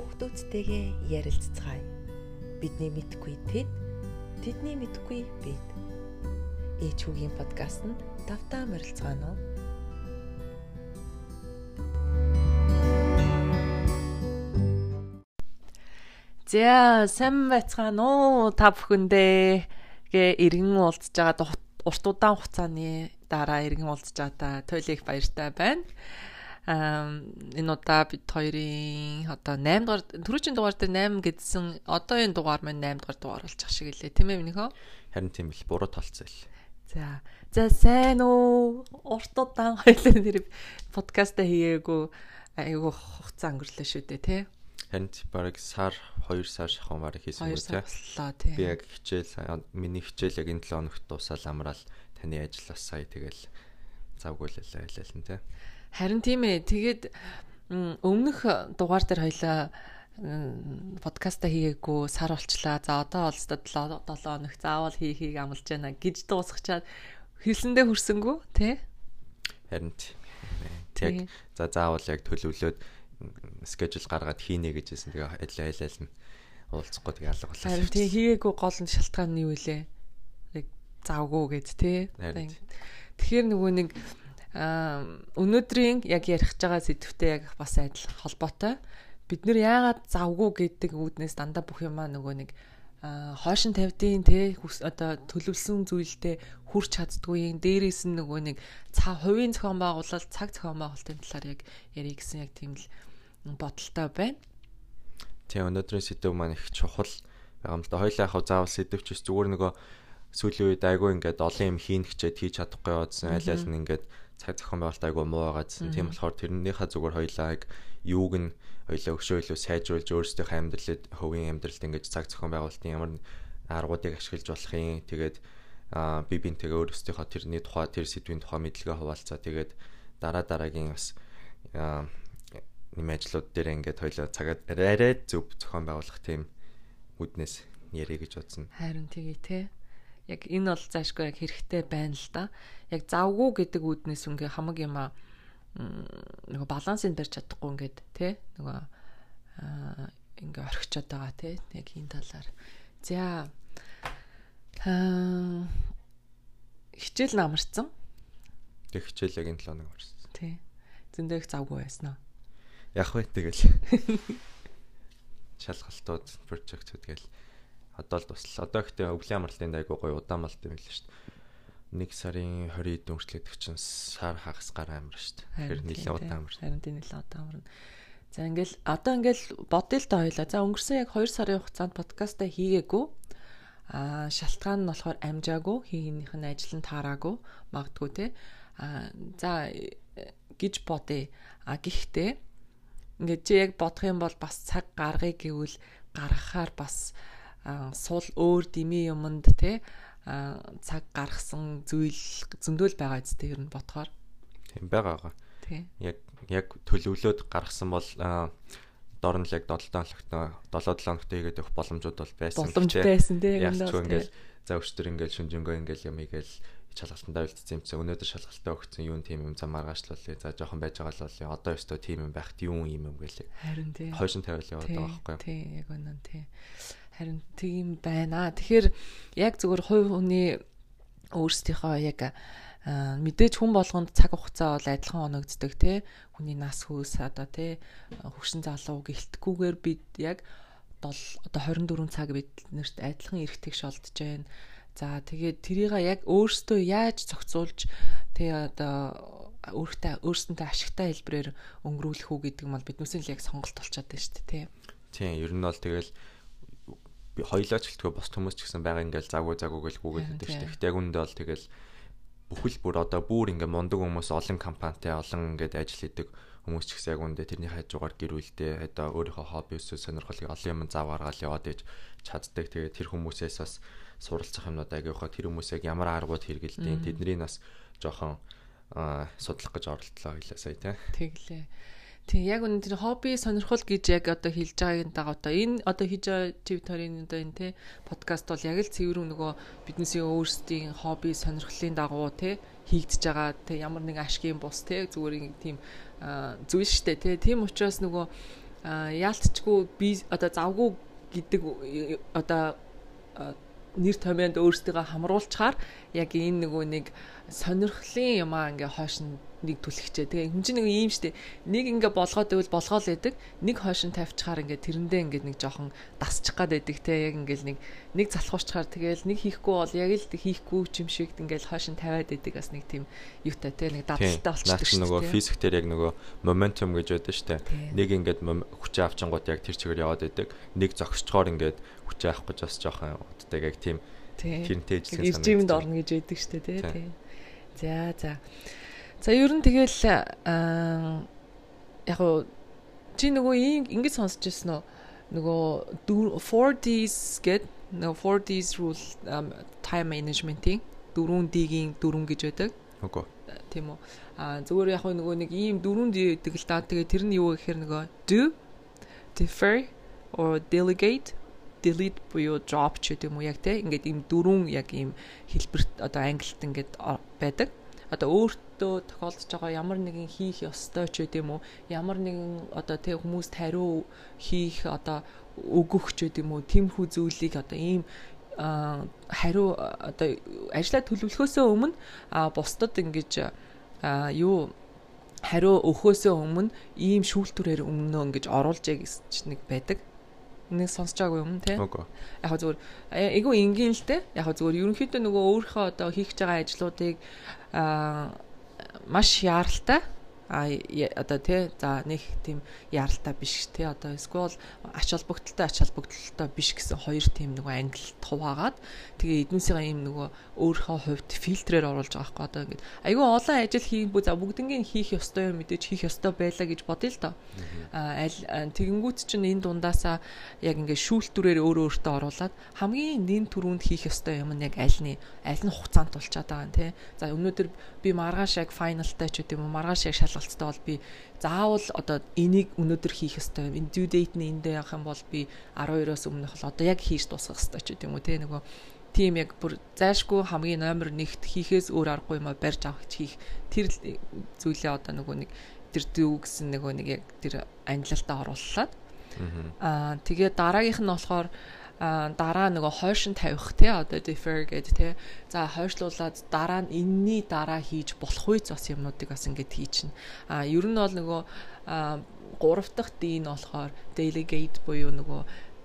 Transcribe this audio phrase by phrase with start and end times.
[0.00, 1.84] Хүүхдүүдтэйгээ ярилцгаая.
[2.56, 3.68] Бидний мэдгүй тэд,
[4.40, 5.66] тэдний мэдгүй бид.
[6.80, 7.84] Ээч хүүгийн подкастт
[8.24, 9.36] давтаа морилцгаано.
[16.48, 19.68] За, сайн байцгаана уу та бүхэндээ
[20.16, 21.52] гээ иргэн уулзж байгаа
[21.84, 25.84] урт удаан хугацааны дараа иргэн уулзж байгаа та туйлын их баяртай байна
[26.68, 32.60] энэ удаа бид хоёрын одоо 8 дугаар түрүүчийн дугаар дээр 8 гэдсэн одоо энэ дугаар
[32.60, 34.12] маань 8 дугаар дугаар болж ах шиг лээ.
[34.12, 34.68] Тийм ээ минийхөө
[35.16, 36.38] харин тийм л буруу толцсон л.
[36.92, 38.84] За за сайн уу?
[38.92, 40.44] Урт удаан хоёлын нэр
[40.92, 42.02] подкаст хийгээгүй
[42.60, 44.40] айгу хугацаа өнгөрлөө шүү дээ тий.
[44.92, 45.96] Харин бараг сар
[46.28, 48.54] 2 сар шахан бараг хийсэн үү тий.
[48.54, 51.82] би яг хичээл миний хичээл яг энэ 7 хоногт дуусаад амраал
[52.20, 53.48] таны ажлаас сая тэгэл
[54.20, 55.40] завгүй л л тий
[55.94, 56.62] Харин тийм ээ.
[56.66, 57.02] Тэгээд
[58.02, 58.46] өмнөх
[58.78, 59.70] дугаар дээр хоёлаа
[61.00, 62.82] подкаста хийгээгүй сар болчлаа.
[62.84, 66.84] За одоо бол 7 7 хоног заавал хийхийг амлаж байна гэж дуусгачаад
[67.40, 68.76] хэлсэндээ хүрсэнгүү тий?
[69.70, 69.94] Харин
[70.92, 72.76] тэг за заавал яг төлөвлөөд
[73.64, 75.12] скежул гаргаад хийнэ гэж хэлсэн.
[75.16, 76.10] Тэгээ ажил айлал нь
[76.74, 77.70] уулзахгүй тэгээ алга боллоо.
[77.70, 79.88] Харин тий хийгээгүй гол нь шалтгаан нь юу вэ?
[80.58, 80.66] Яг
[81.08, 81.98] завгүй гэж тий.
[83.16, 83.88] Тэгэхээр нөгөө нэг
[84.54, 88.82] өнөөдрийн яг ярих байгаа сэдвтэй яг бас адил холбоотой.
[89.30, 92.50] Бид нэр яагаад завгүй гэдэг үүднээс дандаа бүх юмаа нөгөө нэг
[93.00, 97.62] хоошин тавьдیں۔ те одоо төлөвлөсөн зүйлдээ хүрч чаддгүй юм.
[97.62, 98.56] Дээрээс нь нөгөө нэг
[98.90, 101.60] цаа хувийн зохион байгуулалт, цаг зохион байгуулалтын талаар яг
[101.94, 102.84] ярих гэсэн яг тийм л
[103.56, 104.38] бодолтой байна.
[105.46, 107.08] Тийм өнөөдрийн сэдв маань их чухал
[107.62, 108.02] байгаа юм л да.
[108.02, 109.72] Хоёлаа яг заавал сэдвч зүгээр нөгөө
[110.30, 113.34] сүүлийн үед айгүй ингээд олон юм хийн хчээд хийж чадахгүй байсан.
[113.34, 114.04] Аль аль нь ингээд
[114.40, 115.92] цаг зохион байгуулалт айгу муу байгаа гэсэн.
[115.92, 117.62] Тийм болохоор тэрнийхээ зүгээр хоёлаа яг
[118.08, 118.48] юуг нь
[118.88, 123.10] хоёлаа өгшөөлөө сайжруулж өөрсдийнхөө амьдралд хөвгийн амьдралд ингэж цаг зохион байгуулалтын ямар
[123.68, 125.04] аргуудыг ашиглаж болох юм.
[125.04, 125.36] Тэгээд
[126.26, 129.38] би бинтэйгээ өөрсдийнхөө тэрний тухай тэр сэдвийн тухай мэдлэгээ хуваалцаа.
[129.38, 129.70] Тэгээд
[130.18, 131.14] дараа дараагийн бас
[131.74, 136.50] нэм ажлууд дээр ингээд хоёлаа цагаад арай зөв зохион байгуулах тийм
[137.22, 137.62] үднэс
[137.94, 138.64] ярих гэж бодсон.
[138.74, 139.70] Харин тгий те
[140.26, 142.50] яг энэ бол заашгүй яг хэрэгтэй байна л да.
[142.90, 145.10] Яг завгүй гэдэг үүднээс үнгээ хамаг юм аа
[146.50, 148.78] нөгөө балансыг барьж чадахгүй ингээд тий нөгөө
[150.42, 152.48] ингээ орхичод байгаа тий яг энэ талаар.
[153.06, 153.46] За
[157.00, 157.86] хичээл намарсан.
[158.90, 160.16] Тэг хичээл яг энэ 7 хоног орсон.
[160.34, 160.58] Тий.
[161.14, 162.18] Зөндөө их завгүй байсан аа.
[162.98, 163.62] Яг бай тэгэл.
[165.62, 167.26] Шалгалтууд, прожектууд гээл
[168.00, 168.66] одоо л туслаа.
[168.66, 171.29] Одоо гэхдээ өвлийн амралтын айгуу гоё удаан малт юм л шүү дээ.
[171.90, 175.48] Нэг сарын 20-д өнгөрчлөдөг чинь сар хагас гар амир шүү дээ.
[175.58, 176.54] Тэгэхээр нэлээд удаан амир.
[176.54, 177.66] Харин тийм нэлээд удаан амир.
[178.30, 180.46] За ингээл одоо ингээл бодъё л та хоёлаа.
[180.46, 183.04] За өнгөрсөн яг 2 сарын хугацаанд подкаста хийгээгүй.
[183.90, 187.34] Аа шалтгаан нь болохоор амжаагүй, хийгнийх нь ажил нь таараагүй,
[187.74, 188.26] магадгүй те.
[188.78, 189.74] Аа за
[190.54, 191.26] гэж бодъё.
[191.66, 192.30] А гэхдээ
[193.18, 195.74] ингээд чи яг бодох юм бол бас цаг гаргыг гэвэл
[196.14, 197.12] гаргахаар бас
[197.98, 199.82] суул өөр дими юмд те
[200.24, 202.20] цаг гаргасан зүйл
[202.60, 204.10] зөндөл байгаа зү ер нь бодохоор.
[204.70, 205.32] Тийм байгаагаа.
[205.64, 205.88] Тийм.
[205.98, 208.08] Яг яг төлөвлөөд гаргасан бол
[209.20, 210.28] дор нь л яг 7 хоногт
[210.72, 212.64] 7 7 хоногт хийгээд өгөх боломжууд бол байсан.
[212.64, 214.00] Боломж байсан тийм юм даа.
[214.00, 214.30] Ингээл
[214.64, 216.52] за өчтөр ингээл шүнжэнгөө ингээл юм игээл
[216.90, 220.40] шалгалтандаа үлдсэн юм чи өнөөдөр шалгалтаа өгсөн юу тийм юм зам маргаачлуулъя.
[220.42, 221.46] За жоохон байж байгаа л болъё.
[221.54, 223.46] Одоо өстөө тийм юм байхт юу юм юм гэлээ.
[223.62, 224.12] Харин тийм.
[224.18, 225.38] Хойшин байгаа байхгүй юу?
[225.38, 226.44] Тийм яг үнэн тийм.
[227.16, 228.50] Харин тийм байна.
[228.54, 228.86] Тэгэхээр
[229.36, 230.58] яг зөвхөн хувь хүний
[231.30, 232.34] өөрсдийнхөө яг
[232.86, 236.00] мэдээж хүн болгонд цаг хугацаа бол адилхан оногддог тий
[236.32, 237.76] хүний нас хөөс одоо тий
[238.08, 240.40] хөвшин залуу гэлтгүүгээр бид яг
[241.04, 244.48] 7 одоо 24 цаг бид нэрт адилхан эргэдэг шолдож байна.
[244.96, 247.84] За тэгээд тэрийг яг өөртөө яаж зохицуулж
[248.32, 249.12] тий одоо
[249.68, 251.48] өөртөө өөрсөнтэй ашигтай хэлбэрээр
[251.84, 254.64] өнгөрүүлэх үү гэдэг нь бол биднээс л яг сонголт болчиход байна шүү дээ тий.
[255.12, 256.08] Тийм ер нь бол тэгэл
[257.46, 260.72] хоёлаач гэлтгөө бос хүмүүс ч гэсэн байгаа ингээл загуу загуу гэл гүгээд байдаг шүү дээ.
[260.74, 261.64] Гэтэ яг үндэ бол тэгэл
[262.50, 266.28] бүхэл бүр одоо бүр ингээ мундаг хүмүүс олон компанитай олон ингээд ажил хийдэг
[266.66, 270.70] хүмүүс ч гэсэн яг үндэ тэрний хажуугаар гэр бүлдээ одоо өөрийнхөө хобби өсөө сонирхлыг олон
[270.70, 271.80] юм зав гаргаал яваад иж
[272.26, 272.66] чаддаг.
[272.68, 273.78] Тэгээд тэр хүмүүсээс бас
[274.20, 277.62] суралцах юмнууд агиухаа тэр хүмүүс яг ямар аргууд хэрэгэлдэг тэдний нас
[278.02, 278.36] жоохон
[279.38, 280.94] судлах гэж оролдлоо хэлээ сая тий.
[281.14, 281.64] Тэглээ.
[282.30, 286.24] Тийм яг тэр хобби сонирхол гэж яг одоо хэлж байгаагийн дага одоо энэ одоо хийж
[286.30, 287.66] байгаа твиттерийн одоо энэ те
[288.06, 289.52] подкаст бол яг л цэвэр нөгөө
[289.90, 295.58] биднээсээ өөрсдийн хобби сонирхлын дагуу те хийгдэж байгаа те ямар нэг ашигын бус те зүгээр
[295.58, 295.82] тийм
[296.70, 298.24] зүйл штэ те тийм учраас нөгөө
[299.26, 300.88] яалтчгүй би одоо завгүй
[301.34, 301.60] гэдэг
[302.30, 302.78] одоо
[303.98, 305.74] нэр томьёонд өөрсдөө хамруулчаар
[306.14, 307.06] яг энэ нөгөө нэг
[307.50, 309.34] сонирхлын юмаа ингээ хойш нь
[309.66, 310.26] нэг түлхчээ.
[310.30, 311.36] Тэгээ хүн чинь нэг юм штэ.
[311.68, 313.34] Нэг ингээ болгоод байвал болгоол байдаг.
[313.60, 317.28] Нэг хойшин тавьчихаар ингээ тэрэндээ ингээ нэг жоохон дасчих гад байдаг те.
[317.28, 317.78] Яг ингээл нэг
[318.16, 322.52] нэг залхуучаар тэгэл нэг хийхгүй бол яг л хийхгүй юм шиг ингээл хойшин тавиад байдаг
[322.56, 323.04] бас нэг тийм
[323.44, 323.92] юутай те.
[323.92, 325.04] Нэг дадалтай болчихдог шүү.
[325.04, 326.10] Нөгөө физик дээр яг нөгөө
[326.48, 327.60] моментум гэж байдаг штэ.
[327.92, 330.48] Нэг ингээд хүчээ авчингууд яг тэр чигээр яваад байдаг.
[330.72, 331.78] Нэг зогсчгоор ингээд
[332.08, 334.00] хүчээ авах гэж бас жоохон уддаг яг тийм
[334.40, 335.36] тэрнтэй ижлэх санагдаж.
[335.36, 337.04] Иржимд орно гэж байдаг штэ те.
[337.80, 338.32] За за.
[339.20, 340.00] За ер нь тэгэл
[342.08, 342.48] яг уу
[343.20, 344.82] чи нөгөө ингэж сонсч ирсэн үү?
[345.36, 347.64] Нөгөө 4Ds гэд
[348.00, 349.04] нөгөө 4Ds rule
[349.84, 350.80] time management-ийн
[351.12, 352.72] 4D-ийн 4 гэж байдаг.
[353.04, 353.24] Үгүй.
[353.68, 353.98] Тийм үү.
[354.40, 356.80] А зүгээр яг нөгөө нэг ийм 4D гэдэг л да.
[356.80, 358.56] Тэгээ тэр нь юу гэхээр нөгөө do,
[359.36, 359.84] defer
[360.32, 361.36] or delegate
[361.84, 365.12] delete буюу drop ч гэдэг юм уу яг те ингээд ийм дөрвөн яг ийм
[365.52, 366.96] хэлбэрт одоо англид ингээд
[367.36, 367.68] байдаг.
[368.08, 371.60] Одоо өөрт өөртөө тохиолдож байгаа ямар нэгэн хийх ёстой ч гэдэм үү
[371.92, 374.04] ямар нэгэн одоо тэг хүмүүст хариу
[374.40, 375.20] хийх одоо
[375.60, 378.02] өгөх ч гэдэм үү тиймхүү зүйлийг одоо ийм
[379.28, 380.28] хариу одоо
[380.72, 381.96] ажиллаа төлөвлөхөөсөө өмнө
[382.56, 383.32] бусдад ингэж
[384.40, 384.72] юу
[385.44, 389.98] хариу өгөхөөсөө өмнө ийм шүүлтүрээр өмнөө ингэж оруулжээ гэж нэг байдаг
[390.70, 391.74] нэг сонсож байгаагүй юм те.
[391.74, 392.78] Яг зүгээр
[393.10, 394.22] айгүй энгийн л те.
[394.38, 397.16] Яг зүгээр ерөнхийдөө нөгөө өөрийнхөө одоо хийх гэж байгаа ажлуудыг
[397.74, 398.30] аа
[399.10, 400.00] маш яаралтай.
[400.50, 400.66] А
[401.14, 402.58] одоо тий за нэг тийм
[402.90, 404.50] яралтай биш тий одоо эсвэл
[404.90, 408.74] ач холбогдолтой ач холбогдолтой биш гэсэн хоёр тийм нөгөө англи хуваагаад
[409.22, 410.26] тэгээ эднүсийн юм нөгөө
[410.60, 414.84] өөрийнхөө хувьд фильтрээр оруулж байгаа байхгүй одоо ингээд айгүй олон ажил хийх бүү за бүгднгийн
[414.84, 417.34] хийх ёстой юм мэдээж хийх ёстой байлаа гэж бодъё л доо
[417.96, 418.38] а аль
[418.76, 420.20] тэгэнгүүт чинь энэ дундаасаа
[420.60, 425.00] яг ингээд шүүлтүрээр өөрөө өөртөө оруулаад хамгийн нэн түрүүнд хийх ёстой юм нь яг аль
[425.00, 425.16] нь
[425.48, 427.68] аль нь хугацаанд тулчаад байгаа юм тий за өнөөдөр
[428.04, 431.00] би маргааш яг файналтай ч гэдэм үү маргааш яг шалгалт ойлголцтой бол би
[431.40, 433.88] заавал одоо энийг өнөөдөр хийх ёстой юм.
[433.88, 437.60] Due date нь эндээ явах юм бол би 12-оос өмнөх бол одоо яг хийж дуусгах
[437.60, 438.60] ёстой ч гэдэм үү те нөгөө
[439.12, 443.34] тийм яг бүр зайшгүй хамгийн номер 1-т хийхээс өөр аргагүй юм а барьж авах хийх.
[443.70, 443.90] Тэр
[444.62, 445.50] зүйлээ одоо нөгөө нэг
[445.90, 448.92] тэр дүү гэсэн нөгөө нэг яг тэр англилтаа оруулаад
[449.82, 451.48] аа тэгээ дараагийнх нь болохоор
[452.00, 455.18] дараа нөгөө хойшин тавих те одоо defer гэдэг те.
[455.52, 460.14] За хойшлуулад дараа нь энэний дараа хийж болох үе бас юмнуудыг бас ингэж хийчихнэ
[460.48, 461.40] а ер нь бол нөгөө
[462.56, 465.42] гурав дахь нь болохоор delegate буюу нөгөө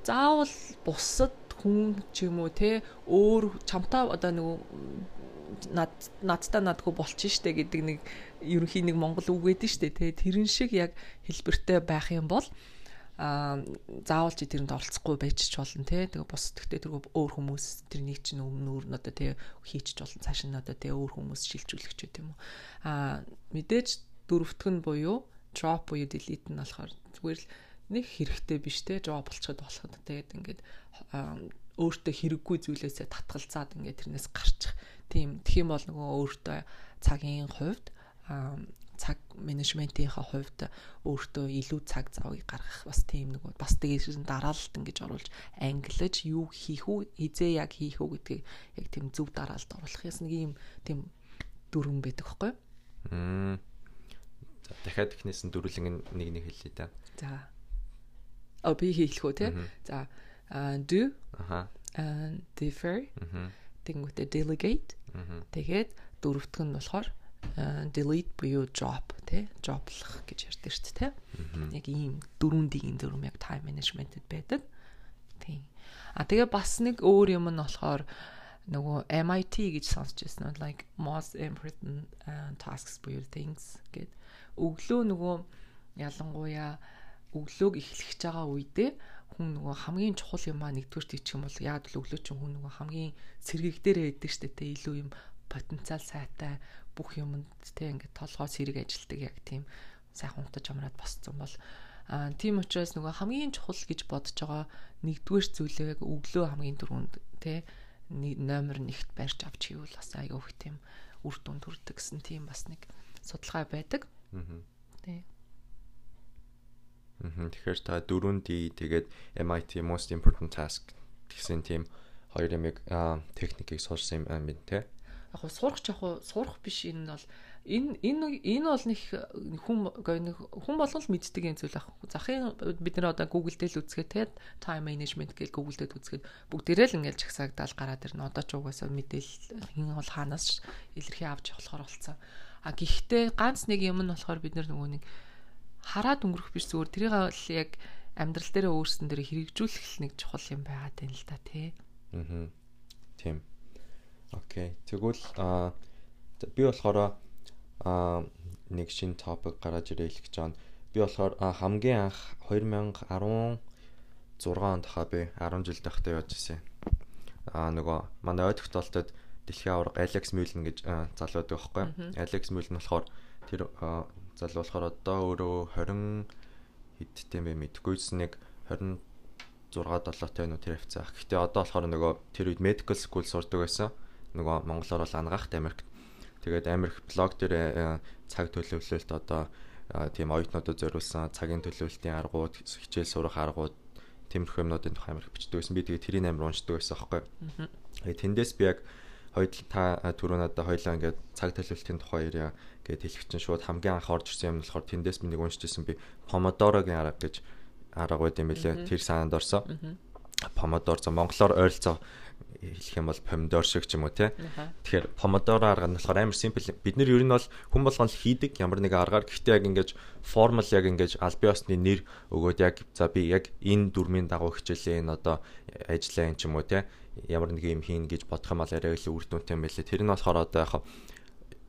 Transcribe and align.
заавал 0.08 0.56
бусад 0.86 1.34
хүн 1.66 1.98
ч 2.14 2.30
юм 2.30 2.46
уу 2.46 2.54
те 2.54 2.86
өөр 3.10 3.66
чамтаа 3.66 4.14
одоо 4.14 4.30
нөгөө 4.30 4.58
над 5.74 5.92
надтай 6.22 6.62
надгүй 6.62 6.94
болчих 6.94 7.34
штэ 7.34 7.58
гэдэг 7.58 7.82
нэг 7.82 8.00
ерөнхий 8.46 8.86
нэг 8.86 8.94
монгол 8.94 9.34
үг 9.34 9.58
гэдэг 9.58 9.70
штэ 9.70 9.90
те. 9.90 10.14
Тэрэн 10.14 10.46
шиг 10.46 10.70
яг 10.78 10.94
хэлбэртэй 11.26 11.82
байх 11.82 12.14
юм 12.14 12.30
бол 12.30 12.46
а 13.18 13.64
заавал 14.04 14.36
чи 14.36 14.46
тэрэнд 14.46 14.76
оролцохгүй 14.76 15.16
байж 15.18 15.40
ч 15.48 15.56
болно 15.56 15.88
те. 15.88 16.06
Тэгээ 16.06 16.28
бос 16.28 16.52
тэгтээ 16.54 16.86
тэргүй 16.86 17.02
өөр 17.16 17.32
хүмүүс 17.40 17.66
тэрний 17.90 18.20
чинь 18.20 18.44
өмнө 18.44 18.70
өөр 18.76 18.86
нь 18.92 18.98
одоо 19.00 19.14
те 19.16 19.34
хийчих 19.64 19.98
болно. 20.04 20.22
Цааш 20.22 20.40
нь 20.46 20.60
одоо 20.60 20.76
те 20.76 20.92
өөр 20.92 21.12
хүмүүс 21.18 21.42
шилжүүлэх 21.50 21.96
ч 21.96 22.00
гэдэм 22.12 22.28
үү 22.30 22.38
а 22.86 23.24
мэдээж 23.56 23.88
дөрөвтг 24.28 24.68
нь 24.70 24.84
буюу 24.84 25.24
drop 25.56 25.88
буюу 25.90 26.06
delete 26.12 26.52
нь 26.52 26.60
болохоор 26.60 26.92
зүгээр 27.16 27.40
л 27.40 27.48
нэг 27.90 28.06
хэрэгтэй 28.06 28.58
биш 28.62 28.82
те 28.86 28.98
drop 29.00 29.30
болчиход 29.30 29.62
болох 29.62 29.86
нь 29.86 30.06
тэгээд 30.08 30.30
ингээд 30.38 30.60
өөртөө 31.76 32.14
хэрэггүй 32.16 32.58
зүйлээсээ 32.66 33.08
татгалзаад 33.12 33.76
ингээд 33.76 34.00
тэрнээс 34.08 34.28
гарчих 34.32 34.74
тийм 35.12 35.44
юм 35.44 35.68
бол 35.70 35.86
нөгөө 35.86 36.08
өөртөө 36.24 36.60
цагийн 37.04 37.52
хувьд 37.52 37.92
цаг 38.96 39.20
менежментийнхаа 39.36 40.24
хувьд 40.24 40.72
өөртөө 41.04 41.46
илүү 41.52 41.82
цаг 41.84 42.10
завыг 42.16 42.48
гаргах 42.48 42.88
бас 42.88 43.04
тийм 43.04 43.36
нэг 43.36 43.44
бас 43.60 43.76
тэгээс 43.76 44.24
дараалалт 44.24 44.74
ингэж 44.80 44.98
оруулж 45.04 45.28
англиж 45.60 46.24
юу 46.26 46.48
хийх 46.48 46.88
үү 46.88 47.12
хизээ 47.20 47.60
яг 47.60 47.76
хийх 47.76 48.00
үү 48.00 48.10
гэдгийг 48.16 48.42
яг 48.80 48.88
тийм 48.90 49.12
зөв 49.12 49.30
дараалалд 49.36 49.72
оруулах 49.76 50.04
яс 50.08 50.24
нэг 50.24 50.32
юм 50.32 50.54
тийм 50.88 51.12
дүрэн 51.76 52.00
байдаг 52.00 52.26
хгүй. 52.26 52.52
Аа. 53.12 53.60
За 54.64 54.74
дахиад 54.88 55.12
ихнээс 55.14 55.44
нь 55.44 55.52
дөрүлэн 55.52 56.02
нэг 56.16 56.30
нэг 56.32 56.44
хэлье 56.48 56.72
та. 56.72 56.88
За. 57.20 57.52
А 58.66 58.74
би 58.74 58.90
үү 58.90 59.34
те. 59.38 59.54
За 59.86 60.08
do. 60.82 61.14
Аха. 61.38 61.70
Defer. 62.58 63.06
Тэнгүүтээ 63.86 64.28
delegate. 64.34 64.98
Тэгээд 65.54 65.90
дөрөвтг 66.26 66.66
нь 66.66 66.74
болохоор 66.74 67.08
delete 67.94 68.34
буюу 68.36 68.66
drop 68.74 69.14
тий 69.30 69.48
droplах 69.62 70.26
гэж 70.26 70.50
ярьдаг 70.50 70.72
шүү 70.74 70.84
дээ 70.84 70.98
тий. 70.98 71.12
Яг 71.78 71.86
ийм 71.88 72.18
дөрвөн 72.42 72.68
дигийн 72.74 72.98
дүрм 72.98 73.24
яг 73.30 73.38
time 73.38 73.70
management-д 73.70 74.26
байдаг. 74.28 74.62
Тийм. 75.40 75.62
А 76.18 76.26
тэгээ 76.26 76.50
бас 76.50 76.82
нэг 76.82 77.06
өөр 77.06 77.38
юм 77.38 77.48
нь 77.54 77.62
болохоор 77.62 78.02
нөгөө 78.66 79.06
MIT 79.14 79.56
гэж 79.78 79.86
сонсч 79.86 80.26
байсан 80.26 80.58
like 80.58 80.90
most 80.98 81.38
important 81.38 82.10
uh, 82.26 82.50
tasks 82.58 82.98
буюу 82.98 83.22
things 83.30 83.78
гэд 83.94 84.10
өглөө 84.58 85.02
нөгөө 85.14 85.36
ялангуяа 86.02 86.82
өглөөг 87.36 87.76
эхлэх 87.78 88.12
байгаа 88.18 88.46
үедээ 88.48 88.90
хүн 89.36 89.48
нөгөө 89.60 89.76
хамгийн 89.84 90.16
чухал 90.16 90.44
юм 90.48 90.64
аа 90.64 90.72
нэгдүгээр 90.72 91.08
тийчих 91.12 91.36
юм 91.36 91.44
бол 91.44 91.60
яг 91.60 91.84
л 91.92 92.00
өглөө 92.00 92.20
чинь 92.24 92.40
хүн 92.40 92.54
нөгөө 92.56 92.74
хамгийн 92.80 93.12
сэргэгдэрээ 93.44 94.06
байдаг 94.16 94.32
штэ 94.32 94.48
тэ 94.56 94.72
илүү 94.76 94.96
юм 95.04 95.10
потенциал 95.52 96.00
сайтай 96.00 96.56
бүх 96.96 97.20
юмд 97.20 97.44
те 97.76 97.92
ингээд 97.92 98.16
толгоос 98.16 98.56
хэрэг 98.56 98.88
ажилдаг 98.88 99.20
яг 99.20 99.36
тийм 99.44 99.68
сайхан 100.16 100.48
унтаж 100.48 100.66
амраад 100.72 100.96
босцсон 100.96 101.36
бол 101.36 101.56
а 102.08 102.32
тийм 102.40 102.64
учраас 102.64 102.96
нөгөө 102.96 103.20
хамгийн 103.20 103.52
чухал 103.52 103.76
гэж 103.76 104.08
бодож 104.08 104.38
байгаа 104.40 104.64
нэгдүгээр 105.04 105.46
зүйлээ 105.52 106.00
өглөө 106.00 106.46
хамгийн 106.56 106.80
дөрөнд 106.80 107.14
те 107.44 107.68
номер 108.10 108.78
1-т 108.80 109.12
барьж 109.18 109.40
авч 109.44 109.74
хийвэл 109.74 109.98
бас 109.98 110.14
аяга 110.16 110.38
их 110.38 110.54
тийм 110.62 110.76
үр 111.26 111.36
дүн 111.42 111.60
төрдөг 111.60 111.98
гэсэн 111.98 112.22
тийм 112.22 112.46
бас 112.46 112.70
нэг 112.70 112.86
судалгаа 113.26 113.66
байдаг. 113.66 114.06
Аа. 114.32 114.62
Тий. 115.02 115.26
Тэгэхээр 117.24 117.80
та 117.86 118.04
дөрөнд 118.04 118.48
тэгээд 118.50 119.08
MIT 119.40 119.82
most 119.86 120.12
important 120.12 120.52
task 120.52 120.92
гэсэн 121.32 121.64
тийм 121.64 121.88
хоёр 122.36 122.52
ямиг 122.52 122.84
техникийг 123.36 123.80
сурсан 123.80 124.24
юм 124.24 124.26
байна 124.28 124.56
те 124.68 124.84
яг 125.36 125.42
хуу 125.42 125.50
сурах 125.50 125.80
ч 125.84 125.92
яг 125.92 126.00
хуу 126.00 126.20
сурах 126.24 126.60
биш 126.64 126.88
энэ 126.88 127.12
бол 127.12 127.26
энэ 127.66 127.98
энэ 128.00 128.26
энэ 128.46 128.68
бол 128.72 128.86
нэг 128.88 129.02
хүн 129.66 129.78
нэг 130.22 130.38
хүн 130.38 130.76
болгол 130.80 131.08
мэддэг 131.12 131.44
юм 131.44 131.58
зүйл 131.60 131.76
ах. 131.76 131.90
Захын 132.08 132.56
бид 132.80 132.96
нэр 132.96 133.12
одоо 133.12 133.28
Google 133.28 133.58
дээр 133.58 133.74
л 133.76 133.82
үзгээд 133.84 134.10
те 134.14 134.30
time 134.64 134.86
management 134.88 135.36
гэж 135.36 135.50
Google 135.52 135.76
дээр 135.76 135.98
үзгээд 135.98 136.24
бүгдээрээ 136.54 136.88
л 136.94 136.98
ингээл 137.04 137.20
чагсаагдал 137.20 137.74
гараад 137.76 138.06
ирнэ. 138.06 138.28
Одоо 138.30 138.44
ч 138.46 138.52
угаасаа 138.56 138.88
мэдээлэл 138.88 139.76
хин 139.76 139.92
бол 139.92 140.08
хаанаас 140.08 140.62
илэрхий 140.96 141.28
авч 141.28 141.58
болохоор 141.58 141.84
болцсон. 141.84 142.16
А 142.64 142.70
гэхдээ 142.72 143.36
ганц 143.36 143.68
нэг 143.68 143.82
юм 143.82 144.06
нь 144.06 144.14
болохоор 144.14 144.40
бид 144.40 144.56
нөгөө 144.56 144.90
нэг 144.94 145.04
хараад 145.86 146.26
өнгөрөх 146.26 146.50
биш 146.50 146.66
зүгээр 146.74 146.90
тэрийг 146.90 147.14
л 147.14 147.46
яг 147.54 147.78
амьдрал 148.18 148.50
дээр 148.50 148.68
өөрсдөн 148.74 149.08
дээр 149.12 149.22
хэрэгжүүлэх 149.22 150.02
нэг 150.02 150.12
чухал 150.18 150.42
юм 150.50 150.66
байгаад 150.66 150.96
байна 150.98 151.14
л 151.14 151.26
да 151.30 151.38
тий. 151.46 151.68
Аа. 152.16 152.50
Тийм. 153.22 153.38
Окей. 154.34 154.74
Тэгвэл 154.90 155.22
а 155.38 155.74
би 156.56 156.64
болохоор 156.66 156.98
а 157.86 158.26
нэг 158.74 158.90
шинэ 158.90 159.20
топик 159.22 159.62
гараад 159.62 159.92
ирэл 159.92 160.10
гэж 160.10 160.34
байна. 160.40 160.58
Би 160.96 161.00
болохоор 161.04 161.38
хамгийн 161.38 162.10
анх 162.10 162.20
2016 162.50 163.60
онд 164.42 164.86
хаа 164.90 165.06
би 165.06 165.30
10 165.38 165.66
жил 165.68 165.80
тахтай 165.84 166.16
явж 166.18 166.32
ирсэн. 166.34 166.60
А 167.54 167.70
нөгөө 167.70 168.26
манай 168.26 168.50
ойд 168.50 168.58
тогтоолтод 168.64 169.14
дэлхийн 169.46 169.76
аварга 169.76 170.02
Алекс 170.02 170.34
Мюлен 170.34 170.66
гэж 170.66 170.88
залуу 171.20 171.44
байдаг 171.44 171.60
байхгүй. 171.60 171.86
Алекс 172.18 172.50
Мюлен 172.50 172.80
болохоор 172.80 173.06
тэр 173.52 173.70
залуу 174.36 174.62
болохоор 174.62 174.86
одоо 174.92 175.18
өөрөө 175.34 175.58
20 175.80 176.30
хэдтэй 177.00 177.42
бэ 177.42 177.54
мэдгүйсэн 177.60 178.16
нэг 178.22 178.38
26 178.72 179.02
7-тай 179.76 180.48
нү 180.48 180.60
тэр 180.60 180.80
хвцаах. 180.80 181.12
Гэхдээ 181.16 181.40
одоо 181.40 181.64
болохоор 181.64 181.88
нөгөө 181.92 182.12
тэр 182.36 182.52
үед 182.52 182.64
medical 182.64 182.96
school 182.96 183.28
сурдаг 183.28 183.64
байсан. 183.68 183.92
Нөгөө 184.36 184.68
монголоор 184.68 185.04
бол 185.04 185.20
ангаахт 185.20 185.56
Америкт 185.56 185.88
Тэгээд 186.46 186.70
Америк 186.70 187.02
блог 187.10 187.34
дээр 187.42 187.54
э, 187.58 187.98
цаг 188.30 188.54
төлөвлөлт 188.54 189.10
одоо 189.10 189.50
э, 189.90 190.14
тийм 190.14 190.30
оюутнуудад 190.30 190.78
зориулсан 190.78 191.34
цагийн 191.34 191.66
төлөвлөлтийн 191.66 192.22
аргууд, 192.22 192.62
хичээл 192.62 193.10
сурах 193.10 193.42
аргууд 193.42 193.74
тиймэрхүү 194.30 194.62
юмнуудын 194.62 194.94
тухай 194.94 195.18
Америк 195.18 195.34
бичдэг 195.34 195.58
байсан. 195.58 195.74
Би 195.74 195.82
тэгээд 195.82 196.06
тэрийн 196.06 196.30
амир 196.30 196.46
уншдаг 196.54 196.78
байсан 196.78 197.02
аахгүй. 197.02 197.26
Тэгээд 198.06 198.22
тэндээс 198.22 198.54
би 198.62 198.70
яг 198.70 198.86
хоёул 199.36 199.60
та 199.68 200.00
э, 200.00 200.16
түрүү 200.16 200.40
надад 200.40 200.64
хоёлаа 200.66 200.96
ингээд 200.96 201.18
цаг 201.36 201.52
төлөвлөлтийн 201.52 202.00
тухай 202.00 202.32
ярья 202.32 202.56
гэд 202.88 203.04
хэлэх 203.04 203.28
чинь 203.28 203.44
шууд 203.44 203.68
хамгийн 203.68 204.00
анх 204.00 204.08
орж 204.08 204.32
ирсэн 204.32 204.56
юм 204.56 204.58
болохоор 204.64 204.88
тэндээс 204.88 205.20
би 205.20 205.28
нэг 205.36 205.44
уншижсэн 205.44 205.84
би 205.84 206.00
Pomodoro-гийн 206.32 207.04
арга 207.04 207.20
гэж 207.20 207.44
арга 207.92 208.24
байд 208.24 208.40
юм 208.40 208.50
билээ. 208.56 208.88
Тэр 208.88 209.02
санаанд 209.04 209.36
орсон. 209.36 210.00
Pomodoro 210.56 211.04
за 211.04 211.12
монголоор 211.12 211.54
ойролцоо 211.60 212.00
хэлэх 212.62 212.98
юм 212.98 213.06
бол 213.08 213.22
помидор 213.22 213.66
шиг 213.66 213.86
ч 213.86 213.96
юм 213.96 214.06
уу 214.06 214.14
тий. 214.14 214.32
Тэгэхээр 214.84 215.08
помидоро 215.16 215.72
арга 215.72 215.88
нь 215.88 215.98
болохоор 215.98 216.18
амар 216.18 216.36
симпл. 216.36 216.64
Бид 216.84 216.96
нэр 216.98 217.10
ер 217.16 217.24
нь 217.24 217.32
бол 217.32 217.46
хүн 217.72 217.84
болгон 217.84 218.10
л 218.10 218.22
хийдэг 218.22 218.60
ямар 218.60 218.80
нэг 218.82 218.94
аргаар 218.94 219.26
гэхдээ 219.28 219.56
яг 219.56 219.64
ингэж 219.66 219.90
формул 220.24 220.68
яг 220.72 220.86
ингэж 220.86 221.22
аль 221.22 221.40
биосны 221.40 221.78
нэр 221.78 222.04
өгөөд 222.32 222.60
яг 222.64 222.76
за 222.94 223.08
би 223.12 223.30
яг 223.30 223.52
энэ 223.62 223.92
дүрмийн 223.94 224.28
дагуу 224.28 224.56
хичээлээ 224.56 225.04
энэ 225.04 225.14
одоо 225.14 225.44
ажиллаа 225.88 226.26
юм 226.32 226.36
ч 226.36 226.42
юм 226.48 226.56
уу 226.56 226.66
тий. 226.66 226.84
Ямар 227.28 227.52
нэг 227.52 227.64
юм 227.64 227.82
хийн 227.82 228.08
гэж 228.12 228.28
бодох 228.28 228.52
юм 228.52 228.60
бол 228.64 228.74
арай 228.74 228.96
л 228.96 229.12
үр 229.12 229.26
дүнтэй 229.26 229.56
юм 229.56 229.64
байлээ. 229.64 229.88
Тэр 229.88 230.02
нь 230.04 230.12
болохоор 230.12 230.38
одоо 230.44 230.62
яг 230.62 230.74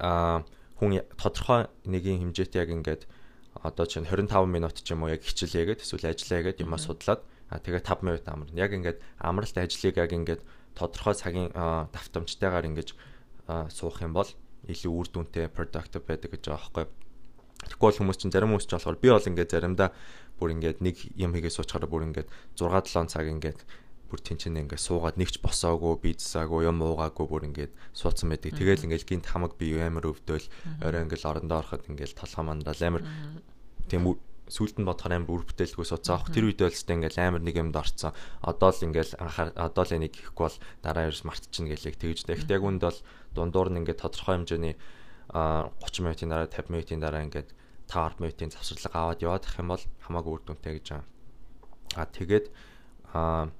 а 0.03 0.43
хүн 0.77 1.01
тодорхой 1.17 1.71
нэгin 1.87 2.31
хэмжээтэй 2.31 2.61
яг 2.61 2.71
ингээд 2.75 3.03
одоо 3.63 3.87
чинь 3.87 4.05
25 4.05 4.47
минут 4.51 4.77
ч 4.77 4.93
юм 4.93 5.07
уу 5.07 5.15
яг 5.15 5.23
хичээлээгээд 5.23 5.81
эсвэл 5.81 6.11
ажиллаа 6.11 6.43
гээд 6.51 6.63
юмаа 6.67 6.81
судлаад 6.83 7.23
а 7.49 7.63
тэгээ 7.63 7.83
5 7.87 8.03
минут 8.03 8.27
амарна. 8.27 8.59
Яг 8.59 8.75
ингээд 8.75 8.99
амралт 9.23 9.57
ажлыг 9.57 9.97
яг 9.97 10.13
ингээд 10.13 10.43
тодорхой 10.75 11.15
цагийн 11.15 11.51
давтамжтайгаар 11.55 12.69
ингэж 12.69 12.93
суух 13.71 14.03
юм 14.03 14.13
бол 14.13 14.29
илүү 14.67 14.93
үр 14.93 15.09
дүнтэй 15.09 15.49
productive 15.49 16.05
байдаг 16.05 16.35
гэж 16.35 16.43
байгаа 16.51 16.59
байхгүй. 16.59 16.87
Тэгэхгүй 17.67 17.87
бол 17.89 17.99
хүмүүс 18.03 18.19
чинь 18.21 18.35
зарим 18.35 18.51
хүмүүс 18.53 18.67
ч 18.67 18.73
болохоор 18.77 18.99
би 19.01 19.09
бол 19.15 19.31
ингээд 19.31 19.51
заримдаа 19.55 19.91
бүр 20.37 20.53
ингээд 20.59 20.79
нэг 20.83 20.97
юм 21.17 21.33
хийгээ 21.33 21.55
суучаараа 21.55 21.89
бүр 21.89 22.07
ингээд 22.11 22.29
6 22.59 22.69
7 22.93 23.09
цаг 23.09 23.27
ингээд 23.31 23.61
бүр 24.07 24.21
тэнцэнэ 24.23 24.63
ингээд 24.67 24.83
суугаад 24.83 25.19
нэгч 25.19 25.43
босоогүй 25.43 25.95
бийцсаагүй 26.03 26.67
юм 26.67 26.83
уугаагүй 26.83 27.27
бүр 27.27 27.47
ингээд 27.51 27.73
суудсан 27.93 28.31
байдаг. 28.31 28.55
Тэгэл 28.55 28.87
ингээд 28.87 29.05
гинт 29.07 29.27
хамаг 29.27 29.59
би 29.59 29.75
амар 29.79 30.07
өвдөөл 30.07 30.47
орой 30.83 31.03
ингээд 31.07 31.27
орондоо 31.27 31.59
ороход 31.61 31.87
ингээд 31.91 32.15
толгой 32.15 32.45
мандал 32.47 32.81
амар 32.83 33.03
тийм 33.91 34.03
сүулт 34.47 34.79
нь 34.79 34.87
бодохоор 34.87 35.19
амар 35.19 35.33
үр 35.35 35.43
бүтээлгүй 35.43 35.87
суцаа 35.87 36.23
авах 36.23 36.31
тэр 36.31 36.47
үед 36.47 36.63
бол 36.63 36.71
ч 36.71 36.87
ингээл 36.87 37.19
амар 37.19 37.43
нэг 37.43 37.59
юмд 37.59 37.75
орцсон. 37.75 38.15
Одоо 38.47 38.71
л 38.71 38.87
ингээл 38.87 39.19
анхаар 39.19 39.51
одоо 39.59 39.83
л 39.83 39.97
энийг 39.99 40.15
хийхгүй 40.15 40.45
бол 40.47 40.59
дараа 40.87 41.11
ерөөс 41.11 41.27
мартчихна 41.27 41.75
гэлээ 41.75 41.99
тэгж 41.99 42.21
дээ. 42.31 42.39
Гэхдээ 42.47 42.59
яг 42.63 42.63
үнд 42.63 42.83
бол 42.87 42.99
дундуур 43.35 43.75
нь 43.75 43.79
ингээд 43.83 44.03
тодорхой 44.07 44.39
хэмжээний 44.39 44.75
30 45.35 46.07
минутын 46.07 46.31
дараа 46.31 46.47
50 46.47 46.71
минутын 46.71 47.03
дараа 47.03 47.27
ингээд 47.27 47.51
5 47.91 48.23
минутын 48.23 48.55
завсарлага 48.55 48.99
аваад 49.03 49.23
яваад 49.27 49.45
ах 49.51 49.59
юм 49.59 49.69
бол 49.75 49.85
хамаагүй 50.07 50.33
үр 50.39 50.43
дүнтэй 50.47 50.73
гэж 50.79 50.87
байна. 50.95 51.07
А 51.99 52.07
тэгээд 52.07 52.47
а 53.11 53.51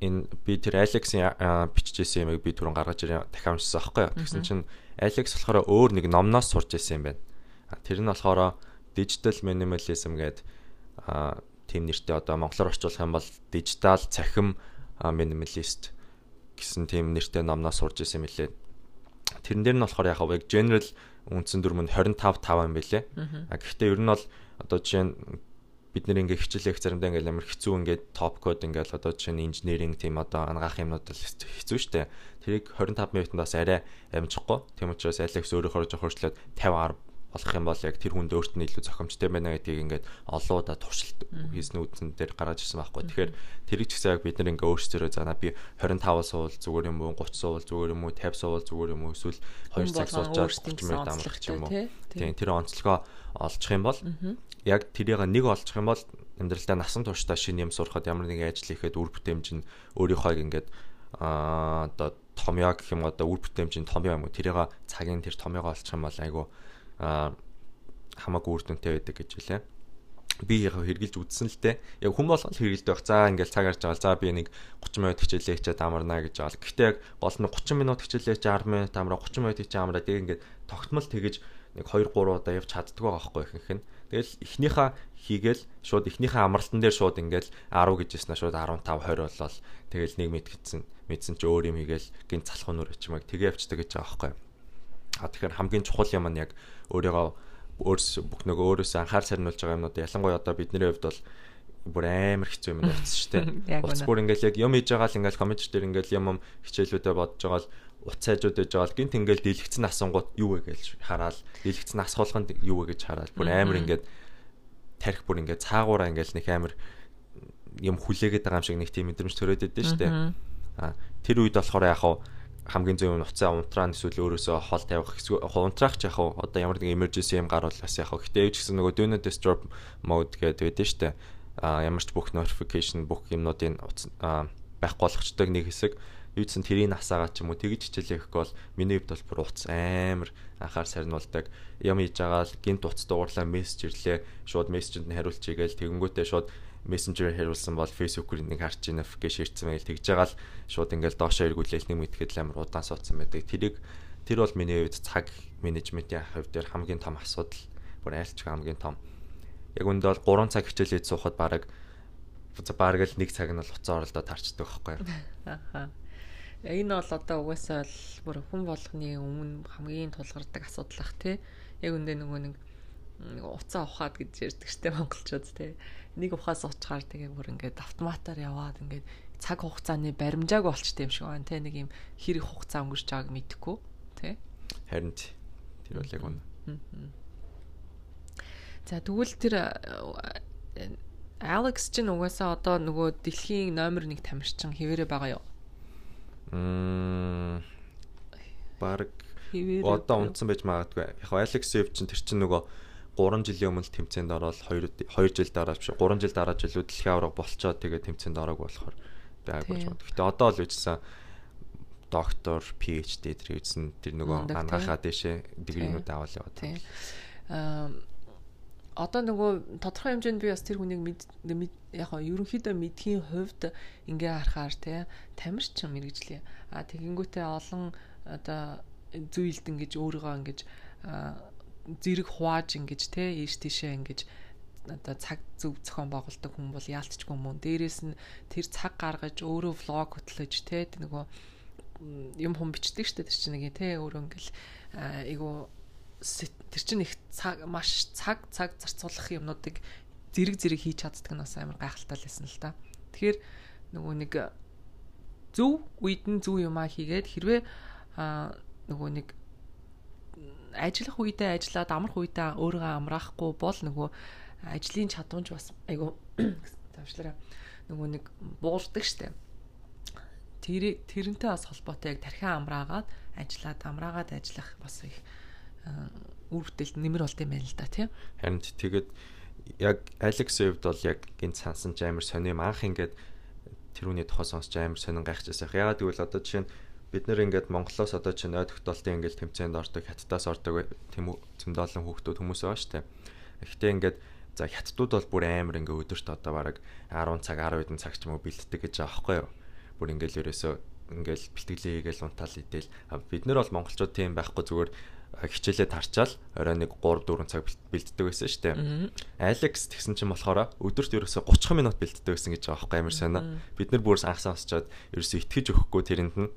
энэ 0.00 0.26
би 0.44 0.56
тэр 0.56 0.80
Алексын 0.80 1.36
биччихсэн 1.76 2.24
юмыг 2.24 2.40
би 2.40 2.56
түрүүн 2.56 2.76
гаргаж 2.76 3.04
ирээ 3.04 3.28
дахиад 3.28 3.60
уншсан 3.60 3.80
аахгүй 3.84 4.04
юу. 4.08 4.16
Тэгсэн 4.16 4.42
чинь 4.42 4.64
Алекс 4.96 5.36
болохоор 5.36 5.68
өөр 5.68 5.90
нэг 6.00 6.08
номноос 6.08 6.48
сурч 6.52 6.72
ирсэн 6.72 7.04
юм 7.04 7.04
байна. 7.12 7.20
Тэр 7.84 8.00
нь 8.00 8.08
болохоор 8.08 8.56
digital 8.96 9.36
minimalism 9.44 10.16
гэдэг 10.16 10.44
тийм 11.70 11.86
нэртэй 11.86 12.16
одоо 12.16 12.36
монголоор 12.36 12.72
орчуулах 12.74 13.00
юм 13.00 13.12
бол 13.14 13.28
дижитал 13.52 14.02
цахим 14.10 14.56
минималист 15.04 15.94
гэсэн 16.58 16.90
тийм 16.90 17.14
нэртэй 17.14 17.44
номноос 17.46 17.80
сурж 17.80 18.02
исэн 18.02 18.26
мөлий. 18.26 18.50
Тэрэн 19.46 19.62
дээр 19.64 19.76
нь 19.78 19.84
болохоор 19.86 20.10
яг 20.10 20.20
яг 20.20 20.44
general 20.50 20.86
үндсэн 21.30 21.62
дүрм 21.62 21.86
нь 21.86 21.92
25 21.94 22.42
5 22.42 22.66
юм 22.66 22.74
билэ. 22.74 23.06
Гэхдээ 23.52 23.92
ер 23.94 24.00
нь 24.02 24.10
бол 24.10 24.24
одоо 24.58 24.78
жишээ 24.82 25.04
нь 25.06 25.14
бид 25.90 26.04
нэр 26.06 26.22
ингээ 26.22 26.38
хичээлэх 26.38 26.78
заримдаа 26.78 27.10
ингээл 27.10 27.30
амар 27.34 27.46
хэцүү 27.46 27.74
ингээд 27.82 28.02
топ 28.14 28.38
код 28.38 28.62
ингээл 28.62 28.94
одоо 28.94 29.10
жишээ 29.10 29.34
нь 29.34 29.46
инженеринг 29.50 29.98
тийм 29.98 30.22
одоо 30.22 30.46
ангаах 30.46 30.78
юмнууд 30.78 31.06
л 31.10 31.18
хэцүү 31.18 31.78
шттэ. 31.82 32.10
Тэрийг 32.46 32.70
25 32.78 33.10
минутандаас 33.10 33.58
арай 33.58 33.82
амжихгүй. 34.14 34.62
Тийм 34.78 34.94
учраас 34.94 35.18
Alex 35.18 35.50
өөрөөр 35.50 35.90
жоох 35.90 36.06
хөрчлөөд 36.06 36.38
50 36.54 36.94
10 36.94 37.10
болох 37.30 37.54
юм 37.54 37.64
бол 37.64 37.78
яг 37.86 37.96
тэр 37.98 38.14
хүнд 38.18 38.34
өөрт 38.34 38.58
нь 38.58 38.66
илүү 38.66 38.82
зохимжтой 38.82 39.30
байна 39.30 39.54
гэдгийг 39.54 40.02
ингээд 40.02 40.04
олоуда 40.26 40.74
туршилт 40.74 41.30
хийсэн 41.54 41.78
үдсэн 41.78 42.18
дээр 42.18 42.34
гаргаж 42.34 42.66
ирсэн 42.66 42.82
байхгүй. 42.82 43.06
Тэгэхээр 43.06 43.30
тэр 43.70 43.78
их 43.78 43.88
гэсэн 43.94 44.10
яг 44.18 44.22
бид 44.26 44.38
нар 44.42 44.50
ингээд 44.50 44.66
өөрсдөө 44.66 45.10
зана 45.14 45.38
би 45.38 45.54
25 45.78 46.26
суул 46.26 46.50
зүгээр 46.50 46.90
юм 46.90 46.98
уу 47.06 47.14
30 47.14 47.38
суул 47.38 47.62
зүгээр 47.62 47.94
юм 47.94 48.02
уу 48.02 48.10
50 48.10 48.34
суул 48.34 48.66
зүгээр 48.66 48.94
юм 48.98 49.02
уу 49.06 49.14
эсвэл 49.14 49.38
2 49.78 49.94
цаг 49.94 50.10
суучаад 50.10 50.50
30 50.58 50.90
минут 50.90 51.06
амлах 51.06 51.38
ч 51.38 51.44
юм 51.54 51.62
уу. 51.62 51.70
Тийм 52.10 52.34
тэр 52.34 52.50
онцлогоо 52.50 53.06
олчих 53.38 53.70
юм 53.70 53.86
бол 53.86 53.98
яг 54.64 54.92
тэрийг 54.92 55.20
нэг 55.24 55.44
олчих 55.44 55.76
юм 55.76 55.88
бол 55.88 56.02
амьдралдаа 56.40 56.76
насан 56.76 57.04
туршдаа 57.04 57.36
шинэ 57.36 57.68
юм 57.68 57.72
сурахад 57.72 58.08
ямар 58.08 58.26
нэгэн 58.28 58.48
ажил 58.48 58.72
хийхэд 58.72 58.96
үр 58.96 59.12
бүтээмж 59.12 59.46
нь 59.60 59.66
өөрийнхөө 59.96 60.40
ингээд 60.40 60.68
аа 61.20 61.90
одоо 61.90 62.16
томьёо 62.36 62.72
гэх 62.76 62.92
юм 62.92 63.04
одоо 63.04 63.26
үр 63.28 63.40
бүтээмж 63.44 63.74
нь 63.80 63.88
томьёо 63.88 64.16
юм 64.16 64.24
уу 64.24 64.32
тэрийг 64.32 64.72
цагийн 64.88 65.20
тэр 65.20 65.36
томьёогоо 65.36 65.72
олчих 65.76 65.92
юм 65.92 66.04
бол 66.08 66.18
айгу 66.20 66.42
хамаагүй 67.00 68.52
үр 68.52 68.64
дүнтэй 68.64 68.92
байдаг 69.00 69.16
гэж 69.16 69.30
үлээ. 69.40 69.60
Би 70.40 70.64
яг 70.64 70.76
хэрглэж 70.80 71.14
үзсэн 71.20 71.52
л 71.52 71.60
дээ. 71.60 71.76
Яг 72.00 72.12
хүм 72.16 72.32
болгол 72.32 72.56
хэргэлдэх 72.56 72.96
байх. 72.96 73.04
За 73.04 73.28
ингээл 73.28 73.52
цаг 73.52 73.64
гарч 73.68 73.80
байгаа. 73.84 74.00
За 74.00 74.16
би 74.16 74.32
нэг 74.32 74.48
30 74.80 75.04
минут 75.04 75.20
хичээлээ 75.20 75.56
хийчихэд 75.60 75.84
амарна 75.84 76.24
гэж 76.24 76.34
байгаа. 76.40 76.60
Гэхдээ 76.64 76.88
яг 76.88 76.96
гол 77.20 77.36
нь 77.36 77.48
30 77.48 77.76
минут 77.76 78.00
хичээлээ 78.00 78.36
чи 78.40 78.48
10 78.48 78.64
минут 78.64 78.94
амраа 78.96 79.20
30 79.20 79.44
минут 79.44 79.60
хичээ 79.60 79.80
амраа 79.84 80.00
тэг 80.00 80.16
ингээд 80.24 80.40
тогтмол 80.64 81.04
тэгэж 81.04 81.34
нэг 81.76 81.84
2 81.84 82.08
3 82.08 82.40
удаа 82.40 82.56
явж 82.56 82.68
чаддаг 82.72 83.04
байгаа 83.04 83.20
байхгүй 83.20 83.44
ихэнх 83.52 83.68
нь. 83.76 83.84
Тэгэл 84.10 84.32
эхнийхээ 84.42 84.88
хийгээл 85.22 85.62
шууд 85.86 86.10
эхнийхээ 86.10 86.42
амралтан 86.42 86.82
дээр 86.82 86.94
шууд 86.94 87.22
ингээл 87.22 87.50
10 87.70 87.98
гэж 88.02 88.10
яснаа 88.18 88.36
шууд 88.36 88.54
15 88.58 88.82
20 88.82 89.22
болол 89.22 89.56
тэгэл 89.94 90.18
нэг 90.18 90.28
мэд 90.34 90.46
гитсэн 90.50 90.82
мэдсэн 91.06 91.34
чи 91.38 91.46
өөр 91.46 91.70
юм 91.70 91.78
хийгээл 91.78 92.08
гинт 92.26 92.46
залах 92.50 92.70
нүр 92.74 92.90
ичмэг 92.90 93.26
тэгээ 93.30 93.54
явцдаг 93.54 93.78
гэж 93.78 93.90
байгаа 93.94 94.10
байхгүй. 94.10 94.32
А 95.22 95.30
тэгэхээр 95.30 95.56
хамгийн 95.58 95.86
чухал 95.86 96.10
юм 96.10 96.26
нь 96.30 96.42
яг 96.42 96.50
өөрийгөө 96.90 97.28
өөрөөс 97.86 98.08
бүх 98.26 98.42
нөгөө 98.46 98.66
өөрөөсөө 98.82 99.00
анхаар 99.02 99.24
сарниулж 99.26 99.58
байгаа 99.58 99.76
юмнууд 99.78 99.96
ялангуяа 99.98 100.38
одоо 100.38 100.54
бидний 100.54 100.84
хувьд 100.84 101.06
бол 101.06 101.20
бүр 101.88 102.04
амар 102.06 102.48
хэцүү 102.52 102.70
юм 102.76 102.80
байна 102.84 103.06
шүү 103.08 103.30
дээ. 103.66 103.80
Уц 103.88 104.00
бүр 104.04 104.20
ингээл 104.20 104.46
яг 104.52 104.56
юм 104.60 104.76
хийж 104.76 104.88
байгаа 104.92 105.08
л 105.08 105.18
ингээл 105.18 105.40
коммент 105.40 105.64
дээр 105.64 105.88
ингээл 105.88 106.16
юм 106.18 106.26
хичээлүүдэд 106.66 107.16
бодож 107.16 107.40
байгаа 107.40 107.60
л 107.64 107.70
утас 108.04 108.26
хайжууд 108.32 108.56
байж 108.56 108.70
байгаа 108.72 108.88
л 108.88 108.96
гинт 108.96 109.14
ингээл 109.18 109.44
дийлэгцэн 109.44 109.84
асуунгууд 109.84 110.28
юу 110.40 110.56
вэ 110.56 110.72
гэж 110.72 111.00
хараад 111.04 111.36
дийлэгцэн 111.64 112.00
асуулганд 112.00 112.48
юу 112.64 112.84
вэ 112.84 112.96
гэж 112.96 113.00
хараад 113.04 113.30
бүр 113.36 113.48
амар 113.52 113.80
ингээд 113.84 114.04
тарих 115.00 115.24
бүр 115.28 115.40
ингээд 115.44 115.64
цаагаараа 115.64 116.08
ингээл 116.08 116.36
нэг 116.36 116.46
амар 116.48 116.72
юм 117.80 117.96
хүлээгээд 118.00 118.44
байгаа 118.44 118.60
юм 118.60 118.66
шиг 118.66 118.78
нэг 118.80 118.90
тийм 118.92 119.12
мэдрэмж 119.12 119.34
төрөөд 119.36 119.62
байдсан 119.68 119.84
шүү 119.84 120.00
дээ. 120.00 120.12
А 120.80 120.96
тэр 121.24 121.44
үед 121.44 121.56
болохоор 121.56 121.84
яг 121.88 122.00
хаа 122.00 122.20
хамгийн 122.70 122.98
зөв 123.00 123.16
нь 123.16 123.24
уцаа 123.24 123.50
унтраан 123.50 123.96
эсвэл 123.96 124.20
өөрөөсөө 124.20 124.58
хол 124.60 124.84
тавих 124.84 125.10
унтраах 125.18 125.96
ч 125.98 126.06
яг 126.06 126.16
одоо 126.20 126.60
ямар 126.60 126.78
нэг 126.78 126.94
emergency 126.94 127.40
юм 127.40 127.48
гарвал 127.48 127.74
бас 127.74 127.98
яг 127.98 128.12
гэхдээ 128.12 128.46
ээж 128.46 128.54
гэсэн 128.60 128.76
нөгөө 128.78 128.94
do 128.94 129.04
not 129.08 129.24
disturb 129.24 129.66
mode 130.04 130.36
гэдэг 130.38 130.70
байдаг 130.70 130.86
шүү 130.86 131.00
дээ. 131.00 131.12
А 131.60 131.82
ямар 131.82 132.04
ч 132.04 132.12
бүх 132.14 132.30
notification 132.36 133.08
бүх 133.10 133.26
юмнуудын 133.32 133.80
байхгүй 133.80 135.02
болгочдөг 135.02 135.48
нэг 135.50 135.66
хэсэг. 135.66 135.98
Юудсан 136.38 136.62
тэрийг 136.62 136.94
насаагаа 136.94 137.34
ч 137.34 137.42
юм 137.42 137.50
уу 137.50 137.58
тэгж 137.58 137.90
хичээлээ 137.90 138.30
гэхгүй 138.30 138.40
бол 138.46 138.54
миний 138.78 139.02
хувьд 139.02 139.10
бол 139.10 139.26
бүр 139.26 139.38
утас 139.50 139.66
амар 139.66 140.30
анхаар 140.62 140.86
сарниулдаг. 140.86 141.50
Юм 141.82 141.98
хийж 141.98 142.14
байгаа 142.22 142.46
л 142.46 142.54
гинт 142.62 142.86
утас 142.86 143.06
дуурлаа 143.10 143.46
мессеж 143.46 143.90
ирлээ. 143.90 144.22
Шууд 144.46 144.70
мессежэнд 144.70 145.10
нь 145.10 145.16
хариулж 145.18 145.42
игээл 145.42 145.74
тэгэнгүүтээ 145.74 146.26
шууд 146.30 146.46
мессенжер 146.86 147.34
хариулсан 147.34 147.74
бол 147.74 147.90
фэйсбүүкээр 147.90 148.46
нэг 148.46 148.62
харж 148.62 148.94
notification 148.94 149.42
ирсэн 149.44 149.68
байл 149.68 149.84
тэгж 149.84 150.04
байгаа 150.06 150.28
л 150.30 150.38
шууд 150.70 150.94
ингээл 150.94 151.18
доошоо 151.18 151.46
эргүүлээл 151.50 151.88
нэг 151.90 151.98
мэдхэд 151.98 152.32
л 152.38 152.40
амар 152.46 152.62
удаан 152.62 152.86
суудсан 152.86 153.18
байдаг. 153.18 153.44
Тэрийг 153.44 153.76
тэр 154.24 154.46
бол 154.46 154.54
миний 154.54 154.86
хувьд 154.86 155.02
цаг 155.02 155.28
менежментийн 155.60 156.24
хувьд 156.30 156.54
дээр 156.54 156.70
хамгийн 156.70 157.02
том 157.02 157.18
асуудал. 157.18 157.58
Бүр 158.06 158.16
айлч 158.16 158.38
хамгийн 158.40 158.80
том. 158.80 158.96
Яг 159.76 159.86
үндэ 159.86 160.08
бол 160.08 160.46
3 160.46 160.56
цаг 160.56 160.64
хичээлээд 160.70 161.04
суухад 161.04 161.36
бараг 161.36 161.68
бараг 162.78 163.02
л 163.04 163.18
нэг 163.20 163.28
цаг 163.28 163.52
нь 163.52 163.60
бол 163.60 163.74
уцаа 163.76 164.00
оролдоод 164.00 164.24
тарчдаг 164.24 164.64
байхгүй 164.64 164.94
юу. 164.96 165.04
Ахаа. 165.44 165.90
Энэ 166.60 166.92
бол 166.92 167.10
одоо 167.16 167.38
угаасаа 167.40 167.88
л 167.88 167.96
бүр 168.20 168.44
хүн 168.52 168.68
болгоны 168.68 169.16
өмнө 169.16 169.64
хамгийн 169.64 170.12
тулгардаг 170.12 170.68
асуудал 170.68 171.00
ах 171.00 171.16
тий. 171.16 171.40
Яг 171.80 171.96
үндэ 171.96 172.20
нөгөө 172.20 172.40
нэг 172.44 172.54
уцаа 173.40 173.88
ухаад 173.88 174.20
гэж 174.20 174.44
ярьдаг 174.44 174.68
штеп 174.68 174.94
монголчууд 175.00 175.46
тий. 175.56 175.72
Нэг 176.20 176.36
ухаас 176.36 176.68
уучгаар 176.68 177.00
тэгээ 177.08 177.32
бүр 177.32 177.56
ингээд 177.56 177.80
автоматар 177.80 178.36
яваад 178.36 178.76
ингээд 178.76 179.08
цаг 179.40 179.64
хугацааны 179.64 180.12
баримжааг 180.12 180.68
болчтой 180.68 181.08
юм 181.08 181.12
шиг 181.12 181.32
байна 181.32 181.48
тий. 181.48 181.64
Нэг 181.64 181.74
юм 181.88 181.90
хэрэг 182.20 182.44
хугацаа 182.44 182.84
өнгөрч 182.84 183.08
байгааг 183.08 183.32
мэдэхгүй 183.32 183.76
тий. 184.20 184.36
Харин 184.92 185.16
тэр 185.16 185.96
бол 185.96 186.12
яг 186.12 186.24
үнэ. 186.28 186.40
За 188.84 189.00
тэгвэл 189.00 189.32
тэр 189.40 189.54
Алекс 191.40 191.88
чинь 191.88 192.12
угаасаа 192.12 192.52
одоо 192.52 192.76
нөгөө 192.76 193.24
дэлхийн 193.24 193.72
номер 193.80 194.04
1 194.04 194.20
тамирчин 194.20 194.76
хэвээрээ 194.76 195.08
байгаа 195.08 195.40
юу? 195.40 195.44
Мм 196.50 197.62
баг 198.80 199.10
одоо 199.84 200.16
унтсан 200.24 200.50
байж 200.50 200.62
магадгүй. 200.66 201.10
Яг 201.22 201.32
Алекс 201.32 201.70
Сэв 201.70 201.90
чинь 201.94 202.10
тэр 202.10 202.22
чинь 202.22 202.42
нөгөө 202.42 202.62
3 203.18 203.44
жилийн 203.46 203.70
өмнө 203.74 203.90
тэмцээнд 203.90 204.30
ороод 204.30 204.58
2 204.70 205.10
2 205.10 205.34
жил 205.36 205.50
дараа 205.52 205.76
биш 205.76 205.90
3 205.92 206.22
жил 206.22 206.34
дараа 206.34 206.56
жилүүд 206.56 206.88
дэлхийн 206.88 207.14
авраг 207.14 207.34
болцоод 207.34 207.78
тэгээ 207.82 208.06
тэмцээнд 208.06 208.38
ороагүй 208.38 208.66
болохоор 208.70 208.96
байгуулж 209.44 209.84
байна. 209.84 209.98
Гэхдээ 210.00 210.30
одоо 210.30 210.48
л 210.54 210.62
үжсэн 210.62 210.98
доктор, 212.10 212.62
PhD 212.78 213.24
тэр 213.34 213.58
үжсэн 213.58 213.94
тэр 214.02 214.14
нөгөө 214.18 214.54
ангахаа 214.54 214.98
дэшээ 214.98 215.58
дигринүүд 215.58 216.08
аваад 216.10 216.34
яваад. 216.34 216.56
Аа 217.50 217.90
одоо 219.00 219.20
нөгөө 219.24 219.50
тодорхой 219.80 220.12
хэмжээнд 220.12 220.42
би 220.44 220.52
бас 220.52 220.62
тэр 220.64 220.78
хүнийг 220.78 221.00
яг 221.96 222.10
нь 222.12 222.28
ерөнхийдөө 222.30 222.74
мэдхийн 222.76 223.22
хувьд 223.32 223.72
ингээ 224.10 224.32
харахаар 224.36 224.74
те 224.76 224.94
тамирчин 225.40 225.90
мэрэгжлээ. 225.96 226.40
А 226.76 226.84
тэгэнгүүтээ 226.84 227.46
олон 227.48 227.96
одоо 228.28 228.84
зүйлд 229.10 229.66
ингэж 229.72 229.92
өөрийгөө 229.96 230.34
ингэж 230.38 230.60
зэрэг 232.04 232.28
хувааж 232.28 232.68
ингэж 232.78 233.02
те 233.08 233.24
ийш 233.42 233.56
тийшээ 233.58 233.96
ингэж 233.98 234.20
одоо 234.86 235.14
цаг 235.16 235.40
зөв 235.56 235.80
зохион 235.82 236.12
байгуулдаг 236.12 236.52
хүн 236.52 236.68
бол 236.70 236.86
яалтчгүй 236.86 237.36
мөн. 237.36 237.58
Дээрээс 237.64 237.98
нь 238.04 238.18
тэр 238.52 238.66
цаг 238.68 238.94
гаргаж 239.00 239.40
өөрөө 239.42 239.74
влог 239.80 240.10
хөтлөж 240.14 240.52
те 240.68 240.86
нөгөө 241.00 241.24
юм 242.40 242.54
хүм 242.56 242.72
бичдэг 242.72 243.04
штэ 243.04 243.28
тэр 243.28 243.36
чинь 243.36 243.54
нэг 243.60 243.76
те 243.76 244.00
өөрөө 244.00 244.24
ингээл 244.24 244.50
айгу 245.28 245.68
тэр 246.20 246.82
чинь 246.84 247.02
их 247.02 247.16
цаг 247.32 247.64
маш 247.64 248.12
цаг 248.12 248.44
цаг 248.52 248.76
зарцуулах 248.76 249.32
юмнуудыг 249.32 249.80
зэрэг 250.36 250.56
зэрэг 250.60 250.80
хийж 250.84 250.98
чаддаг 251.02 251.32
нь 251.32 251.42
бас 251.42 251.56
амар 251.56 251.80
гайхалтай 251.80 252.18
лсэн 252.20 252.46
л 252.46 252.60
та. 252.60 252.76
Тэгэхээр 253.16 253.36
нөгөө 253.96 254.14
нэг 254.20 254.32
зөв 255.56 255.82
үед 255.98 256.28
нь 256.28 256.44
зөв 256.44 256.60
юмаа 256.60 256.86
хийгээд 256.86 257.26
хэрвээ 257.26 257.60
нөгөө 258.86 259.10
нэг 259.16 259.26
ажиллах 260.76 261.18
үедээ 261.18 261.56
ажиллаад 261.58 261.90
амрах 261.90 262.16
үедээ 262.20 262.54
өөрийгөө 262.60 262.92
амраахгүй 263.00 263.50
бол 263.58 263.78
нөгөө 263.82 264.08
ажлын 264.70 265.10
чадамж 265.10 265.50
бас 265.50 265.74
айгу 265.90 266.14
тавшлаараа 266.94 267.34
нөгөө 267.90 268.08
нэг 268.14 268.24
буурдаг 268.62 269.02
штэ. 269.02 269.34
Тэр 270.62 271.00
тэрнтэй 271.10 271.50
бас 271.50 271.66
холбоотой 271.66 272.14
яг 272.14 272.20
тархиан 272.22 272.62
амраагаад 272.62 273.08
ажиллаад 273.34 273.80
амраагаад 273.82 274.30
ажиллах 274.36 274.76
бас 274.78 275.02
их 275.02 275.16
үр 276.50 276.64
бүтээлд 276.66 276.96
нэмэр 276.98 277.22
болд 277.24 277.40
юм 277.40 277.50
байна 277.54 277.66
л 277.66 277.78
да 277.78 277.86
тий. 277.86 278.06
Харин 278.42 278.60
тэгээд 278.60 279.08
яг 279.78 279.98
Алекс 280.18 280.56
Эвд 280.60 280.82
бол 280.82 281.00
яг 281.06 281.18
гинт 281.38 281.56
сансан 281.56 281.94
ч 281.94 282.02
амар 282.02 282.24
сонирм 282.26 282.60
анх 282.60 282.82
ингээд 282.82 283.14
тэрүүний 283.94 284.26
тухай 284.26 284.46
сонсч 284.46 284.74
амар 284.76 284.98
сонин 284.98 285.22
гайхчихсан. 285.22 285.70
Ягаад 285.70 286.02
гэвэл 286.02 286.24
одоо 286.24 286.40
жишээ 286.42 286.66
нь 286.66 286.70
бид 287.10 287.26
нэр 287.26 287.46
ингээд 287.46 287.70
Монголоос 287.70 288.14
одоо 288.14 288.34
чинь 288.34 288.54
ой 288.54 288.66
тогтоолтын 288.66 289.18
ингээд 289.18 289.38
тэмцээнд 289.42 289.78
ордог, 289.78 290.06
хаттаас 290.06 290.46
ордог 290.46 290.90
тийм 291.10 291.34
зөндөлөн 291.58 292.06
хүүхдүүд 292.06 292.38
хүмүүс 292.38 292.62
байгаа 292.66 293.02
дээ. 293.02 293.04
Гэхдээ 293.66 293.94
ингээд 293.94 294.16
за 294.54 294.70
хаттууд 294.70 295.10
бол 295.14 295.28
бүр 295.30 295.44
амар 295.46 295.78
ингээд 295.82 296.02
өдөрт 296.06 296.28
одоо 296.30 296.52
бараг 296.54 296.76
10 297.10 297.42
цаг 297.42 297.58
10 297.58 297.82
хэдэн 297.82 297.98
цаг 297.98 298.14
ч 298.14 298.26
юм 298.26 298.38
уу 298.38 298.42
бэлддэг 298.42 298.80
гэж 298.86 298.94
байгаа 299.02 299.10
байхгүй 299.10 299.36
юу. 299.42 299.48
Бүр 299.98 300.12
ингээд 300.14 300.38
ерөөсөө 300.38 300.74
ингээд 301.18 301.42
бэлтгэлээ 301.54 301.94
хийгээл 301.98 302.24
унтаал 302.30 302.54
идэл 302.54 302.88
бид 303.26 303.44
нар 303.46 303.58
бол 303.58 303.74
монголчууд 303.74 304.12
тийм 304.14 304.38
байхгүй 304.38 304.64
зүгээр 304.70 304.90
хичээлээ 305.38 305.88
тарчаал 305.88 306.32
орой 306.58 306.76
нэг 306.76 306.92
3 307.00 307.24
4 307.24 307.48
цаг 307.48 307.64
бэлддэг 307.94 308.24
байсан 308.26 308.48
шүү 308.50 308.62
дээ. 308.62 308.76
Алекс 309.40 309.88
тэгсэн 309.88 310.18
чинь 310.18 310.28
болохоор 310.28 310.68
өдөрт 310.82 311.16
ерөөсө 311.16 311.46
30 311.46 311.78
минут 311.78 311.96
бэлддэг 311.96 312.34
байсан 312.34 312.52
гэж 312.52 312.62
байгаа 312.68 312.84
байхгүй 312.84 312.98
амар 313.00 313.14
сонио. 313.16 313.42
Бид 313.78 313.94
нар 313.94 314.02
бүрс 314.04 314.28
анхсаа 314.28 314.58
сонсчоод 314.58 314.86
ерөөсө 315.16 315.40
итгэж 315.40 315.66
өгөхгүй 315.72 316.02
тэрэнд 316.04 316.34
нь. 316.36 316.50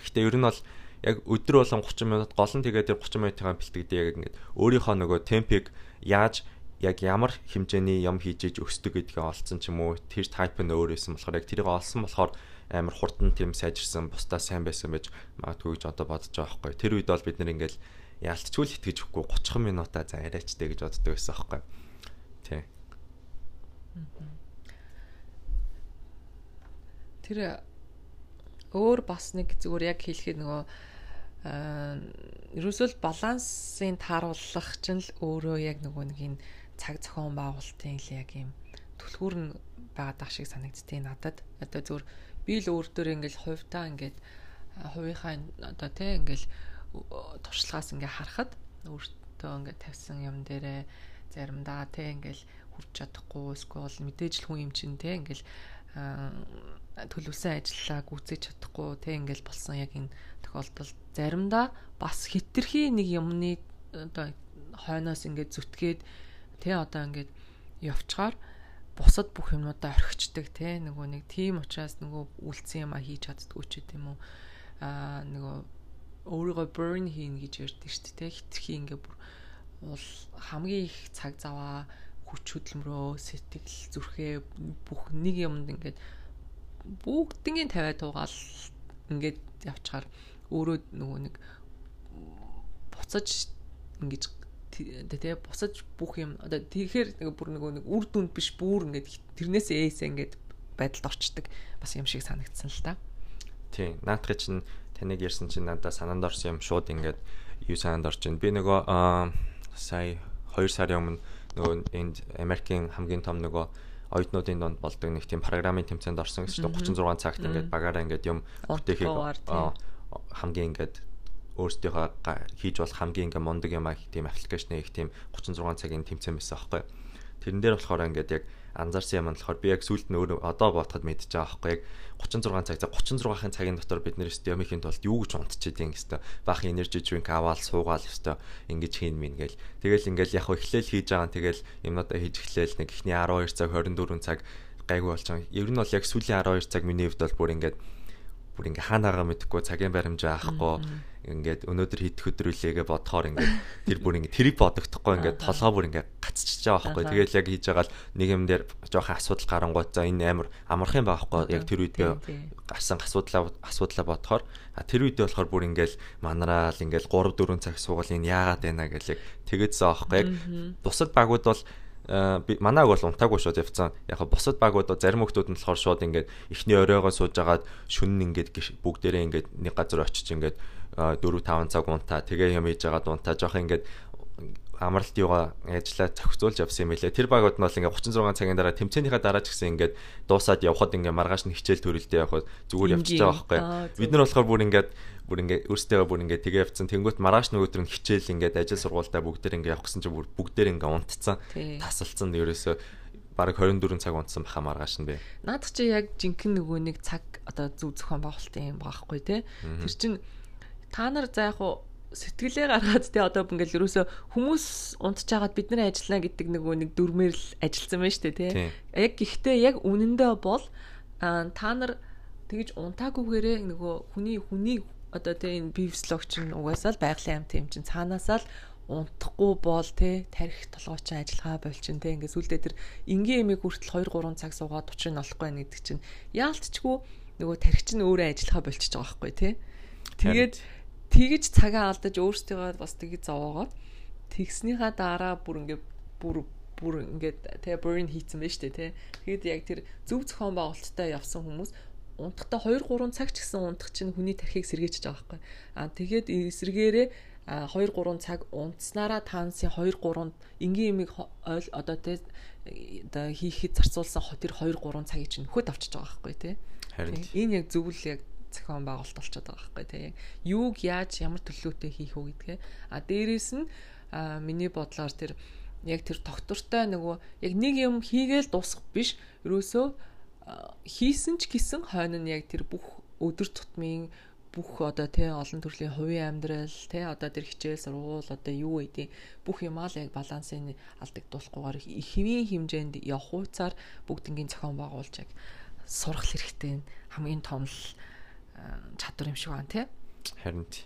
Гэхдээ 0.00 0.26
ер 0.26 0.36
нь 0.38 0.46
бол 0.48 0.60
яг 1.04 1.16
өдөр 1.24 1.56
болон 1.64 1.82
30 1.84 2.08
минут 2.08 2.30
гол 2.36 2.52
нь 2.56 2.64
тэгээд 2.64 2.88
тэр 2.92 2.98
30 3.00 3.20
минутын 3.20 3.56
бэлтгэдэг 3.56 3.98
яг 4.00 4.16
ингээд 4.16 4.36
өөрийнхөө 4.56 4.94
нөгөө 5.00 5.18
темпийг 5.24 5.66
яаж 6.04 6.44
яг 6.80 7.00
ямар 7.04 7.32
хэмжээний 7.52 8.04
юм 8.04 8.20
хийж 8.20 8.52
иж 8.52 8.56
өсдөг 8.60 8.96
гэдгийг 8.96 9.20
олцсон 9.20 9.60
ч 9.60 9.68
юм 9.68 9.80
уу 9.84 10.00
тэр 10.08 10.28
тайп 10.28 10.56
нь 10.60 10.72
өөр 10.72 10.96
байсан 10.96 11.16
болохоор 11.16 11.36
яг 11.40 11.46
тэрийг 11.48 11.68
олсон 11.68 12.04
болохоор 12.04 12.32
амар 12.70 12.94
хурдан 12.94 13.34
тийм 13.34 13.50
сайжирсан 13.54 14.08
бусдаа 14.10 14.38
сайн 14.38 14.62
байсан 14.62 14.94
байж 14.94 15.10
магадгүй 15.42 15.74
гэж 15.74 15.82
одоо 15.90 16.06
бодож 16.06 16.30
байгаа 16.30 16.58
байхгүй. 16.62 16.78
Тэр 16.78 16.94
үед 16.96 17.10
бол 17.10 17.26
бид 17.26 17.38
нэр 17.42 17.52
ингээл 17.58 17.78
л 18.22 18.74
итгэж 18.78 18.98
өгөхгүй 19.10 19.24
30 19.26 19.66
минутаа 19.66 20.06
за 20.06 20.22
арайчтэй 20.22 20.70
гэж 20.70 20.80
боддог 20.86 21.12
байсан 21.18 21.34
байхгүй. 21.34 21.60
Тий. 22.46 22.62
Тэр 27.26 27.38
өөр 28.70 29.00
бас 29.02 29.34
нэг 29.34 29.58
зүгээр 29.58 29.90
яг 29.90 29.98
хэлэхэд 30.06 30.38
нөгөө 30.38 30.62
ерөөсөл 32.60 32.94
балансын 33.02 33.96
тааруулах 33.96 34.70
чинь 34.84 35.02
л 35.02 35.10
өөрөө 35.24 35.58
яг 35.58 35.82
нөгөө 35.82 36.04
нэг 36.12 36.18
энэ 36.20 36.38
цаг 36.76 37.00
зохион 37.02 37.34
байгуулалтын 37.34 37.96
л 37.98 38.10
яг 38.14 38.30
юм 38.36 38.52
түлхүүр 39.00 39.34
нь 39.40 39.50
байгаад 39.96 40.20
ах 40.20 40.30
шиг 40.30 40.46
санагдтыг 40.46 41.00
надад. 41.00 41.40
Одоо 41.64 41.80
зүгээр 41.80 42.04
би 42.50 42.58
л 42.58 42.66
өөр 42.74 42.86
дөр 42.90 43.08
ингээл 43.14 43.42
хувьдаа 43.46 43.84
ингээд 43.94 44.16
хувийнхаа 44.90 45.38
одоо 45.70 45.90
тий 45.94 46.18
ингээл 46.18 46.46
туршлагаас 47.46 47.94
ингээ 47.94 48.10
харахад 48.10 48.50
өөртөө 48.90 49.52
ингээ 49.62 49.76
тавьсан 49.78 50.18
юм 50.26 50.42
дээрээ 50.42 50.82
заримдаа 51.30 51.86
тий 51.94 52.10
ингээл 52.10 52.42
хүрч 52.74 52.90
чадахгүй 52.98 53.54
эсвэл 53.54 54.02
мэдээж 54.02 54.34
л 54.42 54.46
хүн 54.50 54.58
юм 54.66 54.72
чинь 54.74 54.98
тий 54.98 55.14
ингээл 55.14 55.46
төлөвсөн 55.94 57.62
ажиллаа 57.62 58.02
гүйцэж 58.02 58.40
чадахгүй 58.50 58.98
тий 58.98 59.14
ингээл 59.14 59.46
болсон 59.46 59.78
яг 59.78 59.94
энэ 59.94 60.10
тохиолдолд. 60.42 60.98
Заримдаа 61.14 61.70
бас 62.02 62.26
хитрхи 62.26 62.90
нэг 62.90 63.06
юмны 63.06 63.62
одоо 63.94 64.34
хойноос 64.74 65.22
ингээд 65.22 65.54
зүтгээд 65.54 66.00
тий 66.58 66.74
одоо 66.74 67.06
ингээд 67.06 67.30
явчаар 67.78 68.34
бусад 69.00 69.32
бүх 69.32 69.56
юмудаа 69.56 69.96
орхичдаг 69.96 70.52
те 70.52 70.76
нөгөө 70.84 71.06
нэг 71.08 71.24
тийм 71.32 71.64
учраас 71.64 71.96
нөгөө 72.04 72.44
үлдсэн 72.44 72.84
юм 72.84 72.92
а 72.92 73.00
хийж 73.00 73.32
чаддгүй 73.32 73.64
ч 73.64 73.80
гэдэм 73.80 74.04
үү? 74.12 74.18
Аа 74.84 75.24
нөгөө 75.24 75.56
өөрийгөө 76.28 76.66
burn 76.76 77.08
хийн 77.08 77.40
гэж 77.40 77.64
ярьдаг 77.64 77.88
шүү 77.88 78.12
дээ 78.20 78.30
хитрхи 78.36 78.76
ингээ 78.76 79.00
бүр 79.00 79.16
бол 79.80 80.06
хамгийн 80.36 80.84
их 80.84 80.96
цаг 81.16 81.40
заваа 81.40 81.88
хүч 82.28 82.44
хөдөлмөрөө 82.52 83.16
сэтгэл 83.16 83.88
зүрхээ 83.96 84.34
бүх 84.84 85.08
нэг 85.16 85.36
юмд 85.48 85.72
ингээд 85.72 85.96
бүгднийг 87.00 87.72
тавиад 87.72 87.98
тугаал 88.04 88.36
ингээд 89.08 89.38
явчихаар. 89.64 90.06
Өөрөө 90.52 90.76
нөгөө 90.92 91.18
нэг 91.24 91.34
буцаж 92.92 93.48
ингэж 94.04 94.22
тэ 94.70 95.36
босож 95.42 95.84
бүх 95.98 96.18
юм 96.22 96.38
одоо 96.40 96.62
тэгэхээр 96.62 97.20
нэг 97.20 97.28
бүр 97.34 97.48
нөгөө 97.58 97.70
нэг 97.82 97.84
үр 97.86 98.04
дүнд 98.06 98.30
биш 98.30 98.54
бүр 98.54 98.86
ингээд 98.86 99.06
тэрнээс 99.36 99.68
ээсээ 99.74 100.08
ингээд 100.10 100.32
байдалд 100.78 101.10
орчдөг 101.10 101.46
бас 101.82 101.92
юм 101.98 102.06
шиг 102.06 102.22
санагдсан 102.22 102.70
л 102.70 102.82
та. 102.82 102.92
Тийм. 103.74 103.98
Наадхи 104.06 104.34
чинь 104.38 104.62
таныг 104.96 105.20
ярьсан 105.20 105.50
чинь 105.50 105.66
надад 105.66 105.92
санаанд 105.92 106.24
орсон 106.24 106.56
юм 106.56 106.60
шууд 106.62 106.88
ингээд 106.88 107.18
юу 107.68 107.76
санаанд 107.76 108.06
орж 108.06 108.22
байна. 108.24 108.40
Би 108.40 108.50
нөгөө 108.54 108.78
сая 109.76 110.18
2 110.56 110.68
сарын 110.70 110.98
өмнө 110.98 111.18
нөгөө 111.56 111.74
энд 111.92 112.16
Америкийн 112.38 112.90
хамгийн 112.94 113.22
том 113.22 113.38
нөгөө 113.42 113.64
оюутнуудын 114.10 114.58
донд 114.58 114.78
болдог 114.82 115.10
нэг 115.10 115.26
тийм 115.26 115.42
программын 115.42 115.86
тэмцээнд 115.86 116.18
орсон 116.18 116.46
гэсэн 116.46 116.66
чинь 116.66 116.98
36 116.98 117.22
цагт 117.22 117.42
ингээд 117.46 117.70
багаараа 117.70 118.02
ингээд 118.02 118.26
юм 118.26 118.42
бүтээхийг 118.66 119.06
хамгийн 120.34 120.74
ингээд 120.74 120.98
өөрсдийнхөө 121.60 122.06
хийж 122.56 122.76
болох 122.80 122.96
хамгийн 122.96 123.28
ингээ 123.28 123.44
мундаг 123.44 123.70
юм 123.70 123.86
аа 123.86 123.96
тийм 124.10 124.26
аппликейшн 124.26 124.80
их 124.80 124.90
тийм 124.90 125.12
36 125.36 125.76
цагийн 125.76 126.04
тэмцээн 126.08 126.40
байсан 126.40 126.56
аахгүй. 126.56 126.82
Тэрэн 127.40 127.60
дээр 127.60 127.76
болохоор 127.76 128.08
ингээд 128.08 128.30
яг 128.36 128.44
анзаарсан 128.74 129.20
юм 129.20 129.28
нь 129.32 129.36
болохоор 129.36 129.58
би 129.60 129.68
яг 129.72 129.82
сүлд 129.82 130.08
нь 130.08 130.18
өөрөө 130.18 130.40
одоо 130.46 130.70
бодоход 130.76 131.04
мэдчихэж 131.04 131.32
байгаа 131.34 131.48
аахгүй. 131.48 131.70
Яг 131.76 131.82
36 132.20 132.76
цаг 132.76 132.92
36-ын 132.92 133.54
цагийн 133.56 133.76
дотор 133.80 134.00
бид 134.04 134.20
нэр 134.20 134.28
өстө 134.28 134.52
ямихийн 134.52 134.84
тулд 134.84 135.00
юу 135.02 135.24
гэж 135.24 135.32
унтчихээд 135.40 135.80
юм 135.80 135.96
өстө 135.96 136.20
баах 136.44 136.62
энержи 136.68 137.00
drink 137.00 137.26
аваад 137.32 137.64
суугаал 137.64 138.04
өстө 138.04 138.36
ингэж 138.68 138.92
хийн 139.00 139.16
мин 139.16 139.40
гээл 139.40 139.56
тэгэл 139.80 140.12
ингээл 140.12 140.36
яг 140.36 140.46
эхлээл 140.52 140.92
хийж 140.92 141.06
байгаа 141.08 141.26
нь 141.32 141.34
тэгэл 141.34 141.64
юмнуудаа 141.88 142.18
хийж 142.20 142.36
эхлээл 142.44 142.76
нэг 142.76 142.88
ихний 142.92 143.16
12 143.16 143.56
цаг 143.56 143.72
24 143.72 144.20
цаг 144.20 144.38
гайгүй 144.84 145.10
болж 145.16 145.26
байгаа. 145.26 145.48
Ер 145.48 145.68
нь 145.72 145.80
бол 145.80 145.96
яг 145.96 146.04
сүүлийн 146.04 146.44
12 146.44 146.68
цаг 146.68 146.82
миний 146.84 147.08
хувьд 147.08 147.24
бол 147.24 147.38
бүр 147.40 147.54
ингээд 147.56 147.76
бүр 148.60 148.68
ингээ 148.68 148.88
хаанаага 148.92 149.24
мэдэхгүй 149.24 149.60
цагийн 149.64 149.94
баримжаа 149.96 150.36
авахгүй 150.36 150.84
ингээд 151.28 151.68
өнөөдөр 151.68 152.00
хит 152.00 152.18
хөдрүүлээгээ 152.24 152.86
бодохоор 152.88 153.28
ингээд 153.30 153.52
тэр 153.84 153.98
бүр 154.00 154.16
ингээд 154.20 154.36
тэрийг 154.36 154.56
бодогдохгүй 154.56 155.14
ингээд 155.20 155.38
толгоо 155.40 155.70
бүр 155.76 155.86
ингээд 155.92 156.08
гацчихж 156.16 156.62
байгаа 156.64 156.80
байхгүй. 156.80 157.04
Тэгэл 157.12 157.36
яг 157.36 157.46
хийж 157.50 157.64
байгаа 157.68 157.84
л 157.84 157.94
нэг 158.16 158.28
юм 158.32 158.44
дээр 158.48 158.62
жоохон 158.88 159.16
асуудал 159.20 159.48
гарангууд 159.52 159.90
за 159.92 160.08
энэ 160.08 160.24
амар 160.24 160.48
амархан 160.64 161.04
байхгүй. 161.04 161.52
Яг 161.52 161.64
тэр 161.68 161.80
үед 161.84 161.96
гарсан 162.64 162.98
асуудлаа 163.04 163.52
асуудлаа 163.60 164.06
бодохоор 164.08 164.42
тэр 164.88 165.00
үедээ 165.04 165.28
болохоор 165.28 165.48
бүр 165.52 165.68
ингээд 165.68 166.00
манараал 166.24 166.80
ингээд 166.80 167.08
3 167.12 167.36
4 167.36 167.60
цаг 167.60 167.76
суугал 167.76 168.08
энэ 168.08 168.30
яагаад 168.32 168.64
байна 168.64 168.88
гэж 168.88 169.04
яг 169.12 169.20
тэгэдсэн 169.44 169.86
аахгүй. 169.92 170.18
Яг 170.24 170.28
бусад 170.80 171.12
багууд 171.12 171.44
бол 171.44 171.62
манайг 172.10 172.88
бол 172.88 173.06
унтаагүй 173.06 173.38
шууд 173.38 173.60
явцсан. 173.60 173.92
Яг 174.08 174.18
босод 174.26 174.58
багууд 174.58 174.90
зарим 174.98 175.22
хүмүүс 175.22 175.46
нь 175.46 175.54
болохоор 175.54 175.78
шууд 175.78 176.02
ингээд 176.02 176.26
эхний 176.50 176.74
оройгоо 176.74 177.14
сууж 177.14 177.38
агаад 177.38 177.62
шүн 177.86 178.18
нь 178.18 178.34
ингээд 178.34 178.50
бүгдээрээ 178.82 179.24
ингээд 179.30 179.46
нэг 179.54 179.74
газар 179.78 180.02
очиж 180.02 180.26
ингээд 180.34 180.58
4 181.00 181.40
5 181.40 181.72
цаг 181.72 181.84
унтаа 181.88 182.20
тэгээ 182.20 182.56
юм 182.60 182.68
хийж 182.68 182.84
агаад 182.84 183.08
унтаа 183.08 183.34
жоох 183.34 183.56
ингээд 183.56 183.84
амралт 184.80 185.12
юугаа 185.20 185.52
ажиллаа 185.68 186.08
зохицуулж 186.08 186.64
явсан 186.64 186.88
юм 186.88 186.96
лээ. 186.96 187.12
Тэр 187.12 187.28
багууд 187.28 187.60
нь 187.60 187.64
бол 187.64 187.76
ингээ 187.76 187.92
36 187.92 188.32
цагийн 188.32 188.56
дараа 188.56 188.72
тэмцээнийхээ 188.72 189.20
дараа 189.20 189.44
ч 189.44 189.52
гэсэн 189.52 189.76
ингээд 189.76 189.92
дуусаад 190.24 190.64
явхад 190.64 190.96
ингээ 190.96 191.12
маргааш 191.12 191.44
нь 191.44 191.52
хичээл 191.52 191.84
төрөлдөө 191.84 192.20
явхад 192.24 192.48
зүгээр 192.72 192.94
явчихж 192.96 193.20
байгаа 193.20 193.44
байхгүй. 193.44 194.00
Бид 194.00 194.10
нар 194.16 194.24
болохоор 194.24 194.48
бүр 194.48 194.64
ингээд 194.64 194.88
бүр 195.28 195.38
ингээ 195.44 195.60
өөрсдөө 195.68 196.08
бүр 196.08 196.20
ингээ 196.24 196.40
тэгээ 196.40 196.62
явцсан. 196.64 196.88
Тэнгүүт 196.88 197.20
маргааш 197.20 197.52
нөгөөдөр 197.52 197.82
нь 197.84 197.92
хичээл 197.92 198.32
ингээ 198.40 198.56
ажил 198.56 198.80
сургуультай 198.80 199.20
бүгдээр 199.20 199.56
ингээ 199.60 199.74
явахсан 199.76 200.00
чинь 200.00 200.16
бүгдээр 200.16 200.72
ингээ 200.72 200.88
унтцсан. 200.88 201.36
Тасалцсан 201.52 202.32
ерөөсөө 202.32 202.74
бараг 203.36 203.60
24 203.60 204.00
цаг 204.00 204.16
унтсан 204.16 204.48
баха 204.48 204.64
маргааш 204.64 205.04
нь 205.04 205.08
бэ. 205.12 205.20
Наадах 205.44 205.72
чи 205.76 205.92
яг 205.92 206.16
жинхэнэ 206.16 206.56
нөгөө 206.56 206.78
нэг 206.88 206.96
цаг 207.04 207.24
одоо 207.44 207.68
зүв 207.68 208.00
зохион 208.00 208.24
байгуулалтын 208.24 208.68
юм 208.74 208.78
багхгүй 208.80 209.20
те. 209.20 209.44
Тэр 209.60 209.92
чин 209.92 210.12
та 210.90 211.10
нар 211.10 211.26
за 211.30 211.50
яг 211.50 211.58
сэтгэлээ 212.10 212.66
гаргаад 212.66 213.06
те 213.06 213.22
одоо 213.22 213.46
ингээл 213.46 213.78
ерөөсө 213.78 214.02
хүмүүс 214.34 214.98
унтчихагаад 214.98 215.54
бид 215.54 215.68
нар 215.70 215.94
ажиллана 215.94 216.26
гэдэг 216.26 216.46
нөгөө 216.58 216.74
нэг 216.82 216.90
дүрмээр 216.98 217.34
л 217.34 217.46
ажилласан 217.62 218.02
байна 218.02 218.14
шүү 218.18 218.24
дээ 218.26 218.34
те. 218.34 218.48
Яг 218.98 219.12
гэхдээ 219.14 219.56
яг 219.62 219.76
үнэндээ 219.86 220.32
бол 220.42 220.64
та 221.22 221.68
нар 221.78 222.02
тэгж 222.50 222.74
унтаагүйгээрээ 222.74 223.56
нөгөө 223.62 223.94
хүний 224.10 224.42
хүний 224.42 224.82
одоо 225.14 225.34
те 225.38 225.54
энэ 225.62 225.70
бивслог 225.70 226.26
чинь 226.26 226.50
угаасаа 226.50 226.98
л 226.98 227.02
байгалийн 227.02 227.46
амт 227.46 227.54
юм 227.54 227.70
чинь 227.70 227.86
цаанаасаа 227.86 228.42
л 228.42 228.50
унтахгүй 228.90 229.54
бол 229.62 229.86
те 229.94 230.26
тарих 230.34 230.66
толгойч 230.74 231.14
ажиллагаа 231.14 231.62
болчин 231.62 232.02
те 232.02 232.18
ингээд 232.18 232.34
сүлдээ 232.34 232.58
тэр 232.58 232.74
энгийн 233.06 233.46
эмийг 233.46 233.62
хүртэл 233.62 234.02
2 234.02 234.10
3 234.10 234.34
цаг 234.34 234.50
суугаад 234.50 234.90
учрыг 234.90 235.14
олохгүй 235.14 235.46
байна 235.46 235.62
гэдэг 235.62 235.82
чинь 235.86 236.02
яалтчгүй 236.34 236.96
нөгөө 237.38 237.56
тарих 237.62 237.82
чинь 237.86 238.02
өөрөө 238.02 238.26
ажиллагаа 238.34 238.66
болчихж 238.66 238.92
байгаа 238.98 239.06
байхгүй 239.14 239.32
те. 239.38 239.48
Тэгээд 240.18 240.54
тэгж 241.10 241.44
цагаа 241.52 241.90
алдаж 241.90 242.14
өөрсдөө 242.16 242.78
бас 242.78 242.94
тэгж 242.96 243.28
зовоогоод 243.28 243.70
тэгснийхаа 244.30 244.94
дараа 244.94 245.34
бүр 245.36 245.66
ингээд 245.66 245.84
бүр 246.22 246.46
бүр 246.80 246.94
ингээд 247.04 247.60
тэ 247.60 247.76
burn 247.76 248.08
хийцэн 248.08 248.40
байж 248.40 248.56
тээ 248.56 248.72
тэ. 248.72 248.94
Тэгэхэд 249.26 249.44
яг 249.44 249.60
тэр 249.68 249.80
зөв 250.08 250.24
зохион 250.24 250.56
байгуулалттай 250.56 251.12
явсан 251.12 251.44
хүмүүс 251.44 251.70
унтахтаа 252.20 252.60
2 252.64 252.84
3 252.88 253.16
цаг 253.16 253.28
ч 253.32 253.44
гэсэн 253.44 253.60
унтах 253.60 253.90
чинь 253.92 254.12
хүний 254.12 254.36
тархийг 254.36 254.64
сэргээжж 254.68 255.04
байгаа 255.04 255.20
байхгүй. 255.20 255.40
Аа 255.76 255.88
тэгээд 255.92 256.26
эсрэгээрээ 256.28 257.06
2 257.48 257.90
3 257.96 258.20
цаг 258.20 258.40
унтснараа 258.52 259.20
таансын 259.24 259.72
2 259.72 259.98
3 259.98 260.32
энгийн 260.60 260.92
имийг 260.94 261.10
ойл 261.44 261.68
одоо 261.72 261.96
тэ 261.96 262.20
оо 263.16 263.32
хийхэд 263.32 263.76
зарцуулсан 263.76 264.22
тэр 264.40 264.52
2 264.52 264.76
3 264.76 265.08
цагийг 265.08 265.28
чинь 265.32 265.44
нөхөд 265.48 265.72
авчиж 265.72 265.96
байгаа 265.96 266.20
байхгүй 266.20 266.34
тий. 266.36 266.54
Харин 266.94 267.24
энэ 267.34 267.56
яг 267.64 267.66
зөвл 267.72 267.96
яг 268.04 268.20
зохион 268.52 268.84
байгуулалт 268.84 269.16
болчиход 269.16 269.46
байгаа 269.46 269.70
байхгүй 269.74 269.86
тий. 269.86 270.14
Юуг 270.44 270.82
яаж 270.82 271.22
ямар 271.22 271.40
төлөвлөлтөй 271.42 271.90
хийх 271.90 272.14
үү 272.18 272.26
гэдгээ. 272.34 272.58
А 272.90 272.98
дээрэс 273.00 273.48
нь 273.56 273.66
миний 274.44 274.70
бодлоор 274.70 275.12
тэр 275.14 275.32
яг 275.86 276.02
тэр 276.04 276.18
доктортой 276.20 276.84
нөгөө 276.90 277.16
яг 277.46 277.52
нэг 277.54 277.74
юм 277.78 278.02
хийгээл 278.02 278.52
дуусах 278.52 278.82
биш. 278.92 279.16
Ерөөсөө 279.46 279.86
хийсэн 280.84 281.38
ч 281.38 281.46
гэсэн 281.46 281.88
хойно 281.90 282.18
нь 282.18 282.30
яг 282.30 282.50
тэр 282.50 282.66
бүх 282.66 283.00
өдөр 283.22 283.48
тутмын 283.52 284.10
бүх 284.50 284.82
одоо 284.82 285.06
тий 285.06 285.30
олон 285.30 285.62
төрлийн 285.62 285.94
хувийн 285.94 286.42
амьдрал 286.42 286.74
тий 286.90 287.04
одоо 287.06 287.30
тэр 287.30 287.46
хичээл 287.46 287.78
сургуул 287.78 288.26
одоо 288.26 288.50
юу 288.50 288.82
гэдэг 288.82 289.06
бүх 289.46 289.62
юмаа 289.62 289.86
л 289.86 290.00
яг 290.02 290.10
балансын 290.10 290.74
алдагдуулахгүйгээр 290.98 291.78
хэвийн 292.02 292.46
хэмжээнд 292.50 292.94
явах 293.06 293.30
хуцаар 293.30 293.74
бүгднгийн 294.10 294.50
зохион 294.50 294.74
байгуулж 294.74 295.14
яг 295.22 295.30
сурах 295.86 296.26
хэрэгтэй 296.26 296.82
хамгийн 297.14 297.42
том 297.46 297.62
л 297.70 297.78
чадвар 298.98 299.32
юм 299.32 299.38
шиг 299.38 299.52
байна 299.52 299.68
тий. 299.68 299.86
Харин 300.42 300.66
тий. 300.70 300.84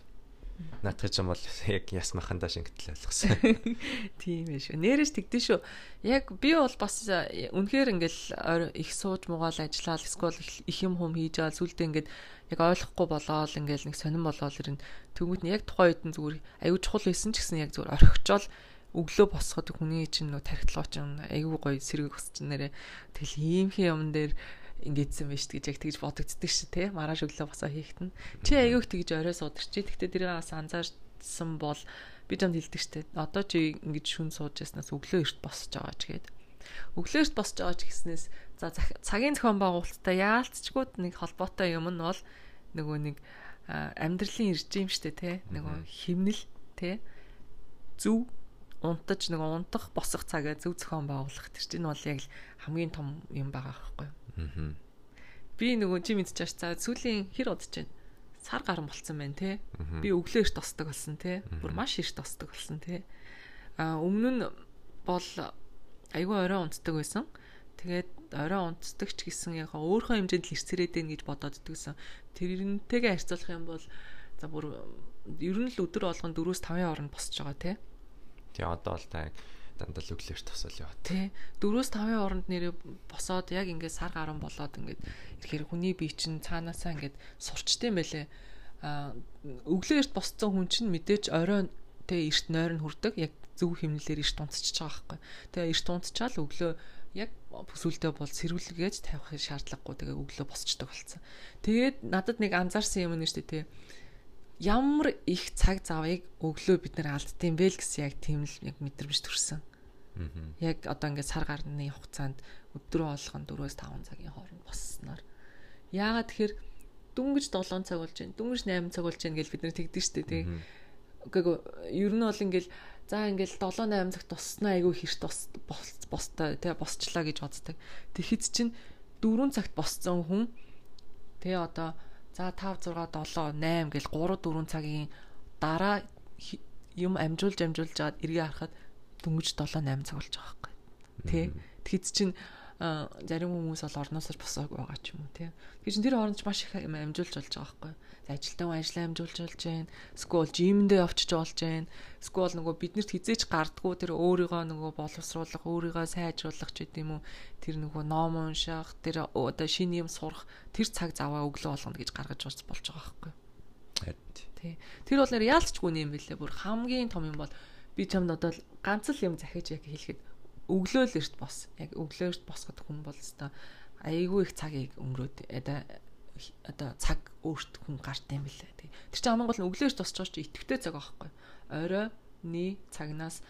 Наадах 0.82 1.10
юм 1.18 1.32
бол 1.32 1.44
яг 1.66 1.90
ясмахандаа 1.90 2.46
шингэтэл 2.46 2.94
ойлгосон. 2.94 3.34
Тийм 4.22 4.46
ээ 4.54 4.62
шүү. 4.62 4.78
Нэрэж 4.78 5.10
тэгдэн 5.18 5.42
шүү. 5.42 5.58
Яг 6.06 6.30
би 6.38 6.54
бол 6.54 6.76
бас 6.78 7.02
үнэхээр 7.10 7.90
ингээл 7.90 8.70
их 8.78 8.90
сууж 8.94 9.26
муугаал 9.26 9.58
ажиллаал 9.58 9.98
эсвэл 9.98 10.38
их 10.38 10.78
юм 10.78 10.94
хум 10.94 11.18
хийж 11.18 11.42
байгаа 11.42 11.58
сүлдээ 11.58 11.88
ингээд 11.90 12.08
яг 12.54 12.60
ойлгохгүй 12.62 13.06
болоод 13.10 13.50
ингээл 13.58 13.90
нэг 13.90 13.96
сонирн 13.98 14.28
болоод 14.30 14.54
ирнэ. 14.54 14.78
Тэгмүүд 15.18 15.42
нь 15.42 15.50
яг 15.50 15.66
тухайн 15.66 15.90
үед 15.90 16.02
нь 16.06 16.14
зүгээр 16.14 16.36
аюу 16.70 16.78
чухал 16.78 17.10
байсан 17.10 17.34
ч 17.34 17.42
гэсэн 17.42 17.58
яг 17.58 17.74
зүгээр 17.74 17.94
орхичоол 17.98 18.46
өглөө 18.94 19.26
босоход 19.26 19.74
хүний 19.74 20.06
чинь 20.06 20.30
нөө 20.30 20.46
тархитлоо 20.46 20.86
чинь 20.86 21.18
аюу 21.26 21.58
гоё 21.58 21.82
сэрэг 21.82 22.14
өсч 22.14 22.46
нэрэ 22.46 22.70
тэгэл 23.18 23.34
иймхэн 23.42 23.90
юм 23.90 24.02
дээр 24.14 24.38
ингээдсэн 24.84 25.28
байж 25.32 25.48
гэж 25.48 25.64
яг 25.72 25.78
тэгж 25.80 25.96
бодогддөг 26.00 26.50
шүү 26.52 26.68
те? 26.70 26.92
Маргааш 26.92 27.24
өглөө 27.24 27.48
босоо 27.48 27.70
хийхэд 27.72 27.98
нь 28.04 28.14
чи 28.44 28.52
аяг 28.54 28.84
тэгж 28.84 29.08
орой 29.16 29.34
суударч 29.34 29.68
тэгтээ 29.72 30.12
тэрийг 30.12 30.30
бас 30.36 30.52
анзаарсан 30.52 31.50
бол 31.58 31.80
би 32.28 32.34
жамд 32.36 32.56
хэлдэг 32.56 32.80
штэ 32.80 33.00
одоо 33.16 33.42
чи 33.44 33.76
ингэж 33.80 34.06
шүн 34.08 34.30
сууж 34.32 34.60
яснаас 34.60 34.92
өглөө 34.92 35.24
эрт 35.24 35.38
босож 35.44 35.72
байгаа 35.76 35.96
ч 35.96 36.02
гээд 36.12 36.26
өглөө 36.96 37.20
эрт 37.20 37.34
босож 37.36 37.58
байгаа 37.60 37.76
ч 37.76 37.82
гэснээс 37.88 38.24
за 38.60 38.72
цагийн 39.04 39.36
зохион 39.36 39.60
байгуулалттай 39.60 40.16
яалтчгууд 40.20 40.92
нэг 41.00 41.12
холбоотой 41.20 41.76
юм 41.76 41.88
нь 41.92 42.00
бол 42.00 42.20
нөгөө 42.76 42.98
нэг 43.12 43.16
амьдралын 43.68 44.52
иржим 44.52 44.88
штэ 44.88 45.10
те? 45.12 45.30
Нөгөө 45.52 45.84
химнэл 45.88 46.42
те? 46.76 47.00
Зөв 47.96 48.28
унтаж 48.84 49.32
нөгөө 49.32 49.64
унтах 49.64 49.88
босох 49.96 50.28
цагаа 50.28 50.56
зөв 50.56 50.76
зохион 50.76 51.08
байгуулах. 51.08 51.48
Тэр 51.52 51.64
чинь 51.64 51.88
бол 51.88 52.04
яг 52.04 52.20
л 52.20 52.32
хамгийн 52.68 52.92
том 52.92 53.24
юм 53.32 53.48
байгаа 53.48 53.72
байхгүй 53.72 54.06
юу 54.08 54.23
Аа. 54.38 54.72
Би 55.54 55.74
нөгөө 55.78 56.00
чи 56.02 56.18
мэдчихэж 56.18 56.54
цаа 56.58 56.74
сүүлийн 56.74 57.30
хэр 57.30 57.54
удаж 57.54 57.70
байна. 57.70 57.92
Сар 58.42 58.62
гарan 58.66 58.90
болцсон 58.90 59.22
байна 59.22 59.38
те. 59.38 59.50
Би 60.02 60.10
өглөө 60.10 60.42
эрт 60.42 60.56
тосдог 60.58 60.90
болсон 60.90 61.16
те. 61.16 61.46
Бүр 61.62 61.72
маш 61.72 61.98
эрт 62.02 62.18
тосдог 62.18 62.50
болсон 62.50 62.82
те. 62.82 63.06
А 63.78 63.96
өмнө 64.02 64.30
нь 64.34 64.42
бол 65.06 65.28
айгүй 66.10 66.38
орой 66.42 66.60
унтдаг 66.66 66.94
байсан. 66.94 67.24
Тэгээд 67.78 68.34
орой 68.34 68.74
унтдаг 68.74 69.10
ч 69.14 69.30
гэсэн 69.30 69.54
яг 69.54 69.78
өөрийнхөө 69.78 70.26
хэмжээнд 70.26 70.46
л 70.50 70.54
ирцэрээд 70.58 70.92
байна 70.94 71.10
гэж 71.14 71.22
бодоод 71.22 71.58
идэгсэн. 71.62 71.94
Тэрнтэйгээ 72.34 73.14
харьцуулах 73.14 73.50
юм 73.54 73.64
бол 73.70 73.84
за 74.42 74.46
бүр 74.50 74.64
ер 75.38 75.58
нь 75.58 75.70
л 75.70 75.82
өдөр 75.86 76.10
болгон 76.10 76.34
4-5 76.34 76.82
хооронд 76.82 77.10
босч 77.14 77.38
байгаа 77.38 77.54
те. 77.54 77.72
Тэгээ 78.58 78.74
одоо 78.74 78.98
л 78.98 79.06
та 79.06 79.30
дандаа 79.78 80.02
л 80.02 80.14
өглөөр 80.14 80.42
тосол 80.46 80.76
яваа. 80.78 80.94
Тий. 81.02 81.30
4-5 81.58 82.14
оронд 82.14 82.46
нэрээ 82.46 82.72
босоод 83.10 83.50
яг 83.50 83.66
ингээд 83.66 83.98
сар 83.98 84.12
гарan 84.14 84.38
болоод 84.38 84.78
ингээд 84.78 85.00
ирэхээр 85.42 85.64
хүний 85.66 85.94
бие 85.98 86.14
чинь 86.14 86.38
цаанаасаа 86.38 86.94
ингээд 86.94 87.16
сурчтай 87.42 87.90
юм 87.90 87.98
байлээ. 87.98 88.26
А 88.86 89.10
өглөөрт 89.66 90.12
босцсон 90.14 90.50
хүн 90.54 90.68
чинь 90.70 90.92
мэдээж 90.94 91.34
оройн 91.34 91.68
тэ 92.06 92.30
эрт 92.30 92.46
нойр 92.52 92.78
нь 92.78 92.82
хүрдэг. 92.84 93.14
Яг 93.18 93.32
зөв 93.58 93.74
хэмнэлээр 93.78 94.22
эрт 94.22 94.38
унтчихж 94.38 94.76
байгаа 94.78 94.94
байхгүй. 94.94 95.18
Тэгээ 95.54 95.72
эрт 95.74 95.86
унтчаал 95.90 96.36
өглөө 96.38 96.72
яг 97.14 97.30
бүсүүлдэ 97.50 98.10
бол 98.10 98.30
сэрүүлгээж 98.30 99.06
тавих 99.06 99.30
шаардлагагүй 99.38 99.94
тэгээ 100.02 100.18
өглөө 100.18 100.46
босчдаг 100.50 100.90
болсон. 100.90 101.22
Тэгээд 101.62 101.96
надад 102.02 102.42
нэг 102.42 102.52
анзаарсан 102.58 103.06
юм 103.06 103.14
нь 103.14 103.26
шүү 103.26 103.46
дээ 103.46 103.64
ямар 104.58 105.14
их 105.26 105.54
цаг 105.54 105.82
завыг 105.86 106.24
өглөө 106.40 106.76
бид 106.82 106.94
нэр 106.98 107.14
алдсан 107.14 107.54
юм 107.54 107.56
бэ 107.58 107.74
гэсэн 107.74 108.04
яг 108.06 108.14
тийм 108.22 108.44
л 108.46 108.56
яг 108.62 108.76
мэдрэмж 108.78 109.18
төрсэн. 109.22 109.60
Яг 110.62 110.86
одоо 110.86 111.10
ингээд 111.10 111.26
сар 111.26 111.44
гарны 111.44 111.90
хугацаанд 111.90 112.38
өдрөө 112.78 113.18
болгон 113.18 113.44
4-5 113.50 114.06
цагийн 114.06 114.30
хооронд 114.30 114.62
боссноор 114.62 115.20
яагаад 115.90 116.30
тэгэхээр 116.30 116.54
дүнгэж 117.18 117.44
7 117.50 117.82
цаг 117.86 117.98
болж 117.98 118.14
байна 118.14 118.34
дүнгэж 118.38 118.60
8 118.66 118.94
цаг 118.94 119.04
болж 119.06 119.18
байна 119.18 119.38
гэж 119.38 119.48
бид 119.50 119.62
нар 119.62 119.74
тэгдэж 119.74 120.04
штэ 120.06 120.22
тий 120.22 120.42
Гэхдээ 121.24 121.96
ер 121.96 122.12
нь 122.12 122.20
бол 122.20 122.44
ингээл 122.44 122.68
за 123.08 123.16
ингээл 123.32 123.56
7 123.56 123.88
8 123.88 124.12
цагт 124.12 124.28
туснаа 124.28 124.76
айгүй 124.76 124.92
хэрт 124.92 125.22
бос 125.24 125.48
бостой 126.12 126.60
тий 126.60 126.74
босчлаа 126.76 127.24
гэж 127.24 127.38
боддог. 127.40 127.76
Тэгэхэд 128.12 128.42
чинь 128.52 128.76
4 129.24 129.48
цагт 129.56 129.72
босцсон 129.72 130.20
хүн 130.28 130.42
тий 131.40 131.56
одоо 131.56 131.96
за 132.34 132.50
5 132.50 132.90
6 132.90 133.14
7 133.24 133.54
8 133.62 133.94
гэл 133.94 134.08
3 134.10 134.36
4 134.42 134.66
цагийн 134.66 135.08
дараа 135.62 136.02
юм 136.98 137.14
амжуулж 137.16 137.58
амжуулж 137.62 137.94
жаад 137.94 138.18
эргээ 138.24 138.44
харахад 138.46 138.72
дөнгөж 139.22 139.48
7 139.54 139.86
8 139.86 140.02
цаг 140.06 140.18
болж 140.18 140.34
байгаа 140.34 140.50
байхгүй. 140.50 140.72
Тэ. 141.30 141.40
Тэгэхэд 141.86 142.04
чинь 142.16 142.34
зарим 142.78 143.52
хүмүүс 143.54 143.82
бол 143.86 144.00
орноосоо 144.02 144.34
босоог 144.38 144.70
байгаа 144.74 144.98
ч 144.98 145.14
юм 145.14 145.22
уу 145.22 145.32
тий. 145.36 145.50
Тэгэхээр 145.84 146.04
тэр 146.04 146.16
хооронд 146.18 146.40
маш 146.42 146.60
их 146.66 146.74
амжуулж 146.74 147.34
болж 147.34 147.52
байгаа 147.54 147.62
байхгүй 147.62 147.92
ажилтан 148.28 148.72
ажиллаа 148.72 149.04
амжуулж 149.04 149.36
болж 149.36 149.60
байна. 149.64 149.86
Скул 150.16 150.48
жимэндээ 150.48 151.04
явчих 151.04 151.28
болж 151.28 151.58
байна. 151.60 151.88
Скул 152.24 152.52
нөгөө 152.56 152.74
биднэрт 152.80 153.10
хизээч 153.12 153.42
гардггүй 153.52 153.94
тэр 154.00 154.12
өөрийгөө 154.16 154.62
нөгөө 154.64 154.92
боловсруулах, 154.96 155.64
өөрийгөө 155.68 156.06
сайжруулах 156.08 156.72
ч 156.72 156.88
гэдэм 156.88 157.20
үү. 157.20 157.20
Тэр 157.60 157.76
нөгөө 157.84 158.02
ном 158.08 158.32
унших, 158.40 158.96
тэр 159.04 159.28
одоо 159.28 159.68
шинэ 159.68 160.00
юм 160.00 160.08
сурах 160.08 160.48
тэр 160.72 160.88
цаг 160.88 161.12
заваа 161.12 161.44
өглөө 161.44 161.76
болгоно 161.76 162.00
гэж 162.00 162.10
гаргаж 162.16 162.40
ууц 162.48 162.60
болж 162.64 162.84
байгаа 162.88 163.12
байхгүй. 163.12 163.32
Тий. 164.56 164.80
Тэр 165.04 165.20
бол 165.20 165.32
нэр 165.36 165.44
яалцчгүй 165.44 165.90
юм 165.92 166.16
бэлээ. 166.16 166.40
Бүр 166.40 166.52
хамгийн 166.64 167.12
том 167.12 167.28
юм 167.28 167.36
бол 167.36 167.52
би 167.92 168.08
чамд 168.08 168.32
одоо 168.32 168.56
ганц 168.80 169.12
л 169.12 169.20
юм 169.20 169.36
захиж 169.36 169.76
яг 169.76 169.84
хэлэхэд 169.84 170.18
өглөө 170.68 171.04
л 171.08 171.18
эрт 171.20 171.34
бос. 171.40 171.68
Яг 171.78 171.92
өглөө 171.92 172.28
эрт 172.32 172.42
босоход 172.48 172.80
хүн 172.84 173.04
бол 173.04 173.16
өстой 173.16 173.50
айгүй 174.04 174.44
их 174.44 174.52
цагийг 174.52 174.92
өнгөрөөд 175.00 175.48
одоо 176.68 176.90
цаг 177.00 177.20
өөрт 177.46 177.80
хүн 177.86 177.96
гарт 178.02 178.28
юм 178.28 178.44
билээ. 178.44 178.72
Тэр 178.76 179.20
чинь 179.22 179.32
хамгийн 179.32 179.48
гол 179.48 179.60
нь 179.62 179.68
өглөөж 179.70 179.94
тусч 179.96 180.16
байгаа 180.18 180.34
чинь 180.34 180.46
итгэвтэй 180.50 180.78
цаг 180.82 180.94
аахгүй. 180.98 181.30
Оройны 181.72 182.76
цагнаас 182.92 183.40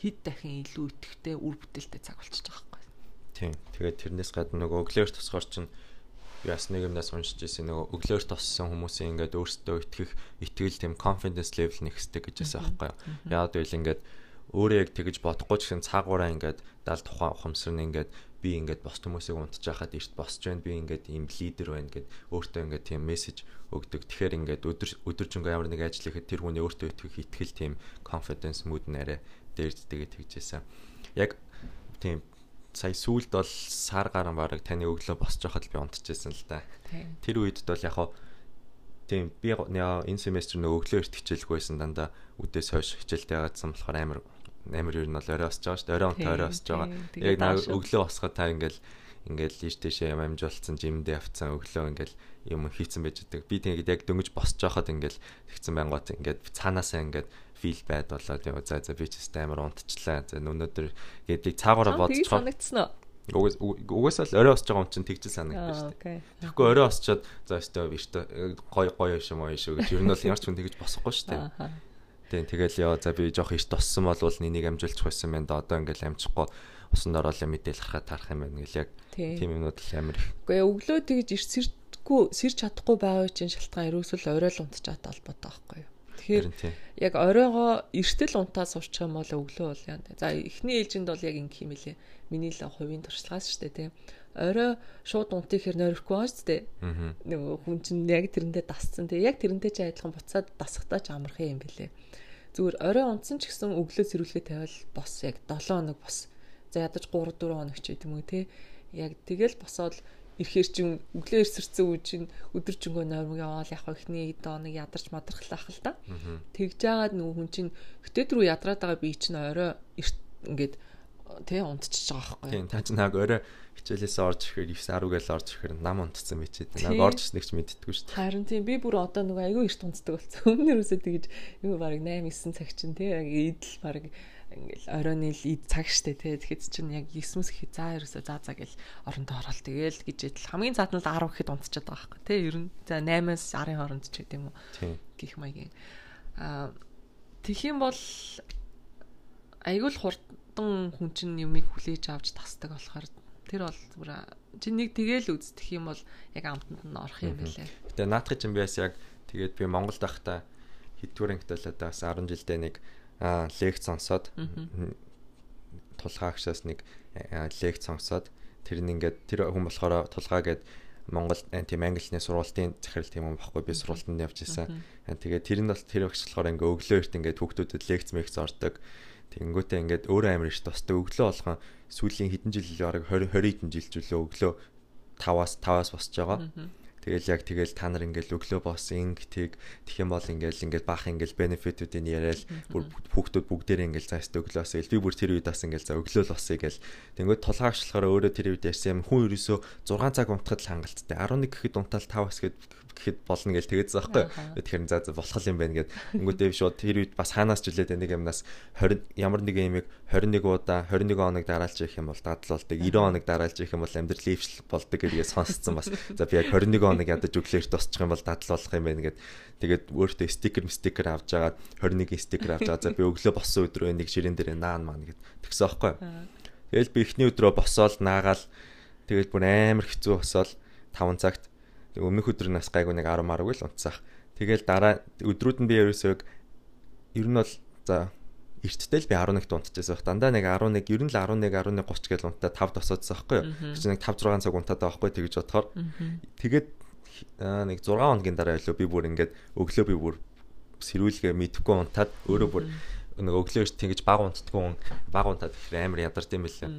хэд 0.00 0.16
дахин 0.26 0.64
илүү 0.66 0.86
итгэвтэй 0.90 1.36
үр 1.36 1.54
бүтээлтэй 1.60 2.00
цаг 2.02 2.16
болчихж 2.18 2.48
байгаа 2.48 2.66
байхгүй. 2.74 2.82
Тийм. 3.36 3.52
Тэгээд 3.76 4.00
тэрнээс 4.02 4.30
гадна 4.34 4.66
нөгөө 4.66 4.78
өглөөж 4.88 5.10
тусгаар 5.14 5.46
чинь 5.46 5.68
бас 6.42 6.72
нэг 6.72 6.88
юмнаас 6.88 7.12
уншиж 7.12 7.38
ирсэн 7.44 7.68
нөгөө 7.68 7.92
өглөөж 7.94 8.24
туссан 8.24 8.72
хүмүүсийн 8.72 9.12
ингээд 9.14 9.36
өөрсдөө 9.36 9.76
итгэх 9.84 10.10
итгэл 10.40 10.80
тийм 10.80 10.94
confidence 10.96 11.60
level 11.60 11.84
нэгсдэг 11.84 12.32
гэж 12.32 12.36
байсан 12.40 12.64
байхгүй. 12.80 12.90
Яагаад 13.28 13.52
гэвэл 13.52 13.76
ингээд 13.76 14.00
өөрөө 14.50 14.78
яг 14.82 14.90
тэгж 14.90 15.22
бодохгүй 15.22 15.58
ч 15.58 15.62
гэсэн 15.70 15.86
цаагаараа 15.86 16.34
ингээд 16.34 16.58
дал 16.82 17.02
тухайн 17.02 17.34
ухамсар 17.34 17.74
нь 17.74 17.86
ингээд 17.86 18.10
би 18.42 18.56
ингээд 18.56 18.80
бос 18.80 18.98
хүмүүсийг 18.98 19.36
унтж 19.36 19.62
байхад 19.62 19.94
эрт 19.94 20.12
босч 20.16 20.42
байна 20.48 20.64
би 20.64 20.72
ингээд 20.74 21.12
ийм 21.12 21.28
лидер 21.28 21.76
байна 21.76 21.92
гэд 21.92 22.06
өөртөө 22.32 22.62
ингээд 22.66 22.88
тийм 22.88 23.02
мессеж 23.04 23.44
өгдөг. 23.68 24.08
Тэгэхээр 24.08 24.36
ингээд 24.40 24.62
өдөр 24.64 24.90
өдөржингөө 25.06 25.52
ямар 25.52 25.68
нэг 25.68 25.84
ажил 25.84 26.08
хийхэд 26.08 26.26
тэр 26.26 26.40
хүний 26.42 26.64
өөртөө 26.64 26.88
итгэх 26.88 27.20
итгэл 27.20 27.52
тийм 27.52 27.72
confidence 28.00 28.64
mood 28.64 28.88
нэрэ 28.88 29.20
дээрдтэйгээ 29.54 30.08
тэгжээсэн. 30.08 30.64
Яг 31.20 31.36
тийм 32.00 32.24
сая 32.72 32.96
сүулт 32.96 33.28
бол 33.28 33.46
сар 33.46 34.08
гарan 34.08 34.40
бараг 34.40 34.64
таны 34.64 34.88
өглөө 34.88 35.20
босч 35.20 35.44
байхад 35.44 35.68
би 35.68 35.76
унтчихсан 35.76 36.32
л 36.32 36.44
да. 36.48 36.64
Тэр 37.20 37.44
үед 37.44 37.60
бол 37.68 37.84
яг 37.84 37.92
хаа 37.92 38.08
тийм 39.10 39.34
би 39.42 39.52
энэ 39.52 40.22
семестр 40.22 40.62
нөгөө 40.62 40.78
өглөө 40.80 41.00
эрт 41.02 41.14
хичээлгүй 41.18 41.58
байсан 41.58 41.82
дандаа 41.82 42.08
үдээс 42.38 42.72
хойш 42.72 42.94
хичээлтэй 43.02 43.36
байгаадсан 43.36 43.74
болохоор 43.74 43.98
амар 43.98 44.20
амар 44.68 44.94
юу 45.00 45.06
нь 45.08 45.16
бол 45.16 45.30
орой 45.32 45.48
осож 45.48 45.64
байгаа 45.64 45.80
шүү 45.80 45.88
дээ. 45.88 45.96
Орой 45.96 46.10
онтой 46.12 46.32
орой 46.34 46.48
осож 46.52 46.66
байгаа. 46.68 46.88
Яг 47.16 47.36
наа 47.40 47.52
өглөө 47.56 48.00
босоход 48.04 48.34
та 48.36 48.52
ингээл 48.52 48.78
ингээл 49.28 49.64
ийш 49.68 49.76
тийшээ 49.80 50.12
юм 50.12 50.20
амжуулсан 50.24 50.76
жимдээ 50.76 51.16
авцсан 51.16 51.56
өглөө 51.56 51.92
ингээл 51.92 52.14
юм 52.52 52.68
хийцэн 52.72 53.02
байж 53.04 53.24
байгаа. 53.24 53.48
Би 53.48 53.56
тэгээд 53.60 53.88
яг 53.88 54.00
дөнгөж 54.08 54.32
босч 54.32 54.60
байхад 54.60 54.88
ингээл 54.88 55.18
тэгсэн 55.48 55.74
байнгут 55.76 56.12
ингээд 56.16 56.40
цаанаасаа 56.56 57.00
ингээд 57.04 57.28
фил 57.60 57.80
байд 57.84 58.08
болоод 58.08 58.44
яа 58.48 58.60
за 58.64 58.80
за 58.80 58.96
би 58.96 59.04
ч 59.08 59.20
гэсэн 59.20 59.44
амар 59.44 59.60
унтчлаа. 59.68 60.24
За 60.24 60.40
өнөөдөр 60.40 60.88
гэдэг 61.28 61.54
цаагаараа. 61.60 62.00
Угаас 62.00 62.88
угаасаа 63.30 64.26
л 64.26 64.38
орой 64.40 64.52
осож 64.56 64.68
байгаа 64.72 64.84
юм 64.88 64.90
чинь 64.90 65.06
тэгжил 65.06 65.30
санагдаж 65.30 65.76
шүү 65.78 65.94
дээ. 66.00 66.18
Тэгэхгүй 66.40 66.66
орой 66.66 66.86
осчоод 66.88 67.22
за 67.46 67.60
өстой 67.60 67.86
биш 67.92 68.08
гой 68.10 68.88
гой 68.90 69.20
юм 69.20 69.44
уу 69.44 69.54
шүү 69.54 69.78
гэж 69.78 69.94
ер 69.94 70.02
нь 70.02 70.10
бол 70.10 70.26
ямар 70.26 70.40
ч 70.40 70.44
хүн 70.48 70.58
тэгж 70.58 70.74
босохгүй 70.80 71.14
шүү 71.14 71.28
дээ. 71.30 71.89
Тийм 72.30 72.46
тэгэл 72.46 72.78
яа 72.78 72.94
за 72.94 73.10
би 73.10 73.34
жоох 73.34 73.50
иш 73.50 73.66
тоссон 73.66 74.06
болвол 74.06 74.38
нэнийг 74.38 74.70
амжуулчих 74.70 75.02
байсан 75.02 75.34
байна 75.34 75.50
да 75.50 75.58
одоо 75.58 75.82
ингээл 75.82 76.14
амжихгүй 76.14 76.46
усанд 76.94 77.18
ороод 77.18 77.42
мэдээл 77.42 77.82
харахад 77.82 78.06
тарах 78.06 78.30
юм 78.30 78.46
байна 78.46 78.62
гэл 78.62 78.86
яг 78.86 78.88
тийм 79.18 79.50
юмнууд 79.58 79.78
л 79.82 79.98
амар 79.98 80.14
их. 80.14 80.26
Үгүй 80.46 80.62
өглөө 80.62 80.98
тэгж 81.10 81.28
ирс 81.34 81.48
сэрдггүй 81.50 82.30
сэрж 82.30 82.56
чадахгүй 82.62 82.96
байгаа 83.02 83.26
чинь 83.34 83.50
шалтгаан 83.50 83.90
ерөөсөл 83.90 84.30
орой 84.30 84.50
л 84.54 84.62
унтчихад 84.62 85.02
холбоотой 85.02 85.50
байхгүй 85.50 85.78
юу. 85.82 85.90
Тэгэхээр 86.20 86.46
яг 87.02 87.14
оройгоо 87.16 87.70
эртэл 87.90 88.38
унтаа 88.38 88.66
суучих 88.68 89.02
юм 89.02 89.18
бол 89.18 89.26
өглөө 89.26 89.66
бол 89.74 89.84
яа. 89.90 89.98
За 90.20 90.30
эхний 90.30 90.78
ээлжинд 90.78 91.08
бол 91.08 91.26
яг 91.26 91.34
ингэх 91.34 91.64
юм 91.64 91.72
лээ. 91.74 91.96
Миний 92.30 92.52
л 92.52 92.62
хувийн 92.62 93.02
туршлагаас 93.02 93.48
шүү 93.48 93.60
дээ 93.66 93.74
тийм 93.74 93.90
орой 94.34 94.78
шууд 95.02 95.34
унтыг 95.34 95.64
хэр 95.64 95.76
нойрхгүй 95.80 96.14
байгаа 96.16 96.30
шүү 96.30 96.46
дээ. 96.46 96.62
Нөгөө 97.30 97.54
хүн 97.66 97.78
чинь 97.82 98.06
яг 98.06 98.30
тэрэндээ 98.30 98.64
дасцсан. 98.66 99.10
Тэгээ 99.10 99.28
яг 99.28 99.36
тэрэндээ 99.42 99.72
чи 99.74 99.82
адилхан 99.86 100.14
буцаад 100.14 100.46
дасахтаа 100.58 101.00
ч 101.02 101.10
амархан 101.10 101.58
юм 101.58 101.60
бэлээ 101.62 101.90
зүгээр 102.54 102.76
орой 102.82 103.06
унтсан 103.06 103.38
ч 103.38 103.46
гэсэн 103.46 103.78
өглөө 103.78 104.06
сэрүүлгээ 104.10 104.44
тавиал 104.50 104.76
бос 104.94 105.22
яг 105.22 105.38
7 105.46 105.70
хоног 105.70 105.98
бос. 106.02 106.26
За 106.74 106.82
ядаж 106.82 107.06
3 107.06 107.38
4 107.38 107.54
хоног 107.54 107.78
ч 107.78 107.94
гэдэг 107.94 108.06
юм 108.10 108.18
уу 108.18 108.26
те. 108.26 108.50
Яг 108.90 109.14
тэгэл 109.22 109.54
босоод 109.54 110.02
ирэхээр 110.42 110.68
чин 110.74 110.88
өглөө 111.14 111.40
ирсэрсэн 111.46 111.86
үе 111.86 111.98
чин 112.02 112.22
өдөржингөө 112.56 113.04
нойрмог 113.06 113.38
яваал 113.38 113.70
яг 113.70 113.86
ихний 113.86 114.34
доныг 114.34 114.74
ядарч 114.74 115.14
мадрахлаах 115.14 115.70
л 115.70 115.80
да. 115.84 115.94
Тэгж 116.56 116.74
жагаад 116.80 117.14
нөгөө 117.14 117.34
хүн 117.38 117.50
чин 117.54 117.66
хөтөд 118.02 118.28
рүү 118.34 118.44
ядраад 118.50 118.82
байгаа 118.82 118.98
би 118.98 119.14
чин 119.14 119.38
орой 119.38 119.78
ингээд 120.48 120.74
тий 121.46 121.60
унтчихж 121.62 122.08
байгаа 122.10 122.34
байхгүй. 122.40 122.50
Тийм 122.50 122.66
та 122.66 122.82
чи 122.82 122.92
нааг 122.98 123.14
орой 123.14 123.40
хичээлээс 123.80 124.16
орж 124.20 124.40
ирэхээр 124.52 124.76
9 124.76 125.00
10 125.00 125.10
гээл 125.10 125.34
орж 125.34 125.46
ирэхээр 125.50 125.74
нам 125.80 125.98
унтцсан 126.04 126.36
мэт. 126.36 126.68
Нааг 126.84 127.00
орж 127.00 127.18
ирсэн 127.24 127.40
ч 127.40 127.50
мэддэггүй 127.56 127.94
шүү 127.96 128.06
дээ. 128.12 128.18
Харин 128.20 128.44
тийм 128.44 128.62
би 128.68 128.76
бүр 128.76 129.00
одоо 129.00 129.24
нөгөө 129.24 129.44
айгүй 129.50 129.64
их 129.66 129.80
унтдаг 129.80 130.20
болсон. 130.20 130.40
Өмнөр 130.52 130.80
үсээ 130.84 131.00
тэгэж 131.00 131.24
юу 131.64 131.80
бараг 131.80 132.00
8 132.04 132.28
9 132.28 132.52
цаг 132.52 132.70
чинь 132.76 132.94
тий 132.94 133.08
яг 133.10 133.24
идэл 133.24 133.76
бараг 133.80 134.04
ингээл 134.50 134.86
оройны 134.92 135.30
л 135.32 135.44
ид 135.48 135.62
цаг 135.64 135.86
штэ 135.88 136.12
тий 136.14 136.36
тэгэхэд 136.36 136.62
чинь 136.68 136.90
яг 136.92 137.06
9-с 137.08 137.48
их 137.50 137.70
за 137.72 137.96
ерөөсөө 137.96 138.22
за 138.22 138.36
за 138.42 138.52
гэл 138.52 138.76
орондоо 139.06 139.36
ороод 139.40 139.60
тэгэл 139.62 140.02
гэж 140.04 140.18
идэл 140.26 140.50
хамгийн 140.50 140.74
нь 140.74 140.80
10 140.80 141.00
гэхэд 141.00 141.48
унтчихад 141.54 141.86
байгаа 141.86 142.06
байхгүй 142.06 142.20
тий 142.26 142.38
ер 142.50 142.56
нь 142.58 142.68
за 142.84 142.98
8-аас 142.98 143.44
10-ын 143.54 143.78
хооронд 143.78 144.04
ч 144.10 144.14
гэдэг 144.20 144.36
юм 144.36 144.50
уу. 144.50 144.54
Гэх 145.16 145.38
маягийн. 145.38 145.70
Аа 146.34 146.74
тэгэх 147.46 147.62
юм 147.70 147.78
бол 147.78 148.00
айгүй 149.62 149.90
л 149.94 150.00
хурд 150.02 150.22
хурдан 150.60 150.92
хүн 150.92 151.10
чинь 151.14 151.40
юмыг 151.40 151.66
хүлээж 151.72 152.10
авч 152.12 152.34
тасдаг 152.36 152.74
болохоор 152.74 153.06
тэр 153.50 153.66
бол 153.66 153.80
бүр 153.98 154.10
чи 154.62 154.70
нэг 154.70 154.94
тэгэл 154.94 155.34
үздэх 155.34 155.66
юм 155.74 155.90
бол 155.90 155.98
яг 156.38 156.44
амтанд 156.46 156.86
нь 156.86 156.94
орох 156.94 157.18
юм 157.26 157.34
байлээ. 157.34 157.66
Гэтэ 157.90 158.06
наадах 158.06 158.38
чинь 158.38 158.54
би 158.54 158.62
бас 158.62 158.78
яг 158.78 158.94
тэгээд 159.26 159.58
би 159.58 159.66
Монголд 159.66 159.98
байхдаа 159.98 160.46
хэдвэр 161.02 161.34
ангид 161.34 161.50
л 161.50 161.66
одоо 161.66 161.90
бас 161.90 161.98
10 162.06 162.30
жилдээ 162.30 162.58
нэг 162.62 162.74
лекц 163.58 163.82
сонсоод 163.90 164.30
тулгаагчаас 165.98 166.62
нэг 166.62 166.86
лекц 167.58 167.82
сонсоод 167.90 168.30
тэр 168.62 168.78
нь 168.86 168.94
ингээд 168.94 169.26
тэр 169.26 169.50
хүн 169.50 169.66
болохоор 169.66 170.06
тулгаа 170.06 170.46
гээд 170.46 170.62
Монгол 171.10 171.42
тийм 171.50 171.82
англиний 171.82 172.22
сургуулийн 172.22 172.78
захирал 172.78 173.10
тийм 173.10 173.24
юм 173.34 173.36
баггүй 173.40 173.66
би 173.66 173.74
сургуультанд 173.74 174.22
явж 174.22 174.46
исэн. 174.46 174.78
Тэгээд 175.10 175.42
тэр 175.42 175.60
нь 175.66 175.70
бол 175.72 175.82
тэр 175.82 176.06
багш 176.06 176.22
болохоор 176.22 176.54
ингээ 176.54 176.70
өглөө 176.70 176.98
эрт 177.02 177.16
ингээд 177.18 177.40
хүүхдүүдэд 177.42 177.82
лекц 177.90 178.08
мэгц 178.14 178.36
ордог. 178.38 178.78
Тэнгүүтээ 179.30 179.80
ингээд 179.82 180.04
өөрөө 180.10 180.30
амир 180.34 180.50
ш 180.50 180.66
тостой 180.66 180.98
өглөө 180.98 181.26
болгон 181.30 181.58
сүүлийн 181.90 182.30
хэдэн 182.34 182.50
жил 182.50 182.66
бараг 182.82 183.04
20 183.06 183.30
20 183.30 183.62
хэдэн 183.62 183.70
жил 183.70 183.88
зүйлөө 183.94 184.20
өглөө 184.26 184.52
5-аас 185.20 185.52
5-аас 185.62 185.90
босч 185.94 186.12
байгаа. 186.18 186.38
Тэгэл 187.00 187.32
яг 187.32 187.40
тэгэл 187.48 187.72
та 187.72 187.88
нар 187.88 188.04
ингээл 188.04 188.36
өглөө 188.36 188.60
босс 188.60 188.92
инг 188.92 189.24
тэг 189.32 189.56
тэгэх 189.88 190.04
юм 190.04 190.12
бол 190.12 190.20
ингээл 190.20 190.64
ингээд 190.68 190.84
баах 190.84 191.08
ингээл 191.08 191.32
бенефитүүдийн 191.32 192.04
яриад 192.04 192.44
бүр 192.68 192.92
хүүхдүүд 193.16 193.48
бүгдээрээ 193.48 193.88
ингээл 193.88 194.10
заast 194.20 194.36
өглөөс 194.36 194.76
ил 194.76 194.92
би 194.92 195.00
бүр 195.00 195.16
тэр 195.16 195.32
үед 195.32 195.48
бас 195.48 195.64
ингээл 195.64 195.88
за 195.88 195.96
өглөө 195.96 196.28
л 196.28 196.32
босъё 196.36 196.60
гэл 196.60 196.76
тэнгүүд 197.16 197.40
толгаагчлахаар 197.40 198.04
өөрөө 198.04 198.32
тэр 198.36 198.52
үед 198.52 198.68
ярьсан 198.68 199.00
юм. 199.00 199.04
Хүн 199.08 199.32
ерөөсөө 199.32 199.58
6 199.88 200.12
цаг 200.12 200.28
унтахад 200.28 200.60
л 200.60 200.70
хангалттай. 200.76 201.16
11 201.16 201.48
гэхэд 201.48 201.80
унтаал 201.80 202.04
5 202.04 202.28
бас 202.28 202.38
гээд 202.44 202.56
гэхэд 202.94 203.18
болно 203.26 203.52
гэж 203.54 203.66
тэгээд 203.70 203.90
заахгүй. 203.90 204.24
Тэгэхээр 204.58 204.88
за 204.90 204.98
за 205.04 205.12
болох 205.12 205.44
юм 205.46 205.58
байна 205.58 205.74
гэд. 205.82 205.90
Тэнгүүтээ 206.16 206.50
шууд 206.54 206.76
тэр 206.76 206.96
үед 207.04 207.12
бас 207.14 207.34
хаанаас 207.34 207.60
ч 207.62 207.70
үлээд 207.70 207.96
нэг 207.96 208.10
юмнаас 208.14 208.44
20 208.78 209.04
ямар 209.16 209.40
нэг 209.42 209.56
юмыг 209.56 209.86
21 210.10 210.42
удаа 210.42 210.86
21 210.88 211.14
хоног 211.18 211.44
дараалж 211.46 211.76
ирэх 211.82 211.98
юм 211.98 212.10
бол 212.10 212.20
дадал 212.20 212.58
болдог. 212.58 212.76
90 212.78 212.98
хоног 212.98 213.24
дараалж 213.24 213.56
ирэх 213.60 213.74
юм 213.74 213.82
бол 213.84 213.96
амьдрал 213.98 214.28
ившил 214.30 214.64
болдог 214.66 214.98
гэдгээ 215.00 215.26
сонсцсон 215.26 215.74
бас. 215.78 215.88
За 215.90 216.24
би 216.26 216.34
яг 216.38 216.48
21 216.50 216.80
хоног 216.80 217.06
ядаж 217.06 217.32
өглөөрт 217.34 217.70
тосчих 217.70 218.00
юм 218.00 218.10
бол 218.10 218.24
дадал 218.24 218.50
болох 218.54 218.72
юм 218.74 218.84
байна 218.86 219.02
гэд. 219.04 219.16
Тэгээд 219.60 219.84
өөртөө 219.92 220.28
стикер 220.30 220.64
стикер 220.70 221.06
авч 221.12 221.36
жагаад 221.36 221.56
21 221.82 222.16
стикер 222.16 222.56
авч 222.56 222.70
байгаа. 222.70 222.84
За 222.84 222.96
би 222.96 223.04
өглөө 223.04 223.34
боссон 223.34 223.68
өдрөө 223.68 223.92
нэг 223.94 224.08
ширээн 224.08 224.36
дээр 224.38 224.56
наан 224.56 224.86
маань 224.88 225.04
гэд. 225.04 225.18
Тэгсэн 225.44 225.66
аахгүй. 225.68 225.92
Тэгэл 226.70 226.94
би 226.94 227.02
эхний 227.02 227.26
өдрөө 227.26 227.52
босоод 227.58 227.98
наагаал 227.98 228.42
тэгэл 229.10 229.26
бүр 229.34 229.42
амар 229.42 229.86
хэцүү 229.90 230.22
босоод 230.22 230.54
5 230.94 231.18
цагт 231.18 231.49
өмнөх 231.98 232.30
өдөр 232.30 232.52
нас 232.54 232.70
гайгүй 232.70 232.94
нэг 232.94 233.06
10 233.08 233.26
марг 233.26 233.50
л 233.50 233.64
унтсах. 233.66 233.98
Тэгэл 234.38 234.62
дараа 234.62 235.02
өдрүүд 235.20 235.64
нь 235.64 235.68
би 235.70 235.74
ерөөсөө 235.80 236.14
ер 237.18 237.26
нь 237.26 237.38
бол 237.38 237.52
за 237.86 238.12
эрттэй 238.62 239.00
л 239.00 239.10
би 239.10 239.16
11-т 239.16 239.52
унтчихсан 239.56 239.96
байх. 239.96 240.04
Дандаа 240.04 240.30
нэг 240.30 240.44
11, 240.44 240.84
ер 240.86 241.02
нь 241.02 241.10
л 241.10 241.16
11, 241.16 241.50
11 241.50 241.82
30 241.82 242.12
гэж 242.12 242.20
унтаа 242.28 242.50
5 242.52 242.76
тосоодсан 242.76 243.16
байхгүй 243.16 243.38
юу? 243.40 243.74
Чи 243.74 243.88
нэг 243.88 244.00
5 244.04 244.20
6 244.20 244.44
цаг 244.44 244.54
унтаад 244.54 244.80
байхгүй 244.84 245.10
тэгж 245.10 245.34
бодохоор. 245.40 245.66
Тэгээд 246.38 246.66
нэг 247.40 247.78
6 247.80 247.96
хоногийн 247.96 248.36
дараа 248.36 248.60
илүү 248.60 248.74
би 248.76 248.86
бүр 248.86 249.08
ингээд 249.08 249.32
өглөө 249.56 249.84
би 249.88 249.96
бүр 249.96 250.14
сэрүүлгээ 250.80 251.32
мэдхгүй 251.36 251.74
унтаад 251.76 252.10
өөрөө 252.28 252.48
бүр 252.52 252.64
нэг 253.20 253.34
өглөө 253.36 253.64
ш 253.68 253.76
тэгж 253.76 254.04
баг 254.04 254.24
унтдаггүй 254.24 254.76
баг 255.12 255.26
унтаад 255.28 255.52
ихэр 255.52 255.84
амар 255.84 256.08
ядарч 256.08 256.32
юм 256.32 256.44
бэлээ. 256.48 256.70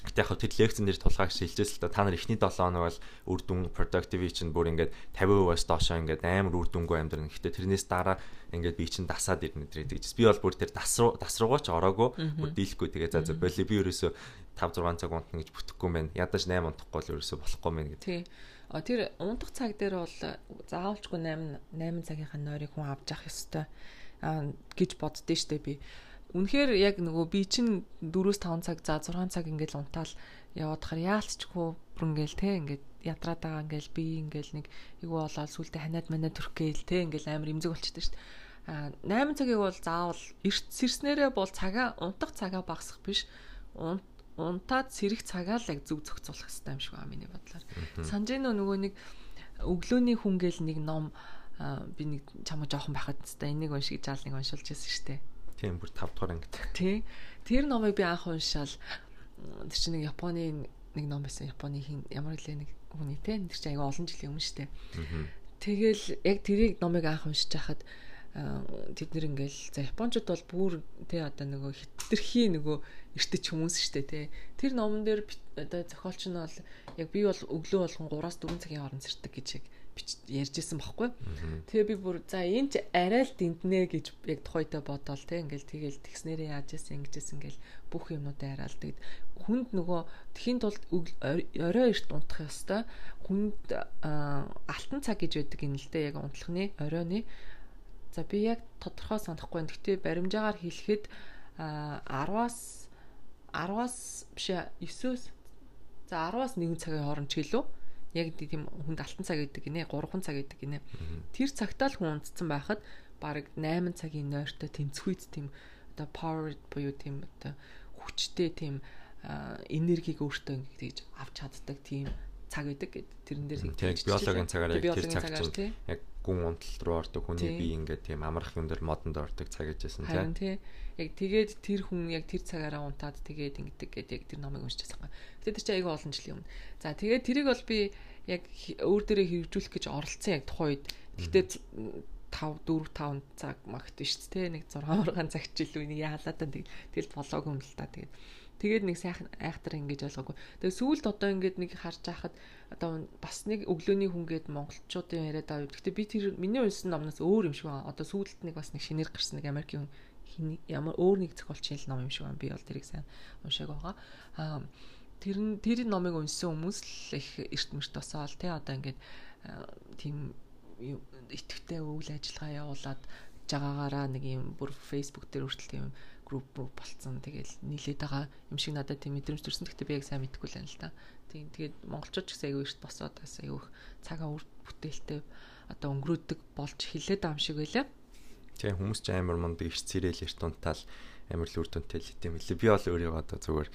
Гэтэ 0.00 0.24
яг 0.24 0.32
тэр 0.32 0.52
лекцэн 0.56 0.88
дээр 0.88 0.96
тулгаагч 0.96 1.44
хэлжээс 1.44 1.76
л 1.76 1.92
та 1.92 2.00
нар 2.00 2.16
эхний 2.16 2.40
7 2.40 2.48
хоног 2.48 2.88
бол 2.88 2.98
үр 3.28 3.40
дүн 3.44 3.60
productivity 3.68 4.32
чинь 4.32 4.52
бүр 4.56 4.72
ингээд 4.72 4.92
50%-аас 5.12 5.64
доошоо 5.68 6.00
ингээд 6.00 6.24
амар 6.24 6.56
үр 6.56 6.68
дүнгүй 6.72 6.96
амьдрна. 6.96 7.28
Гэтэ 7.28 7.60
тэрнээс 7.60 7.84
дараа 7.84 8.16
ингээд 8.48 8.80
би 8.80 8.88
чинь 8.88 9.04
дасаад 9.04 9.44
ирнэ 9.44 9.68
гэдэг. 9.68 10.00
Би 10.16 10.24
бол 10.24 10.40
бүр 10.40 10.56
тэр 10.56 10.72
дасруу 10.72 11.20
дасруугаа 11.20 11.60
ч 11.60 11.68
ороогүй 11.68 12.08
бүр 12.16 12.50
дийлэхгүй 12.56 12.88
тэгээ 12.88 13.12
за 13.12 13.20
за 13.28 13.36
боли 13.36 13.64
би 13.68 13.76
ерөөсөө 13.76 14.10
5 14.56 14.80
6 14.80 15.04
цаг 15.04 15.12
унтна 15.12 15.36
гэж 15.44 15.48
бүтэхгүй 15.52 15.90
мэн. 15.92 16.06
Ядаж 16.16 16.48
8 16.48 16.64
унтахгүй 16.64 17.00
л 17.04 17.12
ерөөсөө 17.20 17.38
болохгүй 17.44 17.72
мэн 17.76 17.88
гэдэг. 17.92 18.04
Тий. 18.08 18.24
А 18.70 18.80
тэр 18.80 19.10
унтах 19.18 19.50
цаг 19.52 19.76
дээр 19.76 20.00
бол 20.00 20.16
заавалчгүй 20.70 21.18
8 21.20 21.60
8 21.76 22.06
цагийнхаа 22.08 22.40
нойрыг 22.40 22.70
хүн 22.72 22.86
авч 22.88 23.12
явах 23.12 23.26
ёстой 23.26 23.66
гэж 24.22 24.90
боддөө 25.00 25.36
штэ 25.36 25.58
би. 25.58 25.80
Үнэхээр 26.30 26.70
яг 26.78 27.02
нөгөө 27.02 27.26
би 27.26 27.42
чинь 27.42 27.82
4-5 27.98 28.62
цаг 28.62 28.78
за 28.86 29.02
6 29.02 29.34
цаг 29.34 29.44
ингээд 29.50 29.74
унтаал 29.74 30.12
яваад 30.54 30.82
хаар 30.86 31.00
яалцчихгүй 31.18 31.68
бүр 31.74 32.04
ингээл 32.06 32.38
те 32.38 32.48
ингээд 32.58 32.84
ядраад 33.02 33.40
байгаа 33.42 33.64
ингээл 33.66 33.90
би 33.90 34.04
ингээл 34.22 34.54
нэг 34.62 34.66
эйгүү 35.02 35.18
болоод 35.18 35.50
сүултээ 35.50 35.82
ханиад 35.82 36.06
манаа 36.06 36.30
төрөх 36.30 36.54
гээл 36.54 36.86
те 36.86 37.02
ингээл 37.02 37.34
амар 37.34 37.50
имзэг 37.50 37.70
болчихдээ 37.74 38.04
штэ. 38.06 38.18
А 38.70 38.94
8 39.02 39.34
цагийг 39.34 39.58
бол 39.58 39.74
заавал 39.74 40.22
эрт 40.46 40.66
сэрснээрээ 40.70 41.30
бол 41.34 41.50
цагаа 41.50 41.98
унтах 41.98 42.30
цагаа 42.36 42.62
багасгах 42.62 43.02
биш. 43.02 43.26
Унтаад 44.38 44.94
сэрэх 44.94 45.26
цагаа 45.26 45.58
л 45.58 45.70
яг 45.72 45.82
зөв 45.82 46.06
зохицуулах 46.06 46.46
хэрэгтэй 46.46 46.74
юм 46.76 46.80
шиг 46.80 46.94
байна 46.94 47.10
миний 47.10 47.26
бодлоор. 47.26 47.64
Санжино 48.06 48.54
нөгөө 48.54 48.78
нэг 48.86 48.92
өглөөний 49.64 50.16
хүн 50.16 50.36
гээл 50.38 50.62
нэг 50.62 50.78
ном 50.78 51.10
би 51.98 52.04
нэг 52.06 52.22
чамаа 52.46 52.68
жоохон 52.68 52.96
байхад 52.96 53.20
тест 53.20 53.42
энийг 53.44 53.72
уншиж 53.74 54.00
жаал 54.00 54.22
нэг 54.24 54.38
уншуулж 54.38 54.64
байсан 54.64 54.88
шүү 54.88 55.06
дээ. 55.08 55.20
Тийм 55.60 55.76
бүр 55.76 55.92
5 55.92 56.16
дугаар 56.16 56.32
ангид. 56.34 56.56
Тий. 56.72 57.04
Тэр 57.44 57.68
номыг 57.68 57.94
би 57.96 58.02
анх 58.02 58.26
уншаал 58.26 58.72
тэр 59.68 59.78
чинь 59.78 60.00
нэг 60.00 60.08
Японы 60.16 60.66
нэг 60.96 61.04
ном 61.04 61.22
байсан. 61.22 61.52
Японы 61.52 61.84
хин 61.84 62.04
ямар 62.08 62.40
гэлээ 62.40 62.64
нэг 62.64 62.70
хүний 62.96 63.20
те 63.20 63.36
тэр 63.36 63.58
чинь 63.60 63.76
аяга 63.76 63.92
олон 63.92 64.08
жилийн 64.08 64.32
өмнө 64.32 64.56
дээ. 64.56 64.68
Тэгэл 65.60 66.04
яг 66.24 66.38
тэрийг 66.40 66.80
номыг 66.80 67.04
анх 67.04 67.28
уншиж 67.28 67.52
хахад 67.52 67.84
тэд 68.30 69.10
нэр 69.10 69.26
ингээл 69.26 69.58
за 69.74 69.84
японочууд 69.90 70.26
бол 70.30 70.44
бүр 70.46 70.72
те 71.10 71.26
одоо 71.26 71.50
нөгөө 71.50 71.74
хитрхи 71.74 72.46
нөгөө 72.54 72.76
эртэж 73.18 73.44
хүмүүс 73.50 73.74
штэ 73.74 74.06
те 74.06 74.20
тэр 74.54 74.78
номон 74.78 75.02
дээр 75.02 75.26
одоо 75.58 75.82
зохиолч 75.82 76.30
нь 76.30 76.38
бол 76.38 76.56
яг 76.94 77.08
би 77.10 77.26
бол 77.26 77.42
өглөө 77.50 77.80
болгон 77.90 78.06
3-4 78.06 78.62
цагийн 78.62 78.82
хооронд 78.86 79.02
сэрдэг 79.02 79.32
гэж 79.34 79.48
яг 79.58 79.64
ярьжсэн 80.28 80.78
байхгүй. 80.78 81.08
Тэгээ 81.68 81.88
би 81.90 81.96
бүр 81.98 82.16
за 82.26 82.44
энэ 82.44 82.70
ч 82.70 82.74
арай 82.92 83.24
л 83.26 83.34
дэнтнэ 83.34 83.88
гэж 83.90 84.06
яг 84.28 84.40
тухайдаа 84.46 84.80
бодоол 84.84 85.24
те 85.26 85.40
ингээл 85.42 85.66
тэгэл 85.66 86.04
тэгснэрээ 86.04 86.54
яаж 86.54 86.76
яасан 86.76 87.02
ингэжсэн 87.02 87.36
ингээл 87.38 87.60
бүх 87.90 88.10
юмнуудаа 88.14 88.70
тэгэд 88.80 88.98
хүнд 89.46 89.68
нөгөө 89.72 90.00
тхийн 90.36 90.58
тулд 90.60 90.82
орой 90.92 91.86
эрт 91.90 92.08
унтах 92.12 92.46
ёстой. 92.46 92.84
Хүнд 93.24 93.56
алтан 94.04 95.00
цаг 95.00 95.18
гэж 95.20 95.32
байдаг 95.40 95.60
юм 95.64 95.74
л 95.74 95.88
дээ 95.90 96.12
яг 96.12 96.16
унтлахны 96.20 96.72
оройны. 96.76 97.24
За 98.12 98.22
би 98.22 98.44
яг 98.44 98.60
тодорхой 98.82 99.18
санахгүй. 99.18 99.64
Гэхдээ 99.64 99.96
баримжаагаар 100.04 100.58
хэлэхэд 100.60 101.04
10-аас 101.56 102.90
10-аас 103.52 104.26
биш 104.34 104.46
9-өөс 104.50 105.22
за 106.10 106.16
10-аас 106.30 106.54
1 106.58 106.76
цагийн 106.78 107.06
хооронд 107.06 107.30
ч 107.30 107.42
гэлөө 107.42 107.79
яг 108.14 108.34
тийм 108.34 108.66
хүнд 108.66 109.00
алтан 109.00 109.24
цаг 109.26 109.38
гэдэг 109.38 109.62
гинэ 109.66 109.86
3 109.86 110.24
цаг 110.24 110.34
гэдэг 110.34 110.58
гинэ. 110.58 110.78
Тэр 111.34 111.50
цагтаа 111.50 111.88
л 111.90 111.98
хүн 111.98 112.18
унтцсан 112.18 112.48
байхад 112.50 112.80
бараг 113.22 113.46
8 113.54 113.94
цагийн 113.94 114.30
нойртой 114.32 114.70
тэмцхүйц 114.72 115.30
тийм 115.30 115.52
одоо 115.94 116.06
power 116.10 116.56
буюу 116.72 116.94
тийм 116.96 117.22
одоо 117.38 117.54
хүчтэй 118.00 118.50
тийм 118.50 118.82
энергийг 119.68 120.24
өөртөө 120.24 120.56
ингэж 120.56 120.96
авч 121.20 121.34
чаддаг 121.38 121.78
тийм 121.84 122.08
цаг 122.48 122.66
гэдэг 122.72 122.90
гэд 122.90 123.08
тэрэн 123.28 123.46
дээр 123.46 123.60
тийм 123.76 123.94
биологийн 124.08 124.48
цагаар 124.48 124.70
яг 124.80 124.96
тэр 124.96 125.06
цаг 125.12 125.24
чинь 125.54 125.74
яг 125.86 126.00
гүн 126.20 126.38
унтал 126.44 126.80
руу 126.84 126.96
ордог 127.00 127.24
хүний 127.24 127.56
бие 127.56 127.76
ингээд 127.80 128.12
тийм 128.12 128.20
амрах 128.22 128.52
юм 128.56 128.68
дээр 128.68 128.84
модонд 128.84 129.16
ордог 129.16 129.48
цаг 129.48 129.72
гэжсэн 129.72 130.04
тийм 130.04 130.60
яг 131.00 131.10
тэгээд 131.16 131.50
тэр 131.64 131.80
хүн 131.88 132.12
яг 132.12 132.28
тэр 132.28 132.44
цагаараа 132.44 132.84
унтаад 132.84 133.16
тэгээд 133.24 133.56
ингэдэг 133.56 133.88
гэдэг 133.88 134.16
яг 134.20 134.24
тэр 134.28 134.40
номыг 134.44 134.68
уншиж 134.68 134.84
байгаа. 134.92 135.08
Тэгээд 135.40 135.56
тэр 135.56 135.64
чинь 135.64 135.76
айгүй 135.80 135.92
олон 135.96 136.12
жилийн 136.12 136.36
өмнө. 136.36 136.50
За 136.84 136.92
тэгээд 136.92 137.24
тэрийг 137.24 137.46
бол 137.48 137.64
би 137.64 137.78
яг 138.28 138.42
өөр 138.84 139.02
дээрээ 139.08 139.28
хэрэгжүүлэх 139.32 139.72
гэж 139.72 139.84
оролцсон 139.88 140.32
яг 140.36 140.44
тухайн 140.44 140.68
үед. 140.76 140.84
Гэхдээ 141.16 141.44
5 142.30 142.62
4 142.68 142.92
5 142.94 143.20
цаг 143.40 143.56
магт 143.66 143.96
биш 143.96 144.14
тэ 144.30 144.52
нэг 144.52 144.68
6 144.70 144.86
орган 144.86 145.26
цаг 145.32 145.44
ч 145.56 145.66
илүү 145.66 145.88
нэг 145.88 145.98
яалаад 145.98 146.36
тань 146.38 146.54
тэгэл 146.94 147.16
болоогүй 147.16 147.50
юм 147.50 147.60
л 147.64 147.74
та 147.74 147.90
тэгээд 147.90 148.12
тэгээд 148.60 148.84
нэг 148.84 148.96
сайхан 149.00 149.28
айхтар 149.40 149.80
ингэж 149.80 150.06
ойлгоогүй. 150.06 150.36
Тэгээд 150.60 150.78
сүүлд 150.78 151.04
одоо 151.08 151.28
ингэж 151.32 151.54
нэг 151.56 151.70
харж 151.80 152.04
байхад 152.04 152.34
одоо 152.70 153.08
бас 153.24 153.48
нэг 153.48 153.64
өглөөний 153.64 154.12
хүнгээд 154.12 154.52
монголчуудын 154.52 155.32
яриад 155.32 155.48
байгаа. 155.48 155.72
Гэхдээ 155.72 155.96
би 155.96 156.04
тэр 156.04 156.24
миний 156.36 156.60
унсан 156.60 156.92
номноос 156.92 157.24
өөр 157.24 157.50
юм 157.50 157.56
шиг 157.56 157.72
байна. 157.72 157.88
Одоо 157.88 158.04
сүүлд 158.04 158.44
нэг 158.44 158.54
бас 158.54 158.76
нэг 158.76 158.84
шинээр 158.84 159.10
гарсан 159.10 159.40
нэг 159.40 159.48
Америкийн 159.48 159.88
ямар 160.68 160.94
өөр 161.00 161.24
нэг 161.24 161.32
зохиолчийн 161.34 161.88
ном 161.88 162.04
юм 162.04 162.12
шиг 162.12 162.28
байна. 162.28 162.38
Би 162.38 162.52
бол 162.52 162.68
тэрийг 162.68 162.84
сайн 162.84 163.08
уншааг 163.42 163.72
байгаа. 163.72 163.94
Аа 164.36 164.60
тэр 165.20 165.36
нь 165.36 165.60
тэр 165.60 165.84
номыг 165.84 166.16
уншсан 166.16 166.56
хүмүүс 166.56 166.78
л 166.80 167.20
их 167.20 167.28
эрт 167.44 167.70
мэрт 167.76 167.92
босоол 167.92 168.34
тий 168.40 168.48
одоо 168.48 168.72
ингээд 168.72 168.98
тийм 170.00 170.32
итгэвтэй 171.28 171.84
үйл 171.84 172.08
ажиллагаа 172.08 172.56
явуулаад 172.64 173.00
жагаагаараа 173.44 174.06
нэг 174.08 174.24
юм 174.24 174.56
бүр 174.56 174.72
Facebook 174.72 175.28
дээр 175.28 175.44
хүртэл 175.44 175.72
тийм 175.76 175.86
групп 176.30 176.46
болцсон. 176.54 177.18
Тэгэл 177.18 177.50
нийлээд 177.66 177.98
байгаа 178.06 178.30
юм 178.54 178.58
шиг 178.62 178.78
надад 178.78 179.02
тийм 179.02 179.18
мэдрэмж 179.18 179.42
төрсөн. 179.42 179.66
Гэхдээ 179.66 179.88
би 179.90 179.98
яг 179.98 180.06
сайн 180.06 180.22
мэдэхгүй 180.22 180.46
л 180.46 180.56
байна 180.62 180.70
л 180.70 180.78
да. 180.78 180.94
Тийм 181.34 181.50
тэгээд 181.50 181.74
монголчууд 181.90 182.26
ч 182.26 182.38
гэсэн 182.38 182.46
аягүй 182.54 182.64
эрт 182.70 182.78
босоод 182.78 183.14
бас 183.18 183.34
аягүй 183.42 183.66
цагаа 184.06 184.30
үр 184.30 184.44
бүтээлтэй 184.62 185.20
одоо 185.74 185.88
өнгөрөөдөг 185.90 186.38
болж 186.54 186.78
хилээд 186.78 187.26
байгаа 187.26 187.34
юм 187.34 187.42
шиг 187.42 187.58
байлаа. 187.58 187.84
Тийм 188.54 188.78
хүмүүс 188.78 189.00
ч 189.02 189.08
амар 189.10 189.38
мундаг 189.42 189.66
эрт 189.66 189.86
цэрэл 189.90 190.22
эрт 190.22 190.40
унтаал 190.46 190.82
амар 191.30 191.46
л 191.46 191.60
үр 191.62 191.68
дүнтэй 191.70 192.02
л 192.02 192.10
гэдэм 192.10 192.34
билээ. 192.34 192.58
Би 192.58 192.66
бол 192.66 192.86
өөрийгөө 192.90 193.22
одоо 193.22 193.38
зүгээр 193.38 193.68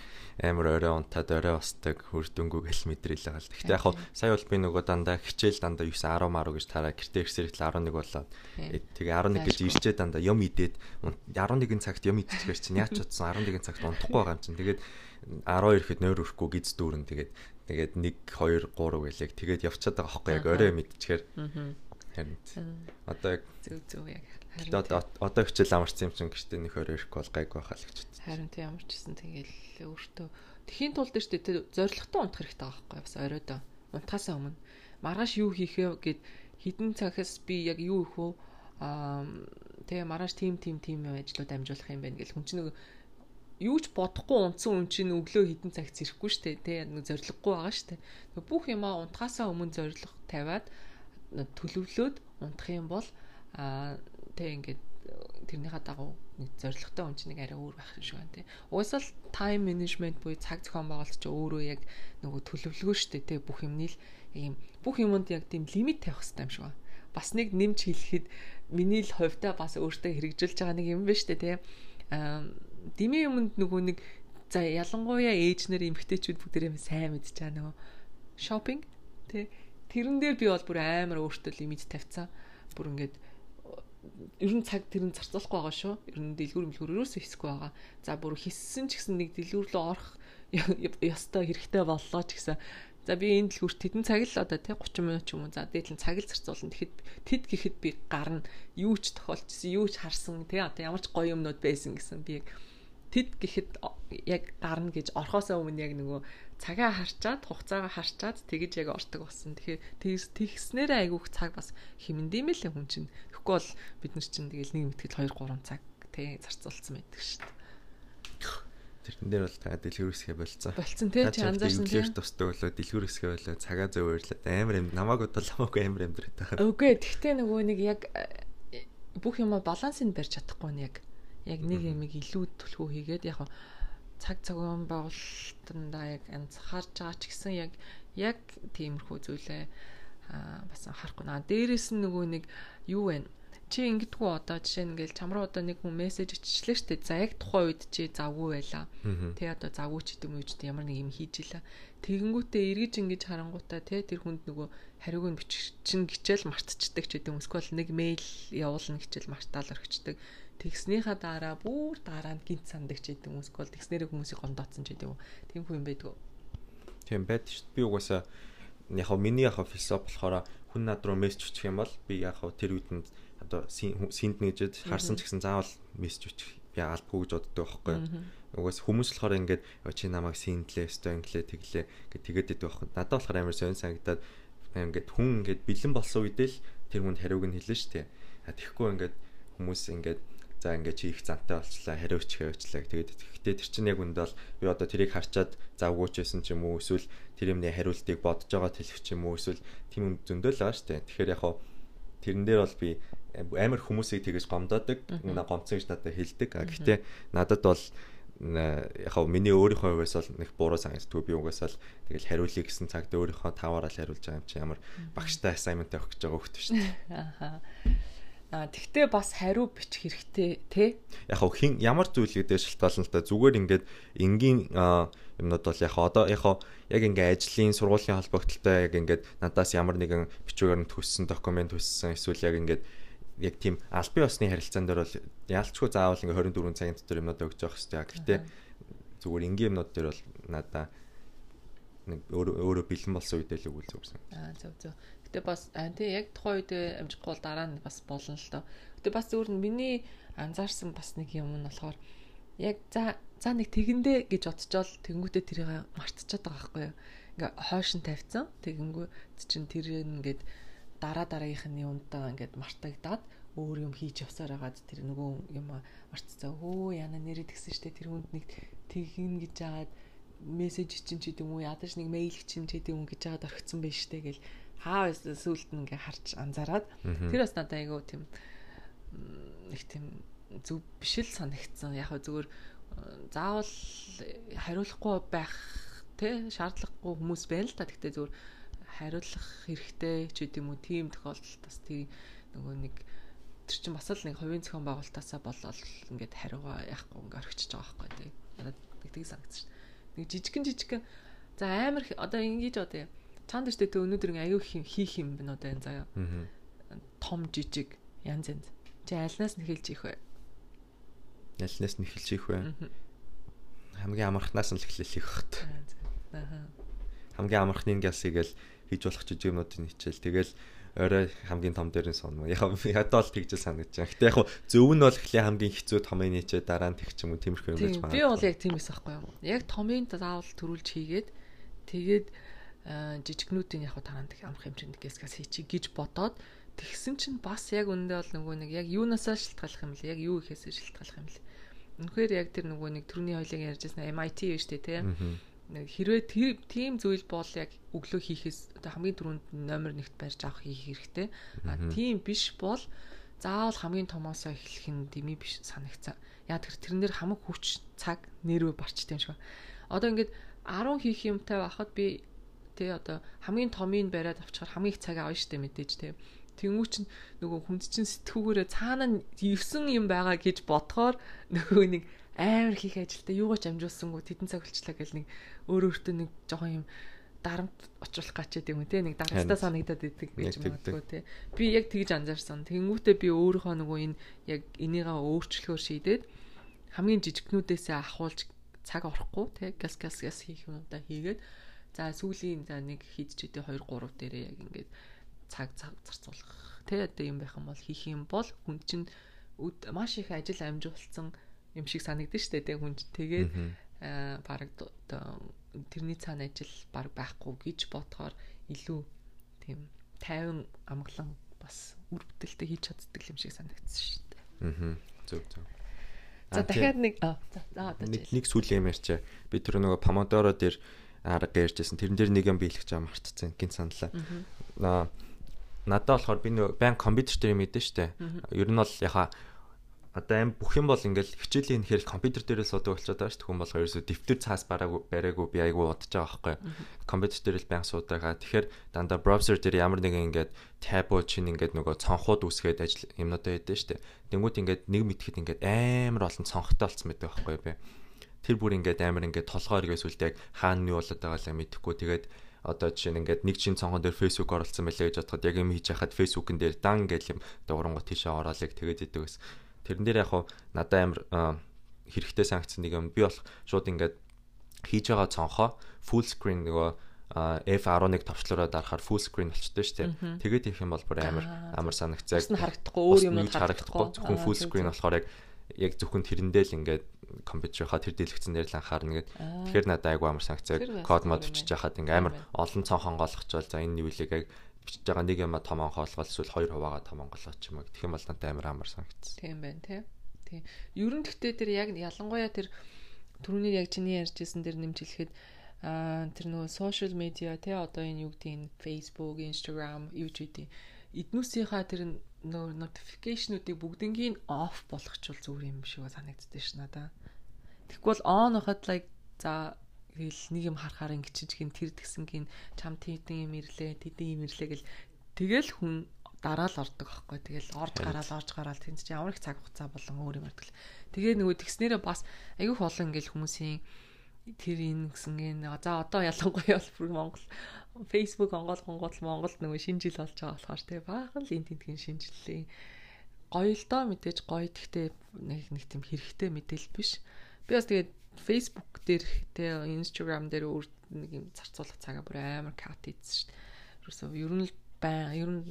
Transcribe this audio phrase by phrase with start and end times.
[0.43, 3.51] амар орой унтаад орой устдаг үр дүнгүү гэл мэдрэл байгаа л.
[3.55, 6.91] Гэхдээ яг хаа сая бол би нөгөө дандаа хичээл дандаа 9 10 10 гэж тараа
[6.91, 8.29] гэртээ ирсээр л 11 болоод.
[8.59, 10.75] Тэгээ 11 гэж ирчээ дандаа юм идээд
[11.31, 14.59] 11 цагт юм идчихээр чинь яаж ч утсан 11 цагт унтахгүй байгаа юм чинь.
[14.59, 14.79] Тэгээд
[15.47, 17.07] 12 ихэд нойр өрөхгүй гиз дүүрэн.
[17.07, 17.31] Тэгээд
[17.71, 21.23] тэгээд 1 2 3 гэлэг тэгээд явчихад байгаа хөөхгүй яг орой мэдчихээр.
[22.15, 22.37] Харин
[23.07, 24.23] одоо яг зөв зөв яг
[24.71, 27.97] одоо одоо хичээл амарсан юм чинь гэртээ нэг хоёр ирэх бол гайг байхаа л гэж
[28.03, 28.23] бодсон.
[28.23, 30.27] Харин тийм ямар ч гэсэн тэгэл өөртөө
[30.69, 31.67] тхийн тулд шүү дээ.
[31.75, 33.59] Зоригтой унтах хэрэгтэй байгаа байхгүй бас оройдоо.
[33.91, 34.59] Унтахаасаа өмнө.
[35.03, 36.19] Маргааш юу хийхээ гэд
[36.63, 38.33] хідэн цагаас би яг юу их вэ?
[38.79, 39.27] Аа
[39.87, 42.33] тэгээ маргааш тим тим тим ажлууд амжуулах юм байна гэл.
[42.33, 42.73] Хүн чинь нэг
[43.59, 47.71] юу ч бодохгүй унтсан хүн чинь өглөө хідэн цагт зэрэхгүй штэ тэ нэг зориггүй байгаа
[47.71, 47.95] штэ
[48.43, 50.67] бүх юмаа унтахаасаа өмнө зориг тавиад
[51.31, 53.07] төлөвлөөд унтах юм бол
[53.55, 53.95] а
[54.35, 54.81] те ингээд
[55.47, 58.45] тэрнийхээ дагуу нэг зоригтой хүн чинь нэг арай өөр байх шиг байна те.
[58.71, 61.81] Угаасаа л тайм менежмент буюу цаг зохион байгуулалт чи өөрөө яг
[62.21, 63.97] нөгөө төлөвлөгөө штэ те бүх юмний л
[64.33, 66.79] ийм бүх юмд яг тийм лимит тавих хэрэгтэй юм шиг байна.
[67.13, 68.25] Бас нэг нэмж хэлэхэд
[68.73, 71.61] миний л хувьдаа бас өөртөө хэрэгжүүлж байгаа нэг юм байна штэ те.
[72.11, 72.43] Аа
[72.97, 73.99] дими юмд нөгөө нэг
[74.55, 77.75] За ялангуяа ээж нар эмгтээчүүд бүгдээрээ сайн мэдж байгаа нөгөө
[78.39, 78.87] шопинг
[79.27, 79.49] тий
[79.91, 82.31] тэрэн дээр би бол бүр амар өөртөө лимит тавьцсан.
[82.77, 83.19] Бүр ингээд
[84.39, 85.93] ер нь цаг тэр нь зарцуулахгүй байгаа шүү.
[86.11, 87.71] Ер нь дэлгүүр мэлгүүр ерөөсөө хийсгүй байгаа.
[88.05, 90.11] За бүр хийссэн ч гэсэн нэг дэлгүүр рүү орох
[91.13, 92.57] ёстой хэрэгтэй боллоо ч гэсэн
[93.05, 95.53] За би энэ дэлгүүрт тэдэн цаг л одоо тий 30 минут ч юм уу.
[95.53, 96.73] За дээдлэн цаг л зарцуулна.
[96.73, 96.95] Тэгэхэд
[97.29, 98.41] тэд гэхэд би гарна.
[98.73, 102.41] Юу ч тохиолдсон, юу ч харсан тий одоо ямар ч гоё юмнууд байсан гэсэн би
[102.41, 102.49] яг
[103.13, 103.77] тэд гэхэд
[104.25, 106.19] яг гарна гэж орхосоо өмнө яг нөгөө
[106.57, 109.53] цагаа харчаад хугацаагаа харчаад тэгэж яг ордог болсон.
[109.53, 113.07] Тэгэхээр тэгснээрээ айгүйх цаг бас хэмнэдэм л хүн чинь.
[113.45, 113.69] Тэгэхгүй бол
[114.01, 117.53] бид нар чинь тэгэл нэг мэтгэл 2 3 цаг тий зарцуулсан байдаг шүү дээ.
[119.05, 120.73] Тэрэн дээр бол та дэлгүүр хэсгээ болцсон.
[120.73, 122.01] Болцсон тий чи анзаарсан тий.
[122.01, 126.03] Дэлгүүр тусдаг болоо дэлгүүр хэсгээ болоо цагаа зөв өөрлөд амар юм намайг бодол хамаагүй амар
[126.09, 126.65] амьдраад байгаа.
[126.65, 128.89] Үгүй тэгтээ нөгөө нэг яг э,
[129.21, 131.05] бүх юм балансыг барьж чадахгүй нь яг
[131.45, 133.45] яг нэг юмыг илүү төлхөө хийгээд яг
[134.17, 137.71] цаг цагаан байгуулалтанда яг анзаарч байгаа ч гэсэн яг
[138.17, 138.41] яг
[138.73, 139.69] тиймэрхүү зүйлээ
[140.29, 141.43] бас анхаарахгүй наа.
[141.45, 142.43] Дээрээс нь нөгөө нэг
[142.87, 143.25] юу вэ?
[143.65, 147.01] чи ингэдэггүй одоо жишээ нь ингээл чам руу одоо нэг хүн мессеж иччлээ штэ.
[147.01, 148.85] За яг тухайн үед чи завгүй байла.
[149.33, 151.65] Тий одоо завгүй ч гэдэг юм уу ч ямар нэг юм хийж илаа
[152.05, 154.67] тэгэнгүүтээ эргэж ингэж харангуудаа тий тэр хүнд нөгөө
[155.01, 160.15] хариуг нь бичин гिचэл мартчихдаг ч гэдэг юм эсвэл нэг мэйл явуулна гिचэл мартаал орхичдаг
[160.61, 164.93] тэгснийхаа дараа бүр дараа нь гинт сандаг ч гэдэг юм эсвэл тэгснэрээ хүмүүсийг гомдоцсон ч
[164.93, 165.17] гэдэг юм
[165.49, 166.13] тийм хүн байдаг
[167.09, 168.21] тийм байд шүү би угаасаа
[168.89, 172.41] яг хоо миний яг философи болохоор хүн над руу мессеж өчөх юм бол би яг
[172.41, 173.07] хоо тэр үедэнд
[173.41, 177.95] одоо синд нэгжэд харсан ч гэсэн заавал мессеж өчөх би алдгүй гэж боддог байхгүй
[178.55, 182.87] угаас хүмүүс болохоор ингээд чи намайг синдлээ өстой инглээ тэглээ гэж тэгээд идэх байхгүй.
[182.95, 184.23] Надад болохоор амар сонь санагдаад
[184.75, 186.57] ингээд хүн ингээд бэлэн болсон үедээ л
[186.87, 188.05] тэр хүнд хариуг нь хэлнэ шүү дээ.
[188.55, 189.15] Тэгэхгүй ингээд
[189.59, 190.19] хүмүүс ингээд
[190.65, 194.35] за ингээд чи их зантай болчлаа хариуч хэвчлаа тэгээд гэхдээ тэр чинь яг үндэ бол
[194.57, 197.05] би одоо тэрийг харчаад завгүйч байсан ч юм уу эсвэл
[197.37, 199.61] тэр юмны хариултыг бодож байгаа тэлэх ч юм уу эсвэл
[199.93, 201.53] тийм зөндөө л байгаа шүү дээ тэгэхээр яг хаа
[202.25, 202.89] тэрэн дээр бол би
[203.35, 204.99] амар хүмүүсийг тэгэж гомдоодаг.
[205.21, 206.49] Гомцсон гэж надад хэлдэг.
[206.55, 206.97] Гэхдээ
[207.35, 207.83] надад бол
[208.39, 211.25] яг миний өөрийнхөө хувьас бол нэг буруу санагддаг.
[211.27, 214.79] Би угаасаа л тэгэл хариулъя гэсэн цагт өөрийнхөө таваараа л хариулж байгаа юм чи ямар
[215.15, 216.91] багштай assignment авах гэж байгаа хөхт шүү дээ.
[217.11, 217.59] Ахаа.
[218.55, 220.95] А тэгтээ бас хариу бичих хэрэгтэй тий.
[221.27, 223.83] Яг хин ямар зүйл гэдэг шалтгаална л та зүгээр ингээд
[224.15, 226.39] энгийн юмнууд бол яг одоо яг
[226.87, 232.47] яг ингээ ажлын сургуулийн холбогдлолтой яг ингээд надаас ямар нэгэн бичвэрээр төссөн документ төссөн эсвэл
[232.47, 232.81] яг ингээд
[233.43, 235.15] яг тийм албан ёсны харилцаан дээр бол
[235.51, 238.07] яалчгүй заавал ингээ 24 цагийн дотор юмнууд өгч явах хэрэгтэй.
[238.07, 238.39] Гэхдээ
[239.19, 240.87] зүгээр энгийн юмнууд дээр бол надаа
[242.07, 244.17] нэг өөрөө өөрөө бэлэн болсон үедээ л өгвөл зүгсэн.
[244.31, 244.93] Аа зөв зөв.
[245.35, 245.67] Гэтэ бас
[245.99, 246.71] тий яг тухайн үед
[247.03, 248.63] амжихгүй бол дараа нь бас болно л доо.
[249.03, 249.95] Гэтэ бас зүгээр нь миний
[250.39, 251.99] анзаарсан бас нэг юм нь болохоор
[252.55, 256.95] яг за за нэг тэгэндээ гэж бодчоол тэгэнгүүтээ тэрийг мартчихад байгаа байхгүй юу.
[257.35, 258.47] Ингээ хойш нь тавьсан.
[258.63, 259.05] Тэгэнгүү
[259.35, 260.39] чинь тэр ингээд
[261.03, 263.19] дараа дараагийнх нь юунтаа ингээд мартагдаад
[263.59, 266.55] өөр юм хийж явсаар байгаад тэр нөгөө юм мартцаа.
[266.63, 268.47] Өө яна нэрээ тэгсэн штэ тэр хүнд нэг
[268.87, 269.91] тэгин гэж жаад
[270.43, 273.79] мессеж чинь ч гэдэм үү ядаж нэг мэйл чинь ч гэдэм үү гэж жаад орхицсан
[273.83, 274.39] байж штэ гэл
[274.85, 278.29] хаа сүулт нь ингээ харж анзаараад тэр бас надад айгу тийм
[279.73, 280.05] нэг тийм
[280.61, 281.97] зөв биш л санагдсан.
[281.97, 282.47] Яг зүгээр
[283.33, 283.73] заавал
[284.61, 285.53] хариулахгүй байх
[286.21, 287.89] тэ шаардлагагүй хүмүүс байна л та.
[287.89, 288.33] Гэхдээ зүгээр
[288.95, 292.07] хариулах хэрэгтэй ч гэдэм үү тийм тохиолдолд бас тий
[292.55, 292.95] нөгөө нэг
[293.67, 295.81] тэр чинь бас л нэг хувийн зохион байгуулалтаасаа болол
[296.13, 300.27] ингээд хариугаа яахгүй ингээд орхичиж байгаа байхгүй тий надад нэг тийг санагдсан шүү дээ нэг
[300.31, 301.01] жижигэн жижигэн
[301.59, 303.03] за амар одоо ингэж одоо
[303.49, 306.05] чанд дэжтэй тэ өнөөдөр аюу хийх юм одоо энэ заяа?
[307.21, 308.67] Том жижиг янз янз.
[309.05, 310.17] Чи альнаас нь эхэлж их вэ?
[311.61, 312.73] Альнаас нь эхэлж их вэ?
[314.01, 315.53] Хамгийн амархнаас нь л эхлэх хөт
[317.37, 318.51] хамгийн амархныг ялсыг л
[318.89, 320.23] хийж болох жижиг юмнуудыг хичээл.
[320.23, 320.51] Тэгэл
[320.95, 322.47] орой хамгийн том дээр нь сонно.
[322.47, 324.11] Яг ядаа л тэгж санагдаж байна.
[324.15, 324.37] Гэтэ яг
[324.71, 327.43] зөв нь бол эхлээ хамгийн хэцүү томын нийчээ дараа нь тэгч юм уу?
[327.43, 328.15] Тиймэрхүү юм гэж байна.
[328.15, 329.35] Би бол яг тийм эс аахгүй юу.
[329.43, 331.27] Яг томын заавал төрүүлж хийгээд
[331.91, 332.25] тэгээд
[332.85, 336.37] жижигнүүдийн яг нь амрах хэмжээнд гэсгээс хийчих гэж бодоод
[336.77, 340.11] тэгсэн чинь бас яг үндэ бол нөгөө нэг яг юунасаа шилтгаалах юм бэ?
[340.13, 341.41] Яг юу ихээсээ шилтгаалах юм бэ?
[342.05, 345.01] Үнэхээр яг тэр нөгөө нэг төрний хоёлыг ярьжсэн MIT биш үү те?
[345.65, 346.21] хэрвээ
[346.69, 351.27] тийм зүйл бол яг өглөө хийхээс одоо хамгийн түрүүнд номер 1-т барьж авах хийх хэрэгтэй.
[351.65, 352.77] А тийм биш бол
[353.41, 356.13] заавал хамгийн томоосоо эхлэх нь дими биш санагцсан.
[356.45, 359.39] Яа тэр тэрнэр хамаг хүч цаг нэрвэ барчтай юм шиг.
[359.89, 360.29] Одоо ингээд
[360.69, 362.21] 10 хийх юмтай байхад би
[362.77, 366.11] тий одоо хамгийн томыг бариад авчихаар хамгийн их цаг авна штэ мэдээж тий.
[366.55, 367.07] Тэнгүү чинь
[367.43, 371.19] нөгөө хүнд чинь сэтгүүгээрээ цаана нь 9 юм байгаа гэж бодохоор
[371.51, 372.03] нөгөө нэг
[372.39, 375.25] амар хийх ажилдаа юугаач амжуулсангүй тедэн цаг болчлаа гэл нэг
[375.71, 376.85] өөр өөртөө нэг жоохон юм
[377.45, 381.17] дарамт очруулах гач гэдэг юм те нэг дарамттай санагдаад идэг гэж магадгүй те
[381.55, 382.65] би яг тэгж анзаарсан.
[382.65, 384.19] Тэнгүүтээ би өөрийнхөө нөгөө энэ
[384.49, 386.23] яг энийгээ өөрчлөхөөр шийдээд
[386.97, 388.39] хамгийн жижигнүүдээсээ ахуулж
[388.83, 391.39] цаг орохгүй те газ газ газ хийх юмудаа хийгээд
[391.95, 394.89] за сүүлийн за нэг хийдчихдээ 2 3 дээрээ яг ингээд
[395.47, 396.51] цаг цаг зарцуулах
[396.85, 399.07] те одоо юм байх юм бол хийх юм бол хүн чинь
[399.95, 401.31] маш их ажил амжуулсан
[401.79, 403.49] юм шиг санагдаж штэ тэг хүн тэгээд
[404.03, 404.69] аа баг
[405.89, 408.33] тэрний цаана ажил баг байхгүй гэж бодохоор
[408.69, 409.01] илүү
[409.63, 409.87] тийм
[410.19, 414.37] 50 амглан бас үр бүтээлтэй хийж чаддаг юм шиг санагдсан штэ.
[414.61, 415.63] Аа зөв зөв.
[416.51, 417.63] За дахиад нэг аа за
[418.05, 419.19] нэг нэг сүүлийн юм ярьчаа.
[419.49, 420.77] Би тэр нөгөө Pomodoro дээр
[421.25, 421.97] арга ярьжсэн.
[421.97, 423.57] Тэрэн дээр нэг юм биелэх жаа мартцсан.
[423.57, 424.13] Гин саналаа.
[424.79, 425.09] Аа
[425.85, 428.13] надад болохоор би нөгөө байн компьютер дээр мэдэн штэ.
[428.53, 429.29] Ер нь бол яха
[430.15, 433.47] одоо аим бүх юм бол ингээл хичээлийн нэхэр компьютер дээрээ суудаг болчиход байгаа шүү дээ.
[433.51, 436.55] Хүн болохоор ерөөсө дэвтэр цаас бараагүй бараагүй би айгүй удаж байгаа байхгүй.
[437.03, 438.33] Компьютер дээр л байнга суудагаа.
[438.39, 438.65] Тэгэхээр
[438.95, 443.75] дандаа браузер дээр ямар нэгэн ингээд табо чинь ингээд нөгөө цонхууд үсгээд ажил юмнуудаа хийдэж
[443.75, 444.03] шүү дээ.
[444.31, 447.73] Тэнгүүд ингээд нэг мэдхэд ингээд амар олон цонхтой болцсон байдаг байхгүй би.
[448.45, 451.93] Тэр бүр ингээд амар ингээд толгоор ирэс үлдээ яг хаана юу болоод байгаалаа мэдэхгүй.
[451.97, 452.25] Тэгээд
[452.61, 455.73] одоо жишээ нь ингээд нэг чин цонхон дээр Facebook оролцсон байлаа гэж бодоход яг юм
[455.73, 459.41] хийж хахад фейсбુકэн дээр дан гэж юм дуурангууд тийшээ ороолыг тэгээд идэг гэсэн
[459.85, 460.43] Тэрэн дээр яг хуу
[460.73, 461.21] надад амар
[462.09, 463.37] хэрэгтэй санкц нэг юм би бол
[463.69, 464.17] шууд ингээд
[464.81, 465.69] хийж байгаа цонхоо
[466.01, 466.89] full screen нөгөө
[467.69, 470.41] F11 товчлороо дарахаар full screen болчтой шүү дээ.
[470.41, 471.45] Тэгээд их юм бол бүр амар
[471.77, 472.41] амар санагцаа.
[472.41, 474.05] Бас нь харагдахгүй өөр юм харагдахгүй.
[474.17, 475.25] Зөвхөн full screen болохоор яг
[475.73, 477.03] яг зөвхөн тэрэндээ л ингээд
[477.41, 479.29] компьютерийнхаа тэр дэлгэцэн дээр л анхаарна гэд.
[479.33, 483.81] Тэгэхээр надад айгу амар санкцаа код мод бичиж хахад ингээ амар олон цон хонгоолгочвол за
[483.81, 484.43] энэ нивэлийг яг
[484.85, 487.87] бичиж байгаа нэг юм том онхоолгол эсвэл хоёр хуваагаа том онголгоо ч юм уу.
[487.89, 489.35] Тэгэх юм бол надад амар амар санагдсан.
[489.41, 490.01] Тийм байна тий.
[490.45, 490.61] Тий.
[490.93, 492.69] Ер нь гэхдээ тэр яг ялангуяа тэр
[493.41, 495.31] түрүүний яг чиний ярьжсэн дээр нэмж хэлэхэд
[495.81, 500.69] аа тэр нөгөө social media тий одоо энэ юу гэдэг нь Facebook, Instagram, YouTube
[501.15, 507.09] эднүсийнхаа тэр нөгөө notification-уудыг бүгднийг off болгочвол зүгээр юм шиг санагддээ ш надаа.
[507.89, 509.09] Тэгвэл on хахад like
[509.41, 509.75] за
[510.15, 512.47] Тэгэл нэг юм харахаар ингэчиж гин тэр тэгсэн гин
[512.79, 514.87] чам тийдэн юм ирлээ, тийдэн юм ирлээ гэл
[515.35, 516.07] тэгэл хүн
[516.39, 517.43] дараа л ордог аахгүй.
[517.43, 520.71] Тэгэл орж гараал орж гараал тэнд чи ямар их цаг хугацаа болон өөр юм ярьдаг.
[521.11, 522.23] Тэгээ нөгөө тэгснээрээ бас
[522.55, 523.83] айгүй олон ингээл хүмүүсийн
[524.45, 527.45] тэр энэ гэсэн гин за одоо ялангуяа бол Монгол
[528.11, 531.97] Facebook онгол гонгол Монголд нөгөө шинэ жил болж байгаа болохоор те баахан л энэ тентгийн
[531.97, 532.67] шинэ жилийн
[533.49, 535.07] гоё л доо мэдээж гоё гэхдээ
[535.49, 537.23] нэг нэг тийм хэрэгтэй мэдээл биш.
[537.65, 538.11] Би бас тэгээд
[538.45, 539.23] Facebook дээр
[539.55, 540.85] тэ Instagram дээр өөр
[541.15, 543.57] нэг юм зарцуулах цагаа бүр амар кат хийсэн шүү дээ.
[544.03, 545.61] Ерөөсөө ер нь л байн ер нь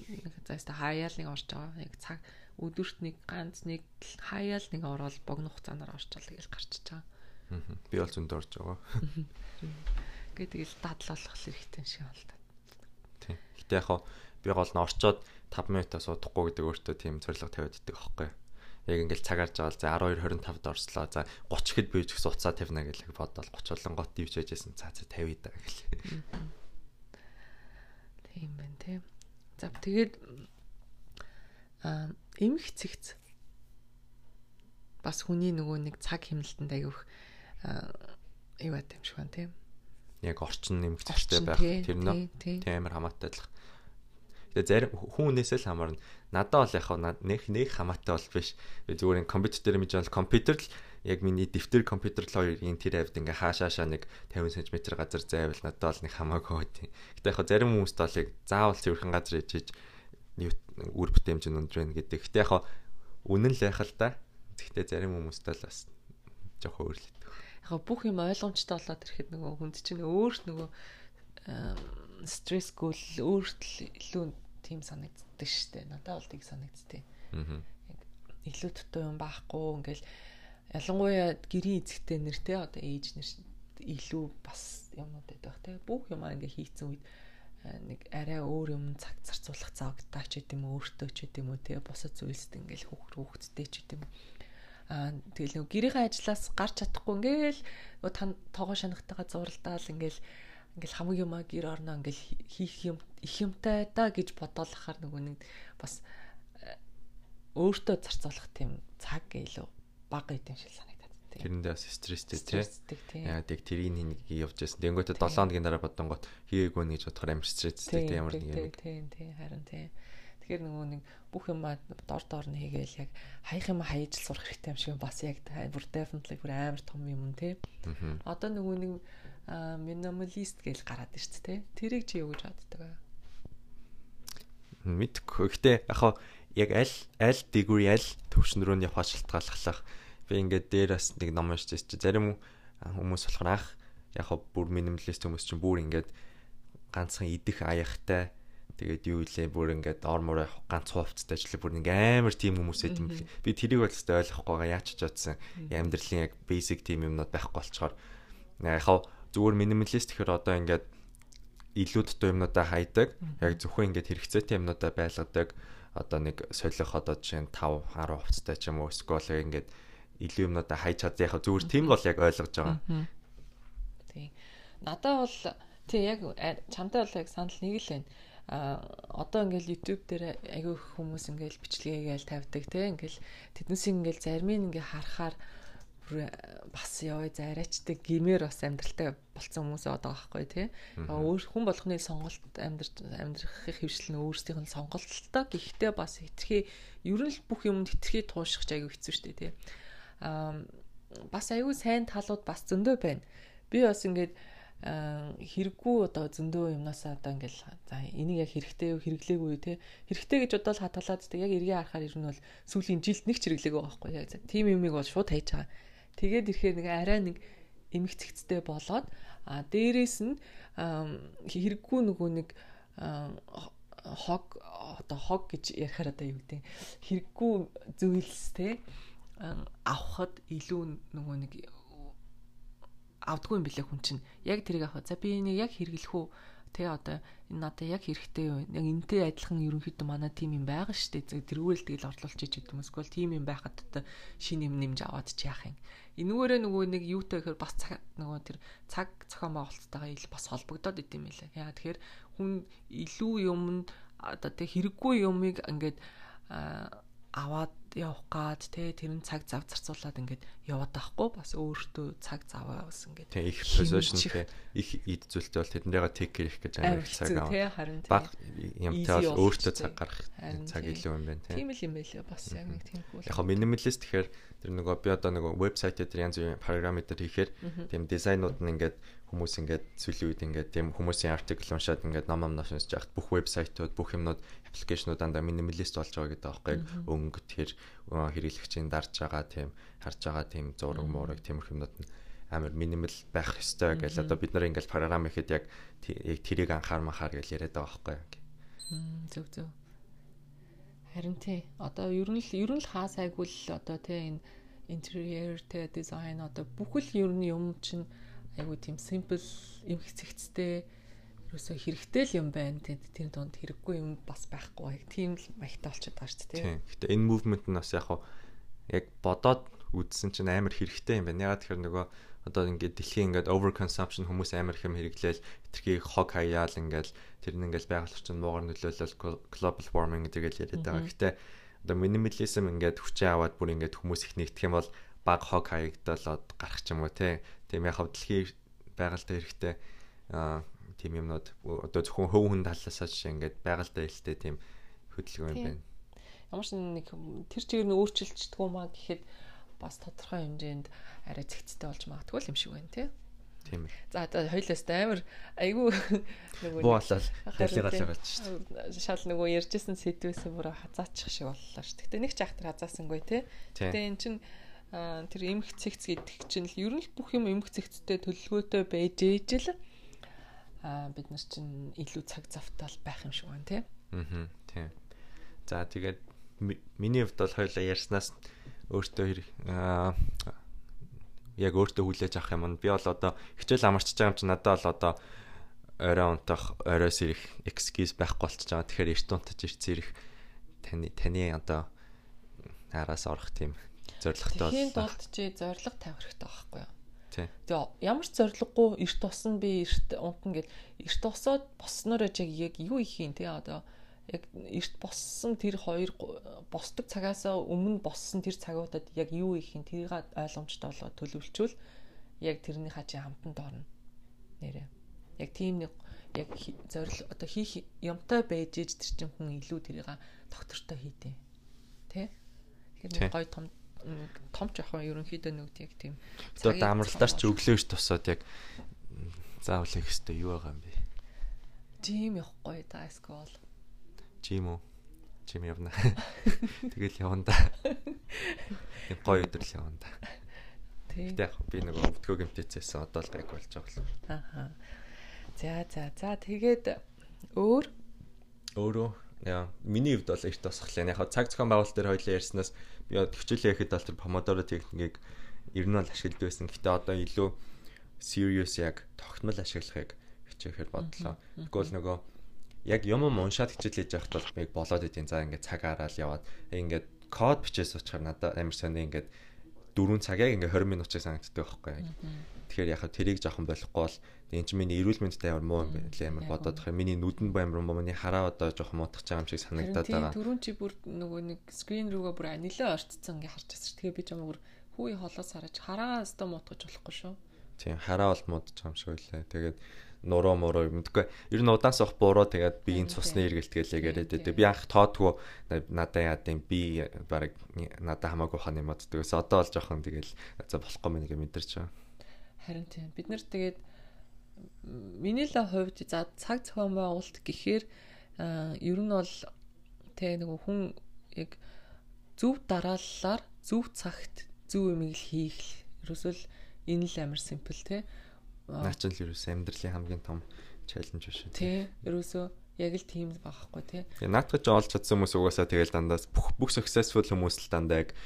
[0.48, 1.84] заастаа хаяал нэг орж байгаа.
[1.84, 2.18] Яг цаг
[2.58, 3.82] өдөрт нэг ганц нэг
[4.18, 7.04] хаяал нэг ороод богино хугацаанаар орчвол тэгэл гарчиж байгаа.
[7.90, 8.78] Би бол зөнд орж байгаа.
[10.34, 12.36] Гэ тэгэл дадлуулах хэрэгтэй шиг байна л та.
[13.22, 13.38] Тийм.
[13.58, 13.88] Гэтэ яг
[14.42, 15.18] би гол нь орчоод
[15.54, 18.28] 5 минутаа суудахгүй гэдэг өөртөө тийм зорилго тавиад идэх аахгүй
[18.84, 21.06] яг ингээл цагаарж байгаа за 12 25-д орслоо.
[21.08, 24.76] За 30 хэд би ч гэсэн уцаа тавина гэж бодоод 30 болон гот ивч яжсэн.
[24.76, 25.80] За за 50 даа гэл.
[28.28, 29.00] Тийм байна те.
[29.56, 30.20] За тэгээд
[31.80, 33.16] а эмх цэгц
[35.00, 37.08] бас хүний нөгөө нэг цаг хэмнэлтэнд аявих
[37.64, 39.50] юу байт юм шиг байна тийм.
[40.22, 43.52] Яг орчин нэмэгдэлтэй байх тэр нөө тийм амар хамаатай адилхан.
[44.54, 45.98] Тэгээ зарим хүн хүнээсээ л хамаарна.
[46.30, 46.86] Надад бол яг
[47.26, 48.54] нэг нэг хамаатай бол биш.
[48.86, 50.68] Би зүгээр ин компьютер дээр мэж бол компьютер л
[51.04, 55.22] яг миний дэвтэр компьютер л хоёр энэ тэр авд ингээ хаашаашаа нэг 50 см газар
[55.26, 56.76] зайвал надад бол нэг хамаагүй байт.
[57.18, 59.68] Гэтэ яг зарим хүмүүст бол яг заавал цэвэрхэн газар ичиж
[60.38, 62.20] үр бүтээмж нь өндөр байна гэдэг.
[62.24, 62.64] Гэтэ яг
[63.26, 64.16] үнэн л яхал та.
[64.56, 65.90] Гэтэ зарим хүмүүст л бас
[66.64, 67.13] жоохон өөрлөлт.
[67.70, 70.68] Яг бүх юм ойлгомжтой болоод ирэхэд нөгөө хүнд чинь өөрт нөгөө
[72.28, 74.24] стрессгүй л өөрт л илүү
[74.64, 75.84] тийм санагддаг штэ.
[75.88, 77.02] Надад бол тийг санагдтыг.
[77.32, 77.60] Аа.
[78.44, 80.04] Илүү дутуу юм байхгүй ингээл
[80.76, 83.28] ялангуяа гэрийн эзэгтэй нэртэй одоо ээж нэр
[83.80, 85.80] илүү бас юмнууд байдаг те.
[85.84, 87.02] Бүх юм ингээ хийцэн үед
[87.64, 92.12] нэг арай өөр юм цаг зарцуулах завгтаа ч гэдэм өөртөө ч гэдэм үү те бусад
[92.12, 94.10] зүйлсд ингээл хүүхд хүүхдтэй ч гэдэм үү
[94.88, 97.60] тэгэл нэг гэрийн ажлаас гарч чадахгүй ингээл
[98.04, 98.12] нөгөө
[98.52, 100.20] тоогоо шанахтайгаа зуралдаал ингээл
[100.76, 105.38] ингээл хамаг юмаа гэр орно ингээл хийх юм их юмтай да гэж бодоолахаар нөгөө нэг
[105.80, 106.04] бас
[106.60, 106.76] э,
[107.56, 109.64] өөртөө зарцуулах тийм цаг илүү
[110.12, 111.42] бага гэдэм шиг санагдаад тийм.
[111.64, 113.24] Тэрэндээ бас стресстэй тийм.
[113.24, 114.82] Яа тийг тэрийг нэг явж байсан.
[114.82, 118.68] Тэнгүүтээ 7 хоногийн дараа бодонгот хийгээгүй нэ гэж бодохоор амар стресстэй тийм ямар нэг юм.
[118.74, 119.88] Тийм тийм харин тийм.
[120.44, 121.64] Тэгэхээр нөгөө нэг бүх юм
[122.04, 123.10] дор дор нь хийгээл яг
[123.48, 125.40] хаях юм хаяж сурах хэрэгтэй юм шиг бас яг
[125.72, 127.56] бүр definitely бүр амар том юм те.
[128.28, 129.00] Одоо нөгөө нэг
[129.80, 131.64] минималист гэж гараад ирч те.
[131.72, 132.92] Тэрийг чи юу гэж боддог вэ?
[134.84, 135.48] Мэдгүй.
[135.48, 136.20] Гэтэ яг
[136.52, 139.80] яг аль аль degree аль төвшин рүү нь явах шалтгааллах.
[140.28, 142.36] Би ингээд дээрээс нэг ном уншиж чи зарим
[142.84, 143.66] хүмүүс болохоор ах
[144.12, 146.12] яг бүр минималист хүмүүс чинь бүр ингээд
[146.92, 148.28] ганцхан идэх аяхтай
[148.78, 153.08] тэгээд юу илээ бүр ингээд ормоор ганц хувцтай ажил бүр нэг амар тийм хүмүүсээ тийм
[153.14, 155.38] би тэрийг бол өстой ойлгохгүй байгаа яач ч чадсан
[155.70, 157.94] амьдралын яг basic тийм юмнууд байхгүй болчоор
[158.66, 158.82] яг
[159.34, 160.84] зүгээр минималист гэхээр одоо ингээд
[161.74, 163.18] илүү дутуу юмнуудаа хайдаг.
[163.42, 165.48] Яг зөвхөн ингээд хэрэгцээтэй юмнуудаа байлгадаг.
[165.98, 169.66] Одоо нэг солих одоо жишээ нь 5 10 хувцтай ч юм уу эсвэл ингээд
[170.22, 172.78] илүү юмнуудаа хайж чад яг зүгээр тийм бол яг ойлгож байгаа.
[174.14, 174.30] Тийм.
[174.86, 175.38] Надад бол
[175.90, 176.22] тий яг
[176.70, 178.06] чамтай бол яг санал нэг л байна
[178.48, 183.18] одоо ингээл YouTube дээр айгүй хүмүүс ингээл бичлэгээгээл тавьдаг те ингээл
[183.56, 185.34] тэднээс ингээл зарим нь ингээ харахаар
[186.68, 190.66] бас яваа зарайчдаг гимээр бас амьдралтай болцсон хүмүүс одоо байхгүй тий.
[191.08, 196.68] өөр хүн болгоны сонголт амьдр амьдрахын хөвшил нь өөрсдийнх нь сонголттой гэхдээ бас хитрхи
[197.08, 199.50] ер нь л бүх юмд хитрхи туушгич айгүй хэцүү шттэ тий.
[200.20, 200.60] Аа
[201.32, 203.24] бас айгүй сайн талууд бас зөндөө байна.
[203.70, 204.36] Би бас ингээд
[204.84, 209.72] хэрэггүй одоо зөндөө юмнасаа одоо ингээл за энийг яг хэрэгтэй юу хэрэглээгүй те.
[210.12, 213.48] Хэрэгтэй гэж бодвол хатгалаад тэг яг эргээ харахаар ер нь бол сүүлийн жилд нэг ч
[213.48, 215.72] хэрэглээгүй байхгүй яг тийм юмыг бол шууд хайж байгаа.
[216.20, 217.36] Тэгээд ирэхээр нэг арай нэг
[217.96, 219.08] эмх цэгцтэй болоод
[219.48, 220.36] а дээрэс нь
[220.76, 222.48] хэрэггүй нөгөө нэг
[224.04, 224.60] хог
[225.00, 226.60] одоо хог гэж ярихаар одоо юу гэдэг
[227.08, 227.52] хэрэггүй
[227.96, 228.84] зүйлс те.
[229.88, 230.82] Авахад илүү
[231.16, 231.52] нөгөө нэг
[233.24, 234.22] авдгүй юм билээ хүн чинь.
[234.44, 235.04] Яг тэрийг авах.
[235.08, 236.26] За би энийг яг хэрэглэх үү?
[236.74, 238.60] Тэ одоо энэ надад яг хэрэгтэй юу?
[238.66, 241.46] Яг энтэй адилхан ерөнхийдөө манай тим юм байгаа шүү дээ.
[241.46, 242.82] Тэргүүрэл тэгэл орлуулж иж гэдэг юм.
[242.82, 244.02] Эсвэл тим юм байхад одоо
[244.42, 245.78] шинэ юм нэмж аваад чи яах юм?
[246.18, 248.58] Энүүгээрээ нөгөө нэг юутай гэхээр бас цаг нөгөө тэр
[248.90, 251.48] цаг зохион байгуулалттайгаа ил бас холбогдоод идэм байлаа.
[251.54, 251.98] Яа тэгэхээр
[252.38, 252.50] хүн
[252.90, 253.86] илүү юмд
[254.18, 255.98] одоо тэг хэрэггүй юмыг ингээд
[257.34, 262.42] аваад явах гад те тэр нь цаг зав зарцуулаад ингээд яваад байхгүй бас өөртөө цаг
[262.50, 266.58] заваа бас ингээд те их position те их эд зүйлтэй бол тэднийгээ take care их
[266.58, 267.70] гэж амар цаг аваа
[268.10, 268.26] баг
[268.82, 270.26] юмтай бол өөртөө цаг гаргах
[270.66, 273.38] цаг илүү юм байна те тийм л юм байлаа бас яг нэг тийм хөл яг
[273.46, 274.28] минималист гэхээр
[274.64, 277.50] тэр нөгөө би одоо нөгөө вебсайт дээр янз бүрийн параметр хийхээр
[277.92, 278.96] тийм дизайнууд нь ингээд
[279.34, 283.34] хүмүүс ингээд сүүлийн үед ингээд тийм хүмүүсийн артикл уншаад ингээд ном ном уншиж яхад бүх
[283.34, 284.38] вебсайтууд бүх юмнууд
[284.70, 286.76] аппликейшнууд дандаа минималист болж байгаа гэдэг аахгүй
[287.10, 287.70] өнгө тэр
[288.14, 292.08] хэрэглэгчийн дарж байгаа тийм харж байгаа тийм зураг муураг тиймэрхүү юмнууд нь
[292.54, 295.64] амар минимал байх ёстой гэж одоо бид нар ингээл програм ихэд яг
[296.00, 298.38] тэрийг анхаар махаар гэж яриад байгаа байхгүй.
[299.32, 299.66] Зөв зөв.
[301.14, 301.66] Харин тий.
[301.78, 304.40] Одоо ер нь л ер нь л хаа сайгүй л одоо тий энэ
[304.88, 308.06] интерьер тий дизайн одоо бүхэл ер нь юм чинь
[308.58, 309.40] айгүй тийм simple
[309.88, 310.84] юм хэцэгцтэй
[311.54, 312.82] ерөөсөө хэрэгтэй л юм байна.
[312.82, 315.06] Тэр донд хэрэггүй юм бас байхгүй.
[315.06, 316.62] Тийм л маягтай болчиход байгаа шүү дээ.
[316.62, 316.78] Тийм.
[316.90, 318.08] Гэтэ энэ movement нь бас яг
[318.90, 319.62] яг бодоод
[319.94, 321.54] үзсэн чинь амар хэрэгтэй юм байна.
[321.54, 322.04] Ягаад тэгэхээр нөгөө
[322.44, 327.08] одоо ингээд дэлхийн ингээд over consumption хүмүүс амар хэм хэрэглээл хитрхи хог хаяал ингээд
[327.40, 329.16] тэр нь ингээд байгаль орчин муугар нөлөөлөл
[329.48, 331.08] global warming гэдэг л яриад байгаа.
[331.08, 331.28] Гэтэ
[331.88, 334.88] одоо minimalism ингээд хүчээ аваад бүр ингээд хүмүүс их нэгдэх юм бол
[335.24, 337.40] баг хог хаягдалаад гарах ч юм уу те.
[337.74, 338.54] Тийм яг дэлхийн
[338.94, 339.74] байгальтай хэрэгтэй
[340.30, 344.56] тийм юмнууд одоо зөвхөн хөв хүн талаасаа жишээ ингээд байгальтай хэлтэй тийм
[345.18, 345.82] хөдөлгөөн юм байна.
[346.54, 347.10] Ямар ч нэг
[347.50, 349.22] тэр чигээр нь өөрчилчихдгүү маа гэхэд
[349.82, 350.86] бас тодорхой хэмжээнд
[351.26, 353.08] арай зэгцтэй болж магадгүй юм шиг байна тий.
[353.66, 353.92] Тийм ээ.
[354.12, 355.20] За одоо хоёлаас амар
[355.58, 355.88] айгүй
[356.62, 357.26] нөгөө буулал
[357.58, 359.02] дэлгэрэл болж шүү дээ.
[359.02, 362.06] Шал нөгөө ярьжсэн сэдвээс бүр хазаачих шиг боллоо шүү.
[362.06, 363.42] Гэтэ нэг ч ахтар хазаасангүй тий.
[363.72, 364.34] Гэтэ эн чин
[364.94, 369.74] тэр эмх цэгц гэдэг чинь л ер нь бүх юм эмх цэгцтэй төлөвлөгөөтэй байж ижил
[370.84, 373.82] а бид нар чинь илүү цаг завтал байх юм шиг байна тий.
[374.12, 374.92] Аа тийм.
[375.66, 376.20] За тэгээд
[377.00, 378.30] миний хувьд бол хоёлаа ярьснаас
[378.92, 379.26] өөртөө
[381.56, 382.76] яг өөртөө хүлээж авах юм.
[382.76, 385.12] Би бол одоо хичээл амарчж байгаа юм чи надад бол одоо
[385.98, 388.86] орой унтах, оройс ирэх excuse байхгүй болчихж байгаа.
[388.86, 390.08] Тэгэхээр эрт унтаж ирц ирэх
[390.84, 391.88] таны таны одоо
[392.92, 393.72] араас орох тийм
[394.24, 394.72] зоригтой бол.
[394.72, 396.92] Тийм тулд чи зориг тавих хэрэгтэй байхгүй юу?
[397.34, 400.68] Тэгээ ямар ч зориггүй эрт тусан би эрт унтна гэд
[401.02, 403.82] эрт тусаад босноор яг юу их юм те одоо
[404.30, 406.14] яг эрт боссон тэр хоёр
[406.70, 411.74] босдог цагаасаа өмнө боссон тэр цагуудад яг юу их юм тэрийг ойлгомжтой болоо төлөвлөчвөл
[412.40, 413.84] яг тэрний хажи хамтанд орно
[414.62, 414.86] нэрээ
[415.38, 415.92] яг тийм нэг
[416.34, 416.48] яг
[416.88, 420.08] зорил одоо хийх юмтай байж иж тэр чинь хүн илүү тэрийг
[420.50, 421.30] доктортой хийдэ.
[422.10, 422.30] Тэ?
[423.02, 423.70] Тэгэхээр гой том
[424.52, 426.14] том яг ерөнхийдөө нүгд яг тийм
[426.60, 428.40] одоо амралтаар ч өглөөш тусаад яг
[429.64, 430.92] заавал их өстэй юу байгаа юм бэ?
[432.04, 433.52] Жим явахгүй да скол.
[434.44, 434.80] Жим үү?
[435.48, 435.90] Жим явна.
[436.92, 437.56] Тэгэл явна да.
[439.24, 440.08] Гой өдрөл явна да.
[441.08, 441.32] Тийм.
[441.32, 444.08] Гэтэ яг би нэг өвдгөө гэмтээцсэн одоо л гайг болж байгаа л.
[444.28, 444.68] Ахаа.
[445.56, 447.00] За за за тэгээд
[447.56, 447.84] өөр
[448.76, 449.10] өөрөө
[449.44, 451.04] яа миний хувьд бол их тосхлаа.
[451.04, 452.72] Яг цаг зохион байгуулалт дээр хоёлаа ярьснаас
[453.08, 455.20] би хичээлээ хийхэд бол тэр помодоро техникийг
[455.76, 456.68] ер нь бол ашигладаг байсан.
[456.68, 457.48] Гэтэ одоо илүү
[458.20, 460.16] serious яг тогтмол ашиглахыг
[460.48, 461.36] хичээхээр бодлоо.
[461.60, 462.16] Тэгвэл нөгөө
[462.88, 465.28] яг юм юм уншаад хичээл хийж явахд бол яг болоод идэв.
[465.28, 469.28] За ингээд цаг араал яваад ингээд код бичээс очихаар надад амар сони ингээд
[469.94, 472.00] 4 цаг яг ингээ 20 минут чиг санагддаг байхгүй.
[472.68, 474.16] Тэгэхээр яхаа тэрийг жоохон болохгүй бол
[474.54, 476.94] энэ чинь миний эрүүл мэндэд амар муу юм байна амар бодоод байгаа.
[476.94, 480.36] Миний нүдэн амар муу миний хараа одоо жоохон муутгах байгаа юм шиг санагдаад байгаа.
[480.36, 483.98] Түрүүн чи бүр нөгөө нэг скрин рүүгээ бүр нэлээ орцсон ингээ харж байгаа.
[483.98, 484.58] Тэгээ би жоохон бүр
[484.94, 487.34] хүү холоос хараж хараа өстө муутгаж болохгүй шүү.
[487.78, 489.44] Тийм хараа бол муудаж байгаа юм шиг үлээ.
[489.50, 489.76] Тэгээд
[490.24, 491.24] нуруу муруу мэдгүй.
[491.50, 494.54] Ер нь удаан сох буруу тэгээд биеийн цусны эргэлтгээл яриад байдаг.
[494.54, 495.34] Би анх тоодгүй
[495.90, 497.52] надаа яад юм би баг
[498.00, 499.20] надаа хамаагүй хаа нэмэддэг.
[499.20, 500.32] Ус одоо бол жоохон тэгэл
[500.70, 501.92] за болохгүй мэн гэж мэдэрч байгаа.
[502.64, 503.12] Харин тийм.
[503.12, 503.76] Бид нар тэгээд
[504.84, 507.84] миний л хувьд за цаг зохион байгуулалт гэхээр
[508.80, 509.34] ер нь бол
[510.18, 510.94] тэ нэг хүн
[511.34, 511.56] яг
[512.36, 516.40] зөв дарааллаар зөв цагт зөв юмыг хийх ерөөсөл
[516.86, 518.04] энэ л амар симпл те
[518.68, 520.40] Наач л ерөөс амьдралын хамгийн том
[520.88, 521.52] чаленж биш үү?
[521.52, 521.80] Тий.
[522.08, 522.44] Ерөөсөө
[522.80, 524.02] яг л тийм байхгүй тий.
[524.18, 528.16] Тэгээ наатгаж олж чадсан хүмүүс угаасаа тэгэл дандаа бүх бүх successful хүмүүс л дандаа яг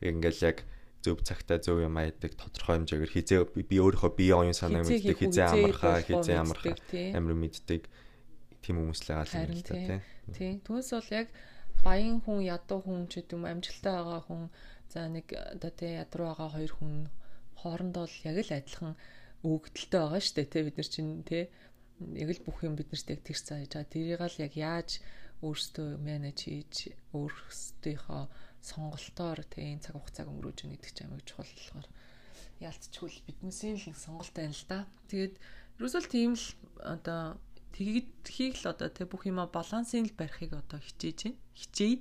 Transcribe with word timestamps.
ингээл 0.00 0.40
яг 0.48 0.58
зөв 1.02 1.18
цагтаа 1.26 1.58
зөв 1.58 1.82
юм 1.82 1.98
айдаг 1.98 2.32
тодорхой 2.38 2.78
хэмжээгээр 2.78 3.12
хизээ 3.12 3.40
би 3.66 3.76
өөрийнхөө 3.82 4.12
бие 4.14 4.34
оюун 4.38 4.56
санаа 4.56 4.86
мэддэг 4.86 5.18
хизээ 5.18 5.46
амархаа 5.50 5.98
хизээ 6.06 6.38
амархаа 6.38 6.74
амир 7.18 7.34
мэддэг 7.34 7.82
тийм 8.62 8.76
хүмүүс 8.78 9.00
л 9.02 9.10
байгаа 9.18 9.42
юм 9.42 9.54
л 9.58 9.66
та 9.66 9.74
тий. 9.74 10.00
Тий. 10.32 10.52
Түүнээс 10.62 10.90
бол 10.94 11.10
яг 11.10 11.28
баян 11.82 12.18
хүн 12.22 12.38
ядуу 12.46 12.80
хүн 12.86 13.10
ч 13.10 13.18
гэдэг 13.18 13.34
юм 13.34 13.44
амжилттай 13.50 13.94
байгаа 13.98 14.22
хүн 14.22 14.42
за 14.92 15.00
нэг 15.10 15.26
одоо 15.34 15.72
тий 15.74 15.92
ядруу 15.98 16.30
байгаа 16.30 16.50
хоёр 16.54 16.72
хүн 16.78 16.94
хоорондоо 17.58 18.06
л 18.06 18.18
яг 18.30 18.36
л 18.46 18.56
адилхан 18.58 18.94
өгдөлтэй 19.42 20.00
байгаа 20.00 20.22
шүү 20.22 20.36
дээ 20.38 20.52
те 20.54 20.58
бид 20.62 20.76
нар 20.78 20.90
чинь 20.94 21.12
те 21.26 21.38
яг 22.14 22.30
л 22.30 22.44
бүх 22.46 22.58
юм 22.62 22.74
биднэрт 22.78 23.10
яг 23.10 23.20
тэр 23.26 23.38
цааж 23.42 23.66
байгаа 23.66 23.90
тэрийг 23.90 24.22
л 24.22 24.42
яг 24.46 24.54
яаж 24.54 24.90
өөрсдөө 25.42 25.88
менеж 25.98 26.38
хийж 26.46 26.94
өөрсдийнхөө 27.18 28.22
сонголтоор 28.62 29.42
те 29.50 29.74
энэ 29.74 29.82
цаг 29.82 29.98
хугацааг 29.98 30.30
өнгөрөөж 30.30 30.58
өгнө 30.62 30.78
гэдэг 30.78 30.94
чинь 30.94 31.06
амиг 31.10 31.26
чухал 31.26 31.50
болохоор 31.50 31.86
л 33.10 33.24
биднээсээ 33.26 33.74
л 33.74 33.98
сонголт 33.98 34.34
байна 34.38 34.54
л 34.54 34.64
да. 34.70 34.78
Тэгээд 35.10 35.34
ерөөсөө 35.82 36.02
тийм 36.06 36.32
л 36.38 36.46
одоо 36.78 37.42
тэгэхэд 37.74 38.62
л 38.62 38.70
одоо 38.70 38.88
тэг 38.88 39.10
бүх 39.10 39.26
юма 39.26 39.50
балансын 39.50 40.06
л 40.06 40.14
барихыг 40.14 40.54
одоо 40.54 40.78
хичээж 40.78 41.18
байна. 41.26 41.38
Хичээе. 41.58 41.96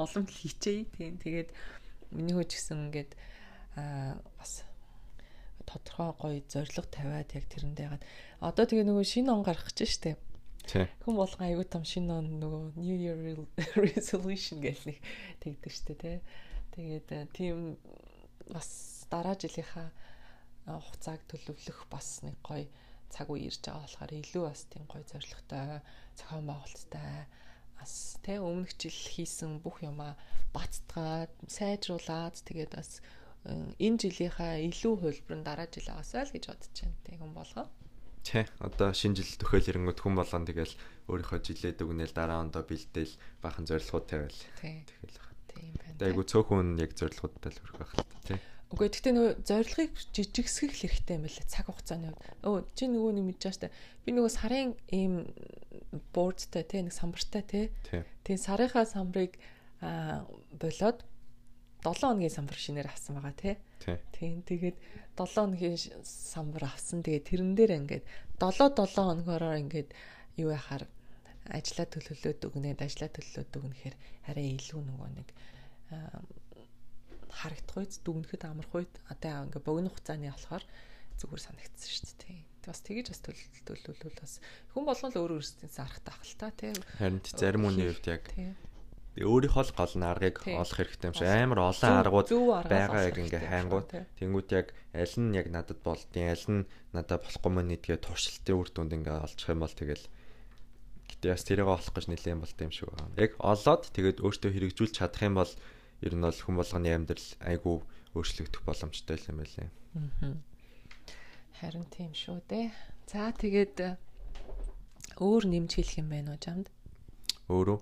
Улам 0.00 0.24
л 0.24 0.40
хичээе. 0.40 0.88
Тийм 0.96 1.20
тэгээд 1.20 1.48
миний 2.16 2.32
хөөч 2.32 2.50
гэсэн 2.56 2.88
ингээд 2.88 3.12
аа 3.76 4.16
бас 4.40 4.64
тодорхой 5.68 6.14
гоё 6.16 6.40
зориг 6.48 6.86
тавиад 6.88 7.28
яг 7.36 7.44
тэрэндээ 7.50 7.88
гад. 7.90 8.02
Одоо 8.40 8.64
тэгээ 8.64 8.86
нөгөө 8.88 9.04
шинэ 9.04 9.34
он 9.34 9.42
гарах 9.42 9.66
гэж 9.68 9.84
штэ. 9.84 10.16
Тий. 10.66 10.86
Хүн 11.06 11.16
болгон 11.18 11.46
аягүй 11.46 11.66
том 11.70 11.84
шинэ 11.86 12.18
нөгөө 12.26 12.62
New 12.74 12.96
Year 12.98 13.18
resolution 13.86 14.58
гэх 14.58 14.82
нэг 14.86 14.98
тэгдэг 15.38 15.72
штэ 15.72 15.94
тий. 15.94 16.16
Тэгээд 16.74 17.08
э, 17.14 17.20
тийм 17.30 17.78
бас 18.50 19.06
дараа 19.10 19.38
жилийнхаа 19.38 19.88
э, 19.90 20.74
хугацааг 20.74 21.22
төлөвлөх 21.30 21.86
бас 21.86 22.26
нэг 22.26 22.34
гоё 22.42 22.66
цаг 23.14 23.30
үе 23.30 23.46
ирж 23.46 23.62
байгаа 23.62 23.86
болохоор 23.86 24.12
илүү 24.18 24.42
бас 24.42 24.60
тийм 24.66 24.84
гоё 24.90 25.04
зоригтой 25.06 25.80
зохион 26.18 26.44
байгуулалттай 26.50 27.30
бас 27.78 27.92
тэ 28.26 28.42
өмнөх 28.42 28.74
жил 28.74 28.98
хийсэн 29.14 29.62
бүх 29.62 29.86
юмаа 29.86 30.18
баттгаад 30.50 31.30
сайжруулад 31.46 32.36
тэгээд 32.42 32.74
бас 32.74 32.98
энэ 33.46 33.98
жилийнхаа 34.02 34.58
илүү 34.68 34.94
хөлбөр 34.98 35.36
нь 35.38 35.46
дараа 35.46 35.68
жил 35.70 35.88
аваасаа 35.94 36.26
л 36.26 36.34
гэж 36.34 36.44
бодож 36.50 36.74
байна. 36.82 36.98
Тэг 37.06 37.16
хүн 37.22 37.32
болгоо. 37.36 37.66
Тэ 38.26 38.42
одоо 38.58 38.90
шинэ 38.90 39.22
жил 39.22 39.38
төхөөл 39.38 39.70
ирэнгүүт 39.70 40.02
хүн 40.02 40.18
болгон 40.18 40.50
тэгэл 40.50 40.74
өөрийнхөө 41.06 41.40
жилээд 41.46 41.78
өгнөл 41.86 42.10
дараа 42.10 42.42
ондоо 42.42 42.66
бэлдээл 42.66 43.14
бахан 43.38 43.70
зорилгоуд 43.70 44.06
тавиал. 44.10 44.40
Тэгэл 44.58 45.14
байна. 45.14 45.46
Тийм 45.46 45.70
байна. 45.78 46.02
Айгу 46.02 46.26
цөөхөн 46.26 46.74
яг 46.82 46.98
зорилгоудтай 46.98 47.54
л 47.54 47.60
хүрэх 47.62 47.78
байх 47.78 47.92
л 47.94 48.02
та 48.02 48.18
тий. 48.26 48.38
Үгүй 48.66 48.90
гэхдээ 48.90 49.14
нөгөө 49.14 49.32
зорилгыг 49.46 49.94
жижигсгэх 50.10 50.74
хэрэгтэй 50.74 51.14
юм 51.14 51.30
байна 51.30 51.46
цаг 51.46 51.70
хугацааны 51.70 52.10
хувьд. 52.10 52.42
Өө 52.42 52.58
чи 52.74 52.90
нөгөө 52.90 53.12
нэг 53.14 53.24
мэдэж 53.30 53.54
штэ. 53.54 53.70
Би 54.02 54.10
нөгөө 54.10 54.32
сарын 54.34 54.74
ийм 54.90 55.30
боордтай 56.10 56.66
тий 56.66 56.82
нэг 56.82 56.90
самбартай 56.98 57.42
тий. 57.46 57.64
Тийм 58.26 58.38
сарынхаа 58.42 58.82
самбарыг 58.90 59.38
аа 59.78 60.26
болоод 60.58 61.06
7 61.86 62.02
хоногийн 62.02 62.34
самбар 62.34 62.58
шинээр 62.58 62.90
авсан 62.90 63.14
байгаа 63.22 63.34
тий. 63.38 63.54
Тийм. 64.10 64.42
Тэгээд 64.42 64.76
7 65.14 65.38
хоногийн 65.38 65.78
самбар 66.02 66.64
авсан. 66.66 67.06
Тэгээд 67.06 67.28
тэрэн 67.30 67.54
дээр 67.54 67.72
ингээд 67.78 68.04
7 68.42 68.74
7 68.74 68.90
хоногороо 68.90 69.54
ингээд 69.54 69.94
юу 70.42 70.50
яхаар 70.50 70.90
ажиллаа 71.46 71.86
төлөвлөөд 71.86 72.40
өгнээд 72.42 72.82
ажиллаа 72.82 73.10
төлөвлөөд 73.14 73.54
өгнөхээр 73.54 73.96
арай 74.26 74.46
илүү 74.58 74.82
нөгөө 74.82 75.10
нэг 75.14 75.28
харагдах 77.30 77.76
үед 77.78 77.94
дүгнэхэд 78.02 78.42
амарх 78.50 78.72
үед 78.74 78.92
одоо 79.06 79.46
ингээ 79.46 79.62
богино 79.62 79.92
хугацааны 79.92 80.32
болохоор 80.34 80.64
зүгээр 81.20 81.42
санагдсан 81.46 81.90
шүү 81.94 82.16
дээ. 82.26 82.40
Бас 82.66 82.80
тэгэж 82.82 83.06
бас 83.14 83.20
төлөвлөлөл 83.22 84.18
бас 84.18 84.32
хүн 84.74 84.84
болгон 84.88 85.10
л 85.14 85.20
өөр 85.22 85.32
өөрсдийн 85.38 85.70
зарах 85.70 86.00
тахалтай 86.02 86.50
тий. 86.58 86.72
Харин 86.98 87.22
зарим 87.22 87.62
хүний 87.70 87.86
хувьд 87.86 88.06
яг 88.10 88.24
Тэгээ 89.16 89.32
өөрийнхөө 89.32 89.64
л 89.64 89.72
гол 89.72 89.94
наргыг 89.96 90.36
олох 90.44 90.76
хэрэгтэй 90.76 91.08
юм 91.08 91.16
шиг 91.16 91.24
амар 91.24 91.72
олон 91.72 91.94
аргууд 92.04 92.28
байгаа 92.68 93.00
яг 93.08 93.16
ингээ 93.16 93.48
хайнгууд. 93.48 93.88
Тэнгүүд 94.20 94.48
яг 94.52 94.76
аль 94.92 95.16
нь 95.16 95.32
яг 95.32 95.48
надад 95.48 95.80
болдیں۔ 95.80 96.28
Аль 96.28 96.46
нь 96.52 96.68
надад 96.92 97.24
болохгүй 97.24 97.48
мөн 97.48 97.72
гэдгээ 97.80 98.04
туршилтын 98.04 98.60
үр 98.60 98.68
дүнд 98.68 98.92
ингээ 98.92 99.24
олчих 99.24 99.48
юм 99.48 99.64
бол 99.64 99.72
тэгэл 99.72 100.04
гэтээ 101.16 101.32
бас 101.32 101.44
тэрийг 101.48 101.64
олох 101.64 101.92
гэж 101.96 102.06
нэлээд 102.12 102.44
болт 102.44 102.60
юм 102.60 102.72
шиг 102.76 102.92
байна. 102.92 103.16
Яг 103.16 103.32
олоод 103.40 103.82
тэгээд 103.88 104.20
өөртөө 104.20 104.50
хэрэгжүүлж 104.52 104.92
чадах 105.00 105.24
юм 105.24 105.40
бол 105.40 105.52
ер 106.04 106.12
нь 106.12 106.20
бол 106.20 106.36
хүн 106.36 106.56
болгоны 106.60 106.88
амьдрал 106.92 107.28
айгүй 107.40 107.76
өөрчлөгдөх 108.12 108.62
боломжтой 108.68 109.16
юм 109.32 109.40
байлээ. 109.40 109.72
Харин 111.56 111.88
тийм 111.88 112.12
шүү 112.12 112.44
дээ. 112.52 112.68
За 113.08 113.32
тэгээд 113.32 113.96
өөр 115.16 115.42
нэмж 115.48 115.72
хэлэх 115.72 116.04
юм 116.04 116.12
байна 116.12 116.36
уу 116.36 116.40
жамд? 116.44 116.68
Өөрөө 117.48 117.80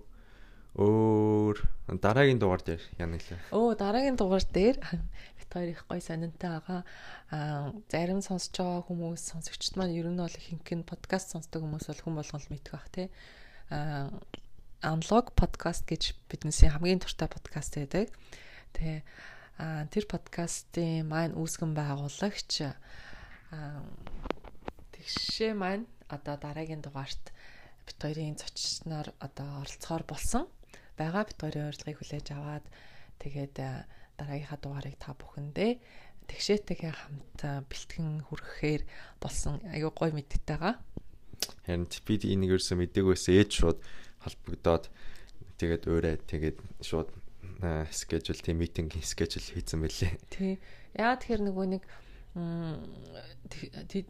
Өөр 0.75 1.55
дараагийн 1.87 2.35
дугаар 2.35 2.59
дээр 2.59 2.83
яна 2.99 3.15
гэлээ. 3.15 3.55
Оо 3.55 3.79
дараагийн 3.79 4.19
дугаар 4.19 4.43
дээр 4.43 4.75
бит 5.39 5.47
хоёр 5.47 5.71
их 5.71 5.87
гой 5.87 6.03
сонинтай 6.03 6.51
байгаа. 6.51 6.83
Аа 7.31 7.71
зарим 7.87 8.19
сонсож 8.19 8.51
байгаа 8.59 8.83
хүмүүс 8.83 9.23
сонсогчд 9.23 9.79
маань 9.79 9.95
ер 9.95 10.11
нь 10.11 10.19
бол 10.19 10.35
ихэнх 10.35 10.67
нь 10.67 10.83
подкаст 10.83 11.31
сонсдог 11.31 11.63
хүмүүс 11.63 11.87
бол 11.87 12.03
хүн 12.03 12.15
болгол 12.19 12.47
мэдэх 12.51 12.75
бах 12.75 12.91
тий. 12.91 13.07
Аа 13.71 14.11
Unlock 14.83 15.31
podcast 15.39 15.87
гэж 15.87 16.11
биднээсээ 16.27 16.75
хамгийн 16.75 16.99
туртай 16.99 17.31
подкаст 17.31 17.79
байдаг. 17.79 18.11
Тэгээ 18.75 18.99
аа 19.63 19.87
тэр 19.87 20.05
подкастын 20.11 21.07
маань 21.07 21.39
үүсгэн 21.39 21.71
байгуулагч 21.71 22.51
аа 22.67 23.79
тэгшээ 24.91 25.55
маань 25.55 25.87
одоо 26.11 26.35
дараагийн 26.35 26.83
дугаарт 26.83 27.31
бит 27.87 27.97
хоёрын 28.01 28.35
зочноор 28.35 29.15
одоо 29.23 29.63
оролцохоор 29.63 30.03
болсон. 30.03 30.51
Бага 30.95 31.27
бит 31.27 31.39
хоёрын 31.39 31.69
урилгыг 31.69 31.97
хүлээж 31.99 32.27
аваад 32.31 32.65
тэгээд 33.19 33.55
дараагийнхаа 33.55 34.59
дугаарыг 34.59 34.95
та 34.99 35.11
бүхэндээ 35.15 35.71
тэгшээтэйгээ 36.27 36.93
хамт 36.95 37.39
бэлтгэн 37.69 38.25
хүргэхээр 38.25 38.81
болсон 39.21 39.61
аюу 39.69 39.91
гой 39.93 40.11
мэдтэйгаа. 40.15 40.79
Харин 41.67 41.85
бид 41.85 42.23
энийг 42.25 42.57
ерөөсөө 42.57 42.77
мдэггүйс 42.81 43.25
ээж 43.29 43.51
шууд 43.61 43.79
холбогдоод 44.25 44.89
тэгээд 45.59 45.83
өөрөө 45.85 46.15
тэгээд 46.25 46.57
шууд 46.81 47.09
скежюл 47.93 48.41
тийм 48.41 48.59
митинг 48.59 48.97
скежюл 49.05 49.45
хийсэн 49.45 49.79
байлээ. 49.85 50.13
Тий. 50.33 50.57
Яа 50.97 51.15
тэгэхээр 51.19 51.43
нөгөө 51.45 51.65
нэг 51.77 51.83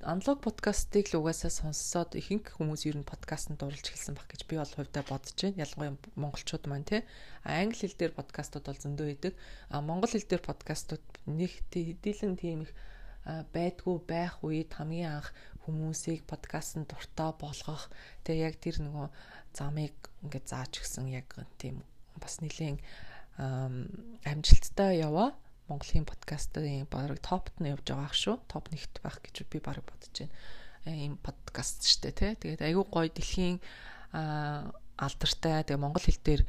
аналог 0.02 0.42
подкастыг 0.42 1.14
л 1.14 1.22
угаасаа 1.22 1.54
сонссоод 1.54 2.18
ихэнх 2.18 2.58
хүмүүс 2.58 2.90
ер 2.90 2.98
нь 2.98 3.06
подкастт 3.06 3.54
оруулж 3.54 3.86
эхэлсэн 3.86 4.18
баг 4.18 4.26
гэж 4.34 4.50
би 4.50 4.58
бол 4.58 4.66
хувьдаа 4.66 5.06
бодож 5.06 5.38
байна. 5.38 5.62
Ялангуяа 5.62 5.94
монголчууд 6.18 6.66
маань 6.66 6.90
тий. 6.90 7.06
Англи 7.46 7.86
хэл 7.86 7.94
дээр 7.94 8.18
подкастууд 8.18 8.66
бол 8.66 8.82
зөндөө 8.82 9.08
идэг. 9.14 9.34
А 9.70 9.86
монгол 9.86 10.10
хэл 10.10 10.26
дээр 10.26 10.42
подкастууд 10.42 11.06
нэг 11.30 11.54
хэдийдэн 11.70 12.34
тийм 12.42 12.66
их 12.66 12.74
байдгүй 13.26 13.98
байх 14.10 14.42
үед 14.42 14.74
хамгийн 14.74 15.22
анх 15.22 15.30
хүмүүсийг 15.70 16.26
подкастт 16.26 16.82
дуртай 16.82 17.30
болгох 17.38 17.94
тэгээ 18.26 18.42
яг 18.42 18.58
тэр 18.58 18.82
нөгөө 18.86 19.08
замыг 19.54 19.94
ингээд 20.26 20.50
зааж 20.50 20.82
гисэн 20.82 21.14
яг 21.14 21.30
тийм 21.62 21.86
бас 22.18 22.42
нэлийн 22.42 22.82
амжилттай 23.38 25.02
яваа 25.02 25.34
Монголын 25.68 26.06
подкастын 26.06 26.86
бараг 26.90 27.20
топт 27.26 27.56
нь 27.58 27.72
явж 27.74 27.90
байгаа 27.90 28.14
шүү. 28.14 28.36
Топ 28.46 28.70
нэгт 28.70 29.02
байх 29.02 29.18
гэж 29.24 29.50
би 29.50 29.58
бараг 29.60 29.86
бодож 29.86 30.14
байна. 30.14 30.36
Ийм 30.86 31.18
подкаст 31.18 31.86
штэ 31.90 32.14
тий. 32.14 32.34
Тэгээд 32.38 32.62
айгүй 32.62 32.86
гоё 32.86 33.10
дэлхийн 33.10 33.58
алдартай 34.96 35.66
тэгээ 35.66 35.82
монгол 35.82 36.06
хэл 36.06 36.22
дээр 36.22 36.44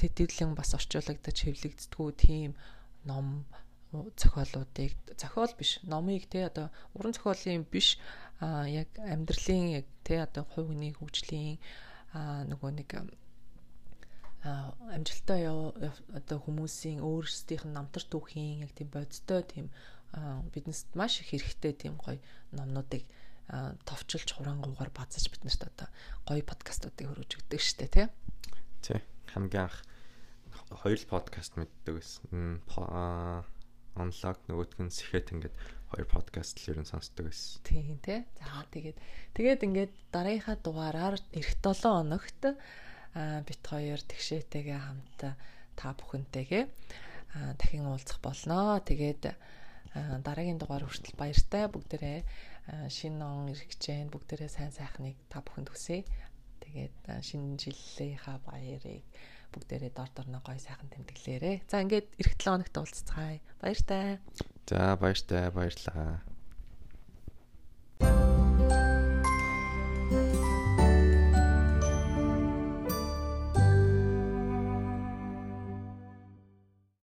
тэтгэрлэн 0.00 0.54
бас 0.56 0.72
орчуулагдаж 0.78 1.36
хэвлэгддгүү 1.36 2.08
тийм 2.16 2.56
ном 3.04 3.44
зохиолуудыг 3.92 4.92
зохиол 5.20 5.52
биш 5.58 5.80
номыг 5.82 6.24
те 6.32 6.46
одоо 6.48 6.70
уран 6.94 7.12
зохиолын 7.12 7.66
биш 7.68 7.98
яг 8.40 8.88
амьдралын 8.96 9.82
яг 9.82 9.86
те 10.06 10.24
одоо 10.24 10.44
хүний 10.52 10.92
хөгжлийн 10.96 11.58
нөгөө 12.50 12.70
нэг 12.78 12.88
амжилттай 14.44 15.46
одоо 15.48 16.38
хүмүүсийн 16.44 17.00
өөрсдийнх 17.00 17.64
нь 17.66 17.76
намтар 17.76 18.04
түүхийн 18.04 18.62
яг 18.64 18.72
тийм 18.76 18.90
бодтой 18.90 19.42
тийм 19.42 19.66
биднес 20.52 20.86
маш 20.94 21.20
их 21.20 21.32
хэрэгтэй 21.32 21.72
тийм 21.74 21.94
гоё 21.96 22.20
номнуудыг 22.52 23.04
товчилж 23.86 24.34
хурангуугаар 24.34 24.90
базаж 24.90 25.30
биднэрт 25.30 25.62
одоо 25.70 25.88
гоё 26.26 26.42
подкастуудыг 26.42 27.06
хөрөж 27.06 27.30
өгдөг 27.38 27.60
штэ 27.62 27.86
тий. 27.86 28.06
Тий. 28.82 29.00
Хамгийн 29.30 29.70
анх 29.70 29.82
хоёр 30.70 30.98
подкаст 31.06 31.54
мэддэг 31.54 31.94
байсан. 31.94 32.60
Онлог 33.96 34.38
нөгөөтг 34.50 34.78
нь 34.82 34.92
сэхэд 34.92 35.32
ингээд 35.32 35.56
хоёр 35.88 36.06
подкаст 36.10 36.58
л 36.58 36.74
ерөн 36.74 36.90
сонсдог 36.90 37.30
байсан. 37.30 37.62
Тийм 37.62 37.96
тий. 38.02 38.26
За 38.42 38.66
тэгээд 38.74 38.98
тэгээд 39.38 39.60
ингээд 39.62 39.92
дараагийнхаа 40.10 40.56
дугаараар 40.60 41.16
эх 41.32 41.48
7 41.62 41.80
хоногт 41.80 42.42
бит 43.16 43.62
хоёр 43.64 44.00
тэгшээтэйгээ 44.04 44.80
хамт 44.80 45.20
та 45.76 45.88
бүхэнтэйгээ 45.96 46.64
дахин 47.56 47.88
уулзах 47.88 48.20
болноо. 48.20 48.80
Тэгээд 48.84 49.32
дараагийн 50.24 50.60
дугаар 50.60 50.84
хүртэл 50.84 51.16
баяртай 51.16 51.64
бүгдээрээ 51.72 52.20
шинэ 52.92 53.24
он 53.24 53.48
иргэж 53.52 53.80
जैन 53.80 54.12
бүгдээрээ 54.12 54.50
сайн 54.52 54.72
сайхныг 54.72 55.16
та 55.32 55.40
бүхэнд 55.40 55.72
хүсье. 55.72 56.04
Тэгээд 56.60 57.24
шинэ 57.24 57.56
жилийнхаа 57.56 58.36
баярыг 58.44 59.04
бүгдээрээ 59.52 59.92
дор 59.96 60.10
дорно 60.12 60.44
гоё 60.44 60.60
сайхан 60.60 60.92
тэмдэглээрээ. 60.92 61.64
За 61.70 61.80
ингээд 61.80 62.08
эх 62.20 62.36
7 62.36 62.60
хоногт 62.60 62.76
уулзцгаая. 62.76 63.40
Баяртай. 63.64 64.20
За 64.68 64.96
баяртай 65.00 65.48
баярлаа. 65.50 66.20
Thank 70.08 70.36
you 70.36 70.55